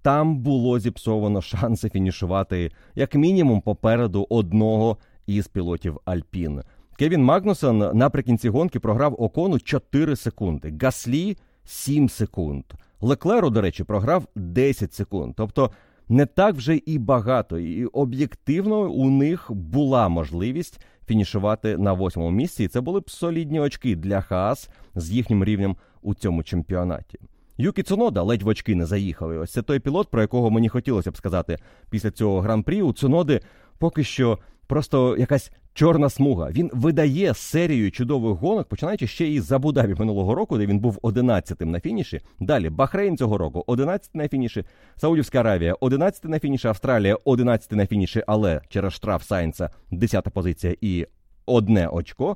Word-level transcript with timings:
там 0.01 0.37
було 0.37 0.79
зіпсовано 0.79 1.41
шанси 1.41 1.89
фінішувати 1.89 2.71
як 2.95 3.15
мінімум 3.15 3.61
попереду 3.61 4.27
одного 4.29 4.97
із 5.27 5.47
пілотів 5.47 5.99
Альпін. 6.05 6.61
Кевін 6.97 7.23
Магнусон 7.23 7.91
наприкінці 7.93 8.49
гонки 8.49 8.79
програв 8.79 9.21
окону 9.21 9.59
4 9.59 10.15
секунди, 10.15 10.73
Гаслі 10.81 11.37
7 11.65 12.09
секунд. 12.09 12.63
Леклеру, 13.01 13.49
до 13.49 13.61
речі, 13.61 13.83
програв 13.83 14.27
10 14.35 14.93
секунд. 14.93 15.33
Тобто 15.37 15.71
не 16.11 16.25
так 16.25 16.55
вже 16.55 16.75
і 16.75 16.97
багато, 16.97 17.59
і 17.59 17.85
об'єктивно 17.85 18.91
у 18.91 19.09
них 19.09 19.51
була 19.51 20.09
можливість 20.09 20.81
фінішувати 21.07 21.77
на 21.77 21.93
восьмому 21.93 22.31
місці. 22.31 22.63
І 22.63 22.67
це 22.67 22.81
були 22.81 22.99
б 22.99 23.09
солідні 23.09 23.59
очки 23.59 23.95
для 23.95 24.21
Хаас 24.21 24.69
з 24.95 25.11
їхнім 25.11 25.43
рівнем 25.43 25.75
у 26.01 26.13
цьому 26.13 26.43
чемпіонаті. 26.43 27.19
Юкі 27.57 27.83
Цунода 27.83 28.21
ледь 28.21 28.43
в 28.43 28.47
очки 28.47 28.75
не 28.75 28.85
заїхали. 28.85 29.37
Ось 29.37 29.51
це 29.51 29.61
той 29.61 29.79
пілот, 29.79 30.11
про 30.11 30.21
якого 30.21 30.49
мені 30.49 30.69
хотілося 30.69 31.11
б 31.11 31.17
сказати 31.17 31.57
після 31.89 32.11
цього 32.11 32.41
гран-прі. 32.41 32.81
У 32.81 32.93
Цуноди 32.93 33.39
поки 33.77 34.03
що 34.03 34.39
просто 34.67 35.17
якась 35.17 35.51
чорна 35.73 36.09
смуга. 36.09 36.49
Він 36.51 36.69
видає 36.73 37.33
серію 37.33 37.91
чудових 37.91 38.37
гонок, 38.37 38.67
починаючи 38.67 39.07
ще 39.07 39.27
із 39.27 39.45
Забудаві 39.45 39.95
минулого 39.99 40.35
року, 40.35 40.57
де 40.57 40.65
він 40.65 40.79
був 40.79 40.97
11-тим 40.97 41.65
на 41.65 41.79
фініші. 41.79 42.21
Далі 42.39 42.69
Бахрейн 42.69 43.17
цього 43.17 43.37
року 43.37 43.63
11 43.67 44.15
на 44.15 44.27
фініші, 44.27 44.63
Саудівська 44.97 45.39
Аравія 45.39 45.75
11 45.79 46.25
на 46.25 46.39
фініші, 46.39 46.67
Австралія 46.67 47.17
11 47.25 47.71
на 47.71 47.87
фініші, 47.87 48.23
але 48.27 48.61
через 48.69 48.93
штраф 48.93 49.23
Сайнца 49.23 49.69
10 49.91 50.23
позиція 50.23 50.75
і 50.81 51.07
одне 51.45 51.87
очко. 51.87 52.35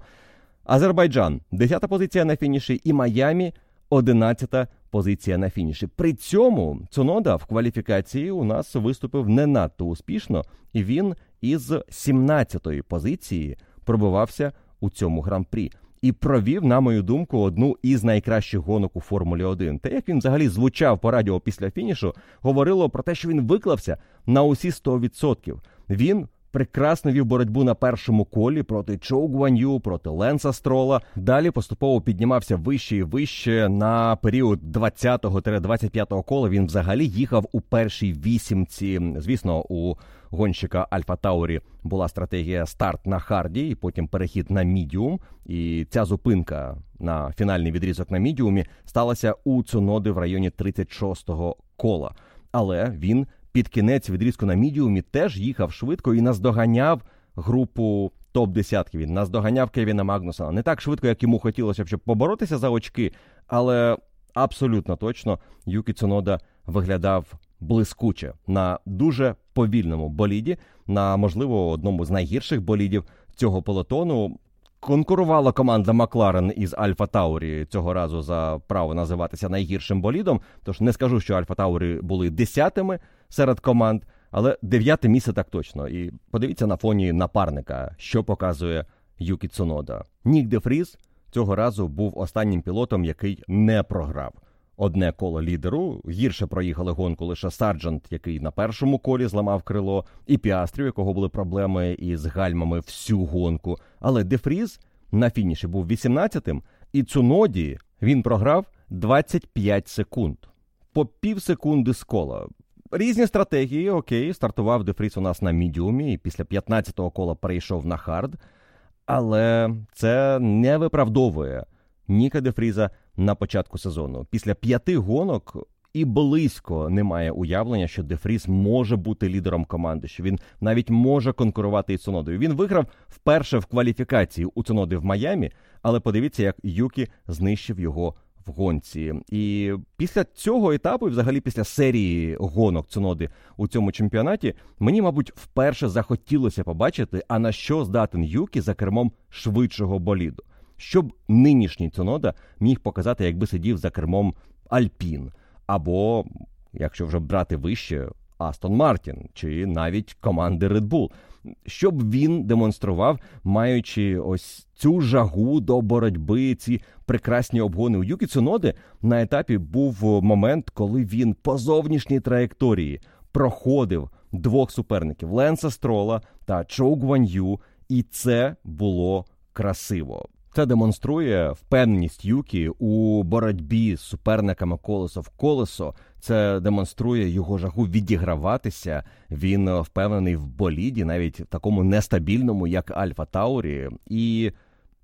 Азербайджан 0.64 1.42
10 1.52 1.88
позиція 1.88 2.26
на 2.26 2.36
фініші, 2.36 2.82
і 2.84 2.94
Майамі 2.94 3.54
11 3.90 4.68
позиція 4.90 5.38
на 5.38 5.50
фініші. 5.50 5.88
При 5.88 6.14
цьому 6.14 6.80
Цунода 6.90 7.36
в 7.36 7.46
кваліфікації 7.46 8.32
у 8.32 8.44
нас 8.44 8.76
виступив 8.76 9.30
не 9.30 9.48
надто 9.48 9.86
успішно, 9.86 10.44
і 10.74 10.84
він 10.84 11.16
із 11.42 11.72
17-ї 11.72 12.82
позиції 12.82 13.58
пробивався 13.86 14.52
у 14.80 14.90
цьому 14.90 15.22
гран-прі. 15.22 15.72
І 16.02 16.12
провів, 16.12 16.66
на 16.66 16.80
мою 16.80 17.04
думку, 17.04 17.40
одну 17.40 17.78
із 17.84 18.04
найкращих 18.04 18.60
гонок 18.60 18.96
у 18.96 19.02
Формулі 19.02 19.44
1. 19.44 19.80
Те, 19.80 19.90
як 19.90 20.10
він 20.10 20.20
взагалі 20.20 20.48
звучав 20.48 21.00
по 21.00 21.12
радіо 21.12 21.40
після 21.40 21.72
фінішу, 21.72 22.14
говорило 22.42 22.90
про 22.90 23.04
те, 23.04 23.16
що 23.16 23.30
він 23.30 23.48
виклався 23.48 23.98
на 24.26 24.44
усі 24.44 24.70
100%. 24.70 25.56
Він 25.90 26.28
прекрасно 26.56 27.12
вів 27.12 27.26
боротьбу 27.26 27.64
на 27.64 27.76
першому 27.76 28.26
колі 28.26 28.64
проти 28.64 28.98
Чоу 28.98 29.28
Гуан'ю, 29.28 29.80
проти 29.80 30.10
Ленса 30.10 30.54
Строла. 30.54 31.02
Далі 31.16 31.52
поступово 31.52 32.02
піднімався 32.02 32.56
вище 32.56 32.98
і 32.98 33.04
вище 33.04 33.70
на 33.70 34.16
період 34.16 34.78
20-25 34.78 36.24
кола. 36.24 36.50
Він 36.50 36.66
взагалі 36.66 37.08
їхав 37.08 37.46
у 37.52 37.62
першій 37.62 38.14
вісімці. 38.14 39.02
Звісно, 39.18 39.66
у 39.70 39.96
гонщика 40.30 40.88
Альфа 40.90 41.16
Таурі 41.16 41.62
була 41.84 42.08
стратегія 42.08 42.66
старт 42.66 43.08
на 43.08 43.20
харді, 43.20 43.68
і 43.68 43.76
потім 43.76 44.08
перехід 44.08 44.52
на 44.52 44.64
мідіум. 44.64 45.20
І 45.46 45.88
ця 45.90 46.06
зупинка 46.06 46.78
на 47.00 47.32
фінальний 47.32 47.72
відрізок 47.72 48.12
на 48.12 48.18
мідіумі 48.18 48.66
сталася 48.86 49.36
у 49.44 49.64
Цуноди 49.64 50.12
в 50.12 50.18
районі 50.18 50.50
36-го 50.50 51.56
кола. 51.78 52.12
Але 52.52 52.94
він 52.98 53.28
під 53.56 53.68
кінець 53.68 54.10
відрізку 54.10 54.46
на 54.46 54.54
мідіумі 54.54 55.02
теж 55.02 55.38
їхав 55.38 55.72
швидко 55.72 56.14
і 56.14 56.22
наздоганяв 56.22 57.02
групу 57.36 58.12
топ 58.32 58.50
десятки. 58.50 58.98
Він 58.98 59.14
наздоганяв 59.14 59.70
Кевіна 59.70 60.04
Магнусона 60.04 60.52
не 60.52 60.64
так 60.64 60.82
швидко, 60.82 61.08
як 61.08 61.24
йому 61.24 61.40
хотілося, 61.40 61.86
щоб 61.86 62.00
поборотися 62.00 62.58
за 62.58 62.70
очки, 62.70 63.12
але 63.48 63.98
абсолютно 64.34 64.96
точно 64.96 65.40
Юкі 65.66 65.94
Цунода 65.94 66.40
виглядав 66.66 67.34
блискуче 67.60 68.34
на 68.48 68.80
дуже 68.86 69.36
повільному 69.54 70.10
боліді, 70.10 70.58
на 70.88 71.18
можливо 71.18 71.70
одному 71.70 72.06
з 72.06 72.10
найгірших 72.10 72.62
болідів 72.62 73.04
цього 73.36 73.62
пелотону. 73.62 74.40
конкурувала 74.80 75.52
команда 75.52 75.94
Макларен 75.94 76.54
із 76.56 76.74
Альфа 76.78 77.08
Таурі 77.08 77.66
цього 77.66 77.94
разу 77.94 78.22
за 78.22 78.62
право 78.68 78.94
називатися 78.94 79.50
найгіршим 79.50 80.02
болідом. 80.02 80.42
Тож 80.64 80.82
не 80.82 80.94
скажу, 80.94 81.20
що 81.20 81.36
Альфа 81.36 81.56
Таурі 81.56 82.00
були 82.02 82.30
десятими 82.30 83.00
серед 83.30 83.60
команд, 83.60 84.04
але 84.32 84.58
дев'яте 84.62 85.10
місце 85.10 85.34
так 85.34 85.50
точно. 85.50 85.88
І 85.88 86.12
подивіться 86.32 86.68
на 86.68 86.78
фоні 86.78 87.14
напарника, 87.14 87.96
що 87.98 88.24
показує 88.24 88.86
Юкі 89.20 89.48
Цунода. 89.48 90.04
Нік 90.26 90.48
Де 90.48 90.60
Фріз 90.60 90.98
цього 91.32 91.56
разу 91.56 91.88
був 91.88 92.18
останнім 92.18 92.62
пілотом, 92.62 93.06
який 93.06 93.44
не 93.48 93.84
програв. 93.84 94.34
Одне 94.78 95.12
коло 95.12 95.42
лідеру 95.42 96.02
гірше 96.10 96.46
проїхали 96.46 96.92
гонку 96.92 97.26
лише 97.26 97.52
Сарджант, 97.52 98.08
який 98.12 98.40
на 98.40 98.52
першому 98.52 99.00
колі 99.00 99.28
зламав 99.28 99.64
крило, 99.64 100.06
і 100.28 100.38
Піастрі, 100.38 100.84
у 100.84 100.86
якого 100.86 101.14
були 101.14 101.30
проблеми 101.30 101.94
із 101.94 102.26
гальмами 102.26 102.80
всю 102.80 103.26
гонку. 103.26 103.78
Але 104.00 104.24
Дефріз 104.24 104.80
на 105.12 105.30
фініші 105.30 105.68
був 105.68 105.88
18-тим, 105.88 106.64
і 106.94 107.04
Цуноді 107.04 107.78
він 108.02 108.24
програв 108.24 108.66
25 108.90 109.88
секунд 109.88 110.38
по 110.94 111.06
пів 111.06 111.42
секунди 111.42 111.94
з 111.94 112.04
кола. 112.04 112.48
Різні 112.92 113.28
стратегії, 113.28 113.90
окей, 113.90 114.34
стартував 114.34 114.84
Дефріс 114.84 115.18
у 115.18 115.22
нас 115.22 115.42
на 115.42 115.52
мідіумі, 115.52 116.14
і 116.14 116.18
після 116.18 116.44
15-го 116.44 117.12
кола 117.12 117.36
перейшов 117.36 117.86
на 117.86 117.98
хард, 117.98 118.36
але 119.06 119.76
це 119.94 120.40
не 120.40 120.78
виправдовує 120.78 121.66
Ніка 122.08 122.42
Дефріза 122.42 122.90
на 123.18 123.36
початку 123.36 123.78
сезону. 123.78 124.26
Після 124.32 124.54
п'яти 124.54 124.98
гонок 124.98 125.68
і 125.94 126.06
близько 126.06 126.90
немає 126.90 127.32
уявлення, 127.32 127.88
що 127.88 128.04
Дефріз 128.04 128.48
може 128.48 128.96
бути 128.96 129.30
лідером 129.30 129.66
команди, 129.66 130.08
що 130.08 130.24
він 130.24 130.40
навіть 130.62 130.90
може 130.90 131.34
конкурувати 131.34 131.94
із 131.94 132.02
Цунодою. 132.02 132.40
Він 132.40 132.54
виграв 132.54 132.86
вперше 133.08 133.58
в 133.58 133.66
кваліфікації 133.66 134.48
у 134.56 134.64
Цуноди 134.64 134.98
в 134.98 135.06
Майамі, 135.06 135.52
але 135.82 136.00
подивіться, 136.00 136.44
як 136.44 136.56
Юкі 136.64 137.08
знищив 137.28 137.80
його. 137.80 138.16
В 138.46 138.52
гонці, 138.52 139.14
і 139.30 139.74
після 139.98 140.24
цього 140.24 140.72
етапу, 140.72 141.08
і 141.08 141.12
взагалі 141.12 141.42
після 141.42 141.64
серії 141.64 142.38
гонок 142.40 142.88
Цуноди 142.88 143.30
у 143.58 143.68
цьому 143.68 143.92
чемпіонаті, 143.92 144.54
мені, 144.80 145.02
мабуть, 145.02 145.32
вперше 145.36 145.90
захотілося 145.90 146.64
побачити, 146.64 147.24
а 147.28 147.40
на 147.40 147.52
що 147.52 147.86
здатен 147.86 148.24
Юкі 148.24 148.62
за 148.62 148.74
кермом 148.74 149.12
швидшого 149.30 150.00
боліду. 150.00 150.44
Щоб 150.78 151.14
нинішній 151.28 151.90
Цунода 151.90 152.34
міг 152.60 152.80
показати, 152.80 153.26
якби 153.26 153.48
сидів 153.48 153.78
за 153.78 153.90
кермом 153.90 154.34
Альпін, 154.70 155.32
або, 155.68 156.26
якщо 156.74 157.06
вже 157.06 157.20
брати 157.20 157.58
вище, 157.58 158.10
Астон 158.38 158.76
Мартін 158.76 159.30
чи 159.34 159.66
навіть 159.66 160.14
команди 160.14 160.68
Red 160.68 160.88
Bull. 160.88 161.12
Щоб 161.66 162.12
він 162.12 162.44
демонстрував, 162.44 163.20
маючи 163.44 164.20
ось 164.20 164.68
цю 164.76 165.02
жагу 165.02 165.60
до 165.60 165.82
боротьби, 165.82 166.56
ці 166.56 166.82
прекрасні 167.06 167.62
обгони 167.62 167.98
у 167.98 168.04
Юкі 168.04 168.26
Цуноди, 168.26 168.74
на 169.02 169.22
етапі 169.22 169.58
був 169.58 170.24
момент, 170.24 170.70
коли 170.70 171.04
він 171.04 171.34
по 171.34 171.58
зовнішній 171.58 172.20
траєкторії 172.20 173.02
проходив 173.32 174.10
двох 174.32 174.72
суперників 174.72 175.32
Ленса 175.32 175.72
Строла 175.72 176.22
та 176.46 176.66
Чоу 176.66 176.96
Гван'ю, 176.96 177.60
і 177.90 178.04
це 178.04 178.56
було 178.64 179.26
красиво. 179.54 180.30
Це 180.56 180.66
демонструє 180.66 181.52
впевненість 181.52 182.26
Юкі 182.26 182.70
у 182.70 183.24
боротьбі 183.24 183.96
з 183.96 184.02
суперниками 184.02 184.78
колесо 184.78 185.22
в 185.22 185.30
колесо. 185.30 185.94
Це 186.20 186.60
демонструє 186.60 187.30
його 187.30 187.58
жагу 187.58 187.84
відіграватися. 187.84 189.04
Він 189.32 189.80
впевнений 189.80 190.36
в 190.36 190.48
боліді, 190.48 191.04
навіть 191.04 191.40
в 191.40 191.46
такому 191.46 191.84
нестабільному, 191.84 192.68
як 192.68 192.92
Альфа 192.92 193.26
Таурі. 193.26 193.90
І 194.08 194.52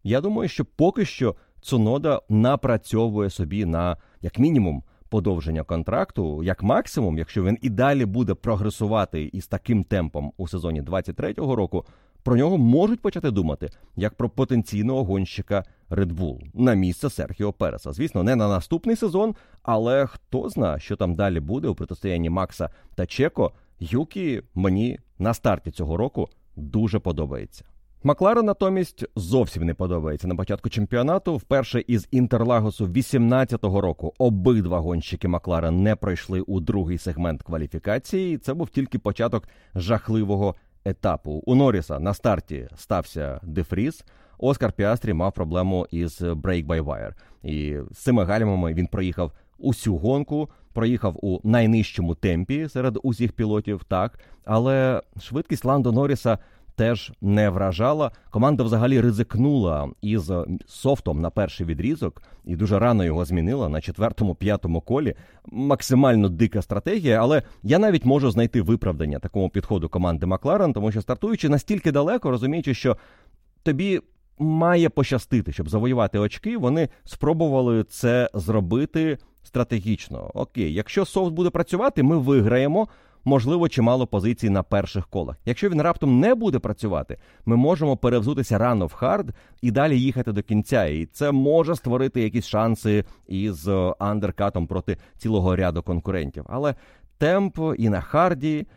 я 0.03 0.21
думаю, 0.21 0.49
що 0.49 0.65
поки 0.65 1.05
що 1.05 1.35
Цунода 1.61 2.21
напрацьовує 2.29 3.29
собі 3.29 3.65
на 3.65 3.97
як 4.21 4.39
мінімум. 4.39 4.83
Подовження 5.09 5.63
контракту, 5.63 6.43
як 6.43 6.63
максимум, 6.63 7.17
якщо 7.17 7.43
він 7.43 7.57
і 7.61 7.69
далі 7.69 8.05
буде 8.05 8.33
прогресувати 8.33 9.23
із 9.23 9.47
таким 9.47 9.83
темпом 9.83 10.33
у 10.37 10.47
сезоні 10.47 10.81
23-го 10.81 11.55
року, 11.55 11.85
про 12.24 12.36
нього 12.36 12.57
можуть 12.57 13.01
почати 13.01 13.32
думати 13.32 13.69
як 13.95 14.13
про 14.13 14.30
потенційного 14.30 15.03
гонщика 15.03 15.63
Red 15.89 16.13
Bull 16.13 16.39
на 16.53 16.74
місце 16.74 17.09
Серхіо 17.09 17.53
Переса. 17.53 17.93
Звісно, 17.93 18.24
не 18.24 18.36
на 18.36 18.47
наступний 18.47 18.95
сезон, 18.95 19.36
але 19.63 20.05
хто 20.05 20.49
знає, 20.49 20.80
що 20.80 20.95
там 20.95 21.15
далі 21.15 21.39
буде 21.39 21.67
у 21.67 21.76
протистоянні 21.76 22.30
Макса 22.30 22.69
та 22.95 23.05
Чеко. 23.05 23.51
Юкі 23.80 24.41
мені 24.55 24.99
на 25.19 25.34
старті 25.34 25.72
цього 25.72 25.97
року 25.97 26.30
дуже 26.55 26.99
подобається. 26.99 27.65
Макларен 28.03 28.45
натомість 28.45 29.05
зовсім 29.15 29.63
не 29.63 29.74
подобається 29.74 30.28
на 30.28 30.36
початку 30.36 30.69
чемпіонату. 30.69 31.38
Вперше 31.38 31.84
із 31.88 32.07
Інтерлагосу 32.11 32.86
18-го 32.86 33.82
року 33.82 34.13
обидва 34.17 34.80
гонщики 34.80 35.28
Макларен 35.28 35.84
не 35.84 35.95
пройшли 35.95 36.41
у 36.41 36.59
другий 36.59 36.97
сегмент 36.97 37.43
кваліфікації. 37.43 38.38
Це 38.38 38.53
був 38.53 38.69
тільки 38.69 38.99
початок 38.99 39.47
жахливого 39.76 40.55
етапу. 40.86 41.43
У 41.45 41.55
Норріса 41.55 41.99
на 41.99 42.13
старті 42.13 42.67
стався 42.75 43.39
дефріз. 43.43 44.05
Оскар 44.38 44.71
Піастрі 44.71 45.13
мав 45.13 45.34
проблему 45.34 45.88
із 45.91 46.21
break 46.21 46.65
by 46.65 46.82
wire. 46.82 47.13
І 47.43 47.77
з 47.91 47.97
цими 47.97 48.25
гальмами 48.25 48.73
він 48.73 48.88
проїхав 48.88 49.32
усю 49.57 49.97
гонку, 49.97 50.49
проїхав 50.73 51.25
у 51.25 51.39
найнижчому 51.43 52.15
темпі 52.15 52.69
серед 52.69 52.97
усіх 53.03 53.32
пілотів, 53.32 53.84
так. 53.84 54.19
Але 54.45 55.01
швидкість 55.19 55.65
Ландо 55.65 55.91
Норріса 55.91 56.38
теж 56.82 57.11
не 57.21 57.49
вражала. 57.49 58.11
Команда 58.29 58.63
взагалі 58.63 59.01
ризикнула 59.01 59.89
із 60.01 60.32
софтом 60.67 61.21
на 61.21 61.29
перший 61.29 61.65
відрізок 61.65 62.21
і 62.45 62.55
дуже 62.55 62.79
рано 62.79 63.03
його 63.03 63.25
змінила 63.25 63.69
на 63.69 63.82
четвертому-п'ятому 63.82 64.82
колі. 64.82 65.15
Максимально 65.45 66.29
дика 66.29 66.61
стратегія, 66.61 67.21
але 67.21 67.43
я 67.63 67.79
навіть 67.79 68.05
можу 68.05 68.32
знайти 68.32 68.61
виправдання 68.61 69.19
такому 69.19 69.49
підходу 69.49 69.89
команди 69.89 70.25
Макларен, 70.25 70.73
тому 70.73 70.91
що 70.91 71.01
стартуючи 71.01 71.49
настільки 71.49 71.91
далеко, 71.91 72.32
розуміючи, 72.32 72.73
що 72.73 72.97
тобі. 73.63 74.01
Має 74.39 74.89
пощастити, 74.89 75.51
щоб 75.51 75.69
завоювати 75.69 76.19
очки. 76.19 76.57
Вони 76.57 76.89
спробували 77.05 77.84
це 77.84 78.29
зробити 78.34 79.17
стратегічно. 79.43 80.32
Окей, 80.34 80.73
якщо 80.73 81.05
софт 81.05 81.34
буде 81.34 81.49
працювати, 81.49 82.03
ми 82.03 82.17
виграємо 82.17 82.88
можливо, 83.26 83.69
чимало 83.69 84.07
позицій 84.07 84.49
на 84.49 84.63
перших 84.63 85.07
колах. 85.07 85.36
Якщо 85.45 85.69
він 85.69 85.82
раптом 85.82 86.19
не 86.19 86.36
буде 86.36 86.59
працювати, 86.59 87.17
ми 87.45 87.55
можемо 87.55 87.97
перевзутися 87.97 88.57
рано 88.57 88.86
в 88.86 88.93
хард 88.93 89.36
і 89.61 89.72
далі 89.72 89.99
їхати 89.99 90.32
до 90.32 90.41
кінця. 90.41 90.86
І 90.86 91.05
це 91.05 91.32
може 91.32 91.76
створити 91.76 92.22
якісь 92.22 92.47
шанси 92.47 93.05
із 93.28 93.67
е, 93.67 93.93
андеркатом 93.99 94.67
проти 94.67 94.97
цілого 95.17 95.55
ряду 95.55 95.84
конкурентів. 95.84 96.45
Але 96.49 96.76
темп 97.17 97.59
і 97.78 97.89
на 97.89 98.01
харді. 98.01 98.67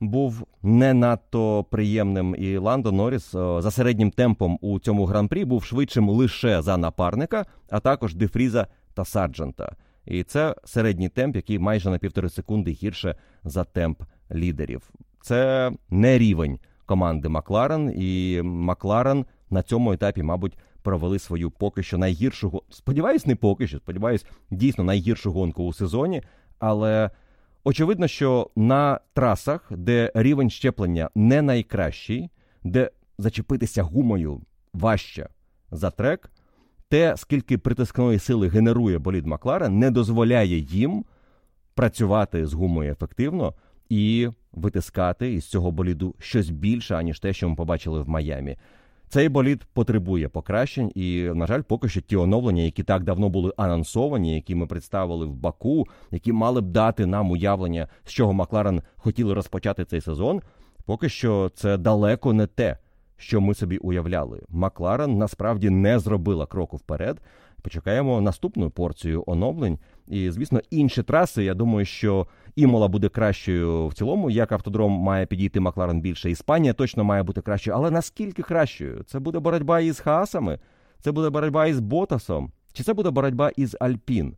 Був 0.00 0.46
не 0.62 0.94
надто 0.94 1.64
приємним, 1.70 2.36
і 2.38 2.56
Ландо 2.56 2.92
Норріс 2.92 3.34
е, 3.34 3.62
за 3.62 3.70
середнім 3.70 4.10
темпом 4.10 4.58
у 4.60 4.78
цьому 4.78 5.04
гран-прі 5.04 5.44
був 5.44 5.64
швидшим 5.64 6.08
лише 6.08 6.62
за 6.62 6.76
напарника, 6.76 7.46
а 7.70 7.80
також 7.80 8.14
Дефріза 8.14 8.66
та 8.94 9.04
Сарджента. 9.04 9.76
І 10.06 10.22
це 10.22 10.54
середній 10.64 11.08
темп, 11.08 11.36
який 11.36 11.58
майже 11.58 11.90
на 11.90 11.98
півтори 11.98 12.28
секунди 12.28 12.70
гірше 12.70 13.16
за 13.44 13.64
темп 13.64 14.02
лідерів. 14.34 14.90
Це 15.20 15.72
не 15.90 16.18
рівень 16.18 16.58
команди 16.86 17.28
Макларен, 17.28 17.94
і 17.96 18.42
Макларен 18.42 19.26
на 19.50 19.62
цьому 19.62 19.92
етапі, 19.92 20.22
мабуть, 20.22 20.58
провели 20.82 21.18
свою 21.18 21.50
поки 21.50 21.82
що 21.82 21.98
найгіршу 21.98 22.62
Сподіваюсь, 22.70 23.26
не 23.26 23.36
поки 23.36 23.66
що, 23.66 23.78
сподіваюсь, 23.78 24.26
дійсно 24.50 24.84
найгіршу 24.84 25.32
гонку 25.32 25.64
у 25.64 25.72
сезоні. 25.72 26.22
Але 26.58 27.10
очевидно, 27.64 28.08
що 28.08 28.50
на 28.56 29.00
трасах, 29.14 29.72
де 29.72 30.12
рівень 30.14 30.50
щеплення 30.50 31.10
не 31.14 31.42
найкращий, 31.42 32.30
де 32.64 32.90
зачепитися 33.18 33.82
гумою 33.82 34.40
важче 34.72 35.28
за 35.70 35.90
трек 35.90 36.31
те, 36.92 37.16
скільки 37.16 37.58
притискної 37.58 38.18
сили 38.18 38.48
генерує 38.48 38.98
болід 38.98 39.26
Макларен, 39.26 39.78
не 39.78 39.90
дозволяє 39.90 40.58
їм 40.58 41.04
працювати 41.74 42.46
з 42.46 42.52
гумою 42.52 42.92
ефективно 42.92 43.54
і 43.88 44.28
витискати 44.52 45.32
із 45.32 45.44
цього 45.44 45.70
боліду 45.70 46.14
щось 46.18 46.50
більше, 46.50 46.94
аніж 46.94 47.20
те, 47.20 47.32
що 47.32 47.48
ми 47.48 47.54
побачили 47.54 48.02
в 48.02 48.08
Майамі. 48.08 48.56
Цей 49.08 49.28
болід 49.28 49.64
потребує 49.64 50.28
покращень, 50.28 50.92
і, 50.94 51.30
на 51.34 51.46
жаль, 51.46 51.62
поки 51.62 51.88
що 51.88 52.00
ті 52.00 52.16
оновлення, 52.16 52.62
які 52.62 52.82
так 52.82 53.04
давно 53.04 53.28
були 53.28 53.52
анонсовані, 53.56 54.34
які 54.34 54.54
ми 54.54 54.66
представили 54.66 55.26
в 55.26 55.34
Баку, 55.34 55.86
які 56.10 56.32
мали 56.32 56.60
б 56.60 56.70
дати 56.70 57.06
нам 57.06 57.30
уявлення, 57.30 57.88
з 58.04 58.10
чого 58.10 58.32
Макларен 58.32 58.82
хотіли 58.96 59.34
розпочати 59.34 59.84
цей 59.84 60.00
сезон. 60.00 60.42
Поки 60.84 61.08
що 61.08 61.50
це 61.54 61.76
далеко 61.76 62.32
не 62.32 62.46
те, 62.46 62.76
що 63.22 63.40
ми 63.40 63.54
собі 63.54 63.76
уявляли. 63.76 64.42
Макларен 64.48 65.18
насправді 65.18 65.70
не 65.70 65.98
зробила 65.98 66.46
кроку 66.46 66.76
вперед. 66.76 67.20
Почекаємо 67.62 68.20
наступну 68.20 68.70
порцію 68.70 69.24
оновлень. 69.26 69.78
І, 70.08 70.30
звісно, 70.30 70.60
інші 70.70 71.02
траси. 71.02 71.44
Я 71.44 71.54
думаю, 71.54 71.86
що 71.86 72.26
Імола 72.56 72.88
буде 72.88 73.08
кращою 73.08 73.86
в 73.86 73.94
цілому, 73.94 74.30
як 74.30 74.52
автодром 74.52 74.92
має 74.92 75.26
підійти 75.26 75.60
Макларен 75.60 76.00
більше. 76.00 76.30
Іспанія 76.30 76.72
точно 76.72 77.04
має 77.04 77.22
бути 77.22 77.40
кращою. 77.40 77.76
Але 77.76 77.90
наскільки 77.90 78.42
кращою? 78.42 79.02
Це 79.06 79.18
буде 79.18 79.38
боротьба 79.38 79.80
із 79.80 80.00
Хаасами? 80.00 80.58
Це 81.00 81.12
буде 81.12 81.30
боротьба 81.30 81.66
із 81.66 81.80
Ботасом? 81.80 82.52
Чи 82.72 82.82
це 82.82 82.94
буде 82.94 83.10
боротьба 83.10 83.50
із 83.56 83.76
Альпін? 83.80 84.36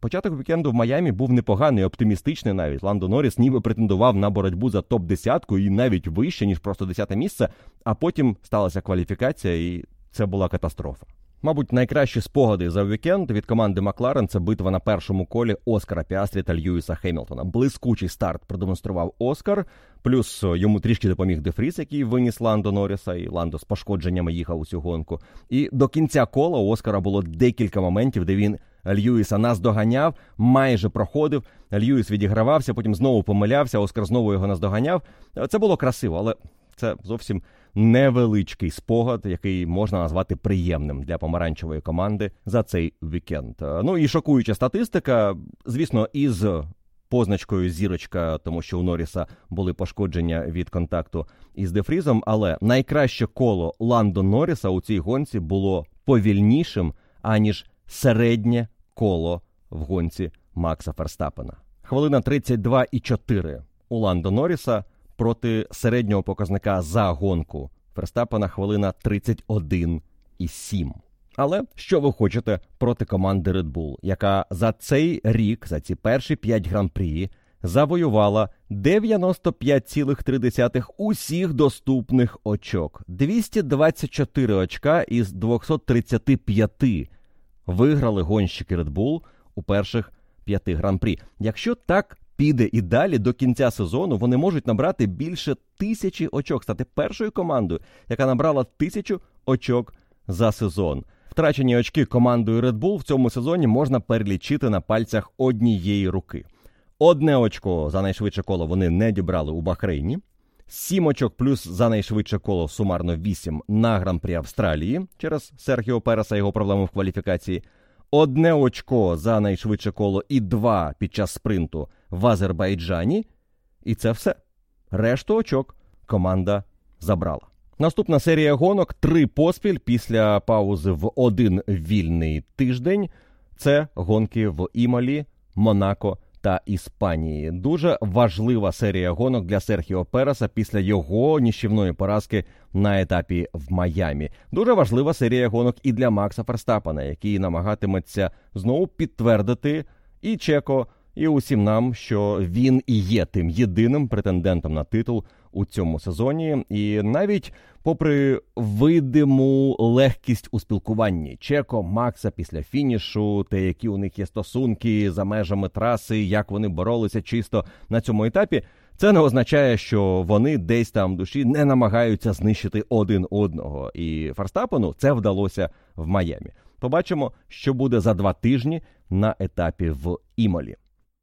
Початок 0.00 0.38
вікенду 0.38 0.70
в 0.70 0.74
Майамі 0.74 1.12
був 1.12 1.32
непоганий, 1.32 1.84
оптимістичний 1.84 2.54
навіть. 2.54 2.82
Ландо 2.82 3.08
Норріс 3.08 3.38
ніби 3.38 3.60
претендував 3.60 4.16
на 4.16 4.30
боротьбу 4.30 4.70
за 4.70 4.78
топ-10 4.78 5.58
і 5.58 5.70
навіть 5.70 6.06
вище, 6.06 6.46
ніж 6.46 6.58
просто 6.58 6.86
10 6.86 7.16
місце, 7.16 7.48
а 7.84 7.94
потім 7.94 8.36
сталася 8.42 8.80
кваліфікація, 8.80 9.54
і 9.54 9.84
це 10.10 10.26
була 10.26 10.48
катастрофа. 10.48 11.06
Мабуть, 11.42 11.72
найкращі 11.72 12.20
спогади 12.20 12.70
за 12.70 12.84
вікенд 12.84 13.30
від 13.30 13.46
команди 13.46 13.80
Макларен 13.80 14.28
це 14.28 14.38
битва 14.38 14.70
на 14.70 14.80
першому 14.80 15.26
колі 15.26 15.56
Оскара 15.64 16.02
Піастрі 16.02 16.42
та 16.42 16.54
Льюіса 16.54 16.94
Хемілтона. 16.94 17.44
Блискучий 17.44 18.08
старт 18.08 18.42
продемонстрував 18.46 19.14
Оскар, 19.18 19.66
плюс 20.02 20.44
йому 20.54 20.80
трішки 20.80 21.08
допоміг 21.08 21.40
Дефріс, 21.40 21.78
який 21.78 22.04
виніс 22.04 22.40
Ландо 22.40 22.72
Норріса, 22.72 23.14
і 23.14 23.28
Ландо 23.28 23.58
з 23.58 23.64
пошкодженнями 23.64 24.32
їхав 24.32 24.60
у 24.60 24.66
цю 24.66 24.80
гонку. 24.80 25.20
І 25.50 25.68
до 25.72 25.88
кінця 25.88 26.26
кола 26.26 26.58
у 26.58 26.68
Оскара 26.68 27.00
було 27.00 27.22
декілька 27.22 27.80
моментів, 27.80 28.24
де 28.24 28.36
він 28.36 28.58
Льюіса 28.86 29.38
наздоганяв, 29.38 30.14
майже 30.38 30.88
проходив. 30.88 31.42
Льюіс 31.72 32.10
відігравався, 32.10 32.74
потім 32.74 32.94
знову 32.94 33.22
помилявся. 33.22 33.78
Оскар 33.78 34.04
знову 34.04 34.32
його 34.32 34.46
наздоганяв. 34.46 35.02
Це 35.48 35.58
було 35.58 35.76
красиво, 35.76 36.16
але 36.18 36.34
це 36.78 36.96
зовсім 37.04 37.42
невеличкий 37.74 38.70
спогад, 38.70 39.22
який 39.24 39.66
можна 39.66 39.98
назвати 39.98 40.36
приємним 40.36 41.02
для 41.02 41.18
помаранчевої 41.18 41.80
команди 41.80 42.30
за 42.46 42.62
цей 42.62 42.94
вікенд. 43.02 43.54
Ну 43.60 43.98
і 43.98 44.08
шокуюча 44.08 44.54
статистика, 44.54 45.36
звісно, 45.66 46.08
із. 46.12 46.44
Позначкою 47.10 47.70
зірочка, 47.70 48.38
тому 48.38 48.62
що 48.62 48.78
у 48.78 48.82
Норріса 48.82 49.26
були 49.50 49.74
пошкодження 49.74 50.46
від 50.46 50.70
контакту 50.70 51.26
із 51.54 51.72
Дефрізом. 51.72 52.22
Але 52.26 52.58
найкраще 52.60 53.26
коло 53.26 53.74
Ландо 53.78 54.22
Норріса 54.22 54.68
у 54.68 54.80
цій 54.80 54.98
гонці 54.98 55.40
було 55.40 55.86
повільнішим, 56.04 56.94
аніж 57.22 57.66
середнє 57.86 58.68
коло 58.94 59.42
в 59.70 59.78
гонці 59.78 60.30
Макса 60.54 60.92
Ферстапена. 60.92 61.56
Хвилина 61.82 62.20
32,4 62.20 63.62
у 63.88 63.98
Ландо 63.98 64.30
Норріса 64.30 64.84
проти 65.18 65.66
середнього 65.70 66.22
показника 66.22 66.82
за 66.82 67.10
гонку 67.10 67.70
Ферстапена 67.94 68.48
хвилина 68.48 68.92
31,7. 69.04 70.92
Але 71.36 71.62
що 71.74 72.00
ви 72.00 72.12
хочете 72.12 72.60
проти 72.78 73.04
команди 73.04 73.52
Red 73.52 73.72
Bull, 73.72 73.96
яка 74.02 74.46
за 74.50 74.72
цей 74.72 75.20
рік, 75.24 75.66
за 75.66 75.80
ці 75.80 75.94
перші 75.94 76.36
5 76.36 76.68
гран-прі, 76.68 77.30
завоювала 77.62 78.48
95,3 78.70 80.84
усіх 80.96 81.52
доступних 81.52 82.38
очок, 82.44 83.02
224 83.08 84.54
очка 84.54 85.02
із 85.02 85.32
235 85.32 87.10
виграли 87.66 88.22
гонщики 88.22 88.76
Red 88.76 88.90
Bull 88.90 89.20
у 89.54 89.62
перших 89.62 90.12
п'яти 90.44 90.74
гран-прі. 90.74 91.18
Якщо 91.38 91.74
так 91.74 92.18
піде 92.38 92.68
і 92.72 92.80
далі 92.82 93.18
до 93.18 93.32
кінця 93.32 93.70
сезону, 93.70 94.16
вони 94.16 94.36
можуть 94.36 94.66
набрати 94.66 95.06
більше 95.06 95.56
тисячі 95.78 96.26
очок, 96.26 96.62
стати 96.62 96.84
першою 96.94 97.30
командою, 97.30 97.80
яка 98.08 98.26
набрала 98.26 98.64
тисячу 98.64 99.20
очок 99.46 99.94
за 100.28 100.52
сезон. 100.52 101.04
Втрачені 101.30 101.76
очки 101.76 102.04
командою 102.04 102.60
Red 102.62 102.78
Bull 102.78 102.96
в 102.96 103.02
цьому 103.02 103.30
сезоні 103.30 103.66
можна 103.66 104.00
перелічити 104.00 104.70
на 104.70 104.80
пальцях 104.80 105.30
однієї 105.38 106.08
руки. 106.08 106.44
Одне 106.98 107.36
очко 107.36 107.90
за 107.90 108.02
найшвидше 108.02 108.42
коло 108.42 108.66
вони 108.66 108.90
не 108.90 109.12
дібрали 109.12 109.52
у 109.52 109.60
Бахрейні. 109.60 110.18
Сім 110.66 111.06
очок 111.06 111.36
плюс 111.36 111.68
за 111.68 111.88
найшвидше 111.88 112.38
коло 112.38 112.68
сумарно 112.68 113.16
вісім 113.16 113.62
на 113.68 113.98
гран-прі 113.98 114.34
Австралії 114.34 115.06
через 115.18 115.52
Серхіо 115.56 116.00
Переса 116.00 116.36
його 116.36 116.52
проблему 116.52 116.84
в 116.84 116.88
кваліфікації. 116.88 117.62
Одне 118.10 118.52
очко 118.52 119.16
за 119.16 119.40
найшвидше 119.40 119.90
коло 119.90 120.24
і 120.28 120.40
два 120.40 120.94
під 120.98 121.14
час 121.14 121.32
спринту 121.32 121.88
в 122.10 122.26
Азербайджані. 122.26 123.26
І 123.84 123.94
це 123.94 124.12
все. 124.12 124.34
Решту 124.90 125.36
очок 125.36 125.76
команда 126.06 126.64
забрала. 127.00 127.46
Наступна 127.78 128.20
серія 128.20 128.54
гонок 128.54 128.94
три 128.94 129.26
поспіль 129.26 129.78
після 129.78 130.40
паузи 130.40 130.90
в 130.90 131.12
один 131.16 131.62
вільний 131.68 132.44
тиждень. 132.56 133.08
Це 133.56 133.88
гонки 133.94 134.48
в 134.48 134.68
Імалі, 134.72 135.24
Монако 135.54 136.18
та 136.40 136.60
Іспанії. 136.66 137.50
Дуже 137.50 137.98
важлива 138.00 138.72
серія 138.72 139.10
гонок 139.10 139.44
для 139.44 139.60
Серхіо 139.60 140.04
Переса 140.04 140.48
після 140.48 140.78
його 140.78 141.40
ніщівної 141.40 141.92
поразки 141.92 142.44
на 142.72 143.00
етапі 143.00 143.48
в 143.52 143.72
Майамі. 143.72 144.30
Дуже 144.52 144.72
важлива 144.72 145.14
серія 145.14 145.48
гонок 145.48 145.76
і 145.82 145.92
для 145.92 146.10
Макса 146.10 146.44
Ферстапана, 146.44 147.02
який 147.02 147.38
намагатиметься 147.38 148.30
знову 148.54 148.86
підтвердити 148.86 149.84
і 150.22 150.36
Чеко, 150.36 150.86
і 151.18 151.28
усім 151.28 151.64
нам, 151.64 151.94
що 151.94 152.38
він 152.40 152.82
і 152.86 152.98
є 152.98 153.24
тим 153.24 153.50
єдиним 153.50 154.08
претендентом 154.08 154.74
на 154.74 154.84
титул 154.84 155.24
у 155.52 155.64
цьому 155.64 156.00
сезоні, 156.00 156.64
і 156.68 157.02
навіть 157.02 157.52
попри 157.82 158.40
видиму 158.56 159.76
легкість 159.78 160.48
у 160.50 160.60
спілкуванні 160.60 161.36
Чеко, 161.40 161.82
Макса 161.82 162.30
після 162.30 162.62
фінішу, 162.62 163.46
те, 163.50 163.62
які 163.62 163.88
у 163.88 163.98
них 163.98 164.18
є 164.18 164.26
стосунки 164.26 165.12
за 165.12 165.24
межами 165.24 165.68
траси, 165.68 166.22
як 166.22 166.50
вони 166.50 166.68
боролися 166.68 167.22
чисто 167.22 167.64
на 167.88 168.00
цьому 168.00 168.24
етапі. 168.24 168.62
Це 168.96 169.12
не 169.12 169.20
означає, 169.20 169.76
що 169.76 170.24
вони 170.26 170.58
десь 170.58 170.90
там 170.90 171.16
душі 171.16 171.44
не 171.44 171.64
намагаються 171.64 172.32
знищити 172.32 172.84
один 172.88 173.26
одного. 173.30 173.90
І 173.94 174.32
Ферстапену 174.36 174.94
це 174.98 175.12
вдалося 175.12 175.70
в 175.96 176.06
Майамі. 176.06 176.50
Побачимо, 176.80 177.32
що 177.48 177.74
буде 177.74 178.00
за 178.00 178.14
два 178.14 178.32
тижні 178.32 178.82
на 179.10 179.34
етапі 179.38 179.90
в 179.90 180.18
Імолі. 180.36 180.76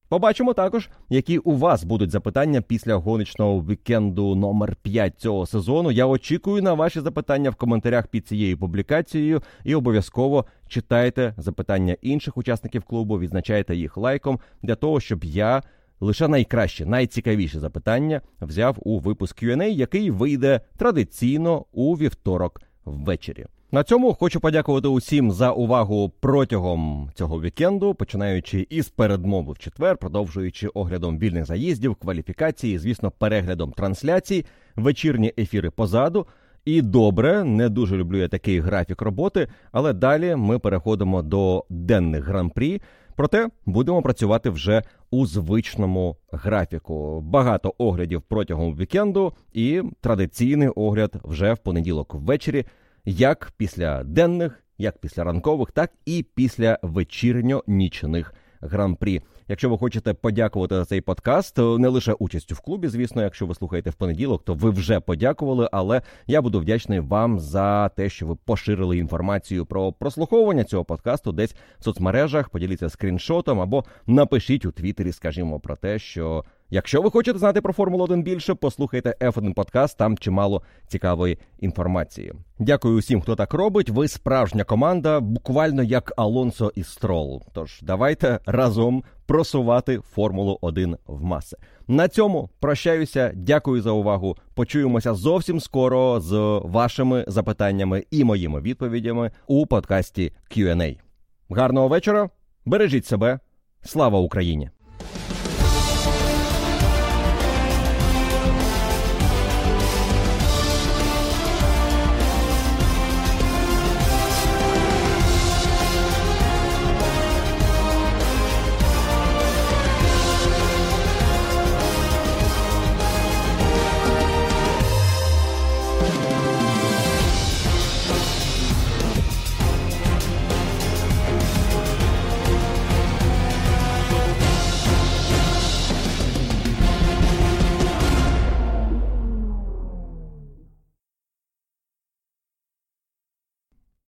Побачимо 0.10 0.54
також, 0.54 0.90
які 1.10 1.38
у 1.38 1.58
вас 1.58 1.84
будуть 1.84 2.12
запитання 2.12 2.62
після 2.62 2.96
гоночного 2.96 3.62
вікенду 3.62 4.36
номер 4.36 4.76
5 4.76 5.20
цього 5.20 5.46
сезону. 5.46 5.92
Я 5.92 6.06
очікую 6.06 6.64
на 6.64 6.74
ваші 6.74 7.00
запитання 7.00 7.50
в 7.50 7.56
коментарях 7.56 8.08
під 8.08 8.28
цією 8.28 8.58
публікацією 8.58 9.42
і 9.64 9.76
обов'язково 9.76 10.46
читайте 10.68 11.34
запитання 11.38 11.98
інших 12.02 12.38
учасників 12.38 12.84
клубу, 12.84 13.20
відзначайте 13.20 13.76
їх 13.76 13.98
лайком 13.98 14.40
для 14.62 14.76
того, 14.76 15.00
щоб 15.00 15.24
я 15.24 15.64
лише 16.00 16.28
найкраще, 16.28 16.86
найцікавіші 16.86 17.60
запитання 17.60 18.22
взяв 18.42 18.78
у 18.80 19.00
випуск 19.00 19.44
Q&A, 19.44 19.68
який 19.68 20.12
вийде 20.12 20.62
традиційно 20.78 21.66
у 21.72 21.94
вівторок 21.94 22.62
ввечері. 22.86 23.46
На 23.76 23.84
цьому 23.84 24.14
хочу 24.14 24.40
подякувати 24.40 24.88
усім 24.88 25.32
за 25.32 25.52
увагу 25.52 26.12
протягом 26.20 27.10
цього 27.14 27.42
вікенду, 27.42 27.96
починаючи 27.96 28.68
із 28.70 28.90
передмови 28.90 29.54
в 29.54 29.60
четвер, 29.60 29.98
продовжуючи 29.98 30.68
оглядом 30.68 31.20
вільних 31.20 31.46
заїздів, 31.46 31.96
кваліфікації, 31.96 32.78
звісно, 32.78 33.12
переглядом 33.12 33.72
трансляцій, 33.72 34.46
вечірні 34.76 35.34
ефіри 35.38 35.70
позаду. 35.70 36.28
І 36.66 36.82
добре, 36.82 37.44
не 37.44 37.70
дуже 37.70 37.98
люблю 37.98 38.18
я 38.18 38.28
такий 38.28 38.60
графік 38.60 39.02
роботи, 39.02 39.48
але 39.72 39.94
далі 39.94 40.36
ми 40.36 40.60
переходимо 40.60 41.22
до 41.22 41.66
денних 41.70 42.26
гран-прі. 42.26 42.82
Проте 43.16 43.50
будемо 43.66 44.02
працювати 44.02 44.50
вже 44.50 44.84
у 45.12 45.26
звичному 45.26 46.18
графіку. 46.32 47.22
Багато 47.22 47.74
оглядів 47.78 48.22
протягом 48.22 48.76
вікенду 48.76 49.34
і 49.54 49.82
традиційний 50.02 50.68
огляд 50.68 51.16
вже 51.24 51.54
в 51.54 51.58
понеділок 51.58 52.14
ввечері 52.14 52.66
як 53.06 53.52
після 53.58 54.04
денних, 54.04 54.64
як 54.78 54.98
після 54.98 55.24
ранкових, 55.24 55.72
так 55.72 55.92
і 56.06 56.26
після 56.36 56.80
вечірньо-нічних 56.82 58.34
гран-прі. 58.62 59.22
Якщо 59.48 59.70
ви 59.70 59.78
хочете 59.78 60.14
подякувати 60.14 60.76
за 60.76 60.86
цей 60.86 61.02
подкаст, 61.02 61.58
не 61.58 61.88
лише 61.88 62.14
участю 62.14 62.56
в 62.56 62.60
клубі, 62.60 62.88
звісно, 62.88 63.22
якщо 63.22 63.46
ви 63.46 63.56
слухаєте 63.56 63.90
в 63.90 63.94
понеділок, 63.94 64.46
то 64.46 64.54
ви 64.54 64.70
вже 64.70 65.00
подякували. 65.00 65.70
Але 65.72 66.02
я 66.28 66.42
буду 66.42 66.60
вдячний 66.60 67.00
вам 67.00 67.40
за 67.40 67.90
те, 67.90 68.10
що 68.10 68.26
ви 68.28 68.36
поширили 68.36 68.98
інформацію 68.98 69.66
про 69.66 69.92
прослуховування 69.92 70.64
цього 70.64 70.86
подкасту 70.86 71.32
десь 71.32 71.56
в 71.80 71.84
соцмережах. 71.84 72.50
Поділіться 72.50 72.90
скріншотом 72.90 73.62
або 73.62 73.84
напишіть 74.08 74.66
у 74.66 74.72
Твіттері, 74.72 75.12
скажімо, 75.12 75.60
про 75.60 75.76
те, 75.76 76.00
що 76.00 76.44
Якщо 76.70 77.02
ви 77.02 77.12
хочете 77.12 77.40
знати 77.40 77.62
про 77.62 77.74
Формулу 77.74 78.04
1 78.04 78.24
більше, 78.24 78.54
послухайте 78.54 79.16
F1 79.22 79.54
подкаст, 79.54 79.98
там 79.98 80.18
чимало 80.18 80.62
цікавої 80.88 81.38
інформації. 81.60 82.34
Дякую 82.60 82.98
усім, 82.98 83.22
хто 83.22 83.36
так 83.36 83.54
робить. 83.54 83.90
Ви 83.90 84.08
справжня 84.08 84.64
команда, 84.64 85.20
буквально 85.20 85.84
як 85.84 86.14
Алонсо 86.18 86.72
і 86.76 86.84
Строл. 86.84 87.44
Тож 87.54 87.80
давайте 87.82 88.40
разом 88.46 89.04
просувати 89.26 90.00
Формулу 90.00 90.58
1 90.62 90.98
в 91.08 91.24
маси. 91.24 91.58
На 91.88 92.08
цьому 92.08 92.50
прощаюся. 92.60 93.32
Дякую 93.36 93.82
за 93.82 93.92
увагу. 93.92 94.38
Почуємося 94.54 95.14
зовсім 95.14 95.60
скоро 95.60 96.20
з 96.20 96.62
вашими 96.64 97.26
запитаннями 97.28 98.04
і 98.12 98.24
моїми 98.24 98.62
відповідями 98.62 99.32
у 99.48 99.66
подкасті 99.66 100.32
Q&A. 100.52 100.98
Гарного 101.50 101.88
вечора. 101.88 102.30
Бережіть 102.66 103.06
себе. 103.06 103.40
Слава 103.84 104.20
Україні! 104.20 104.70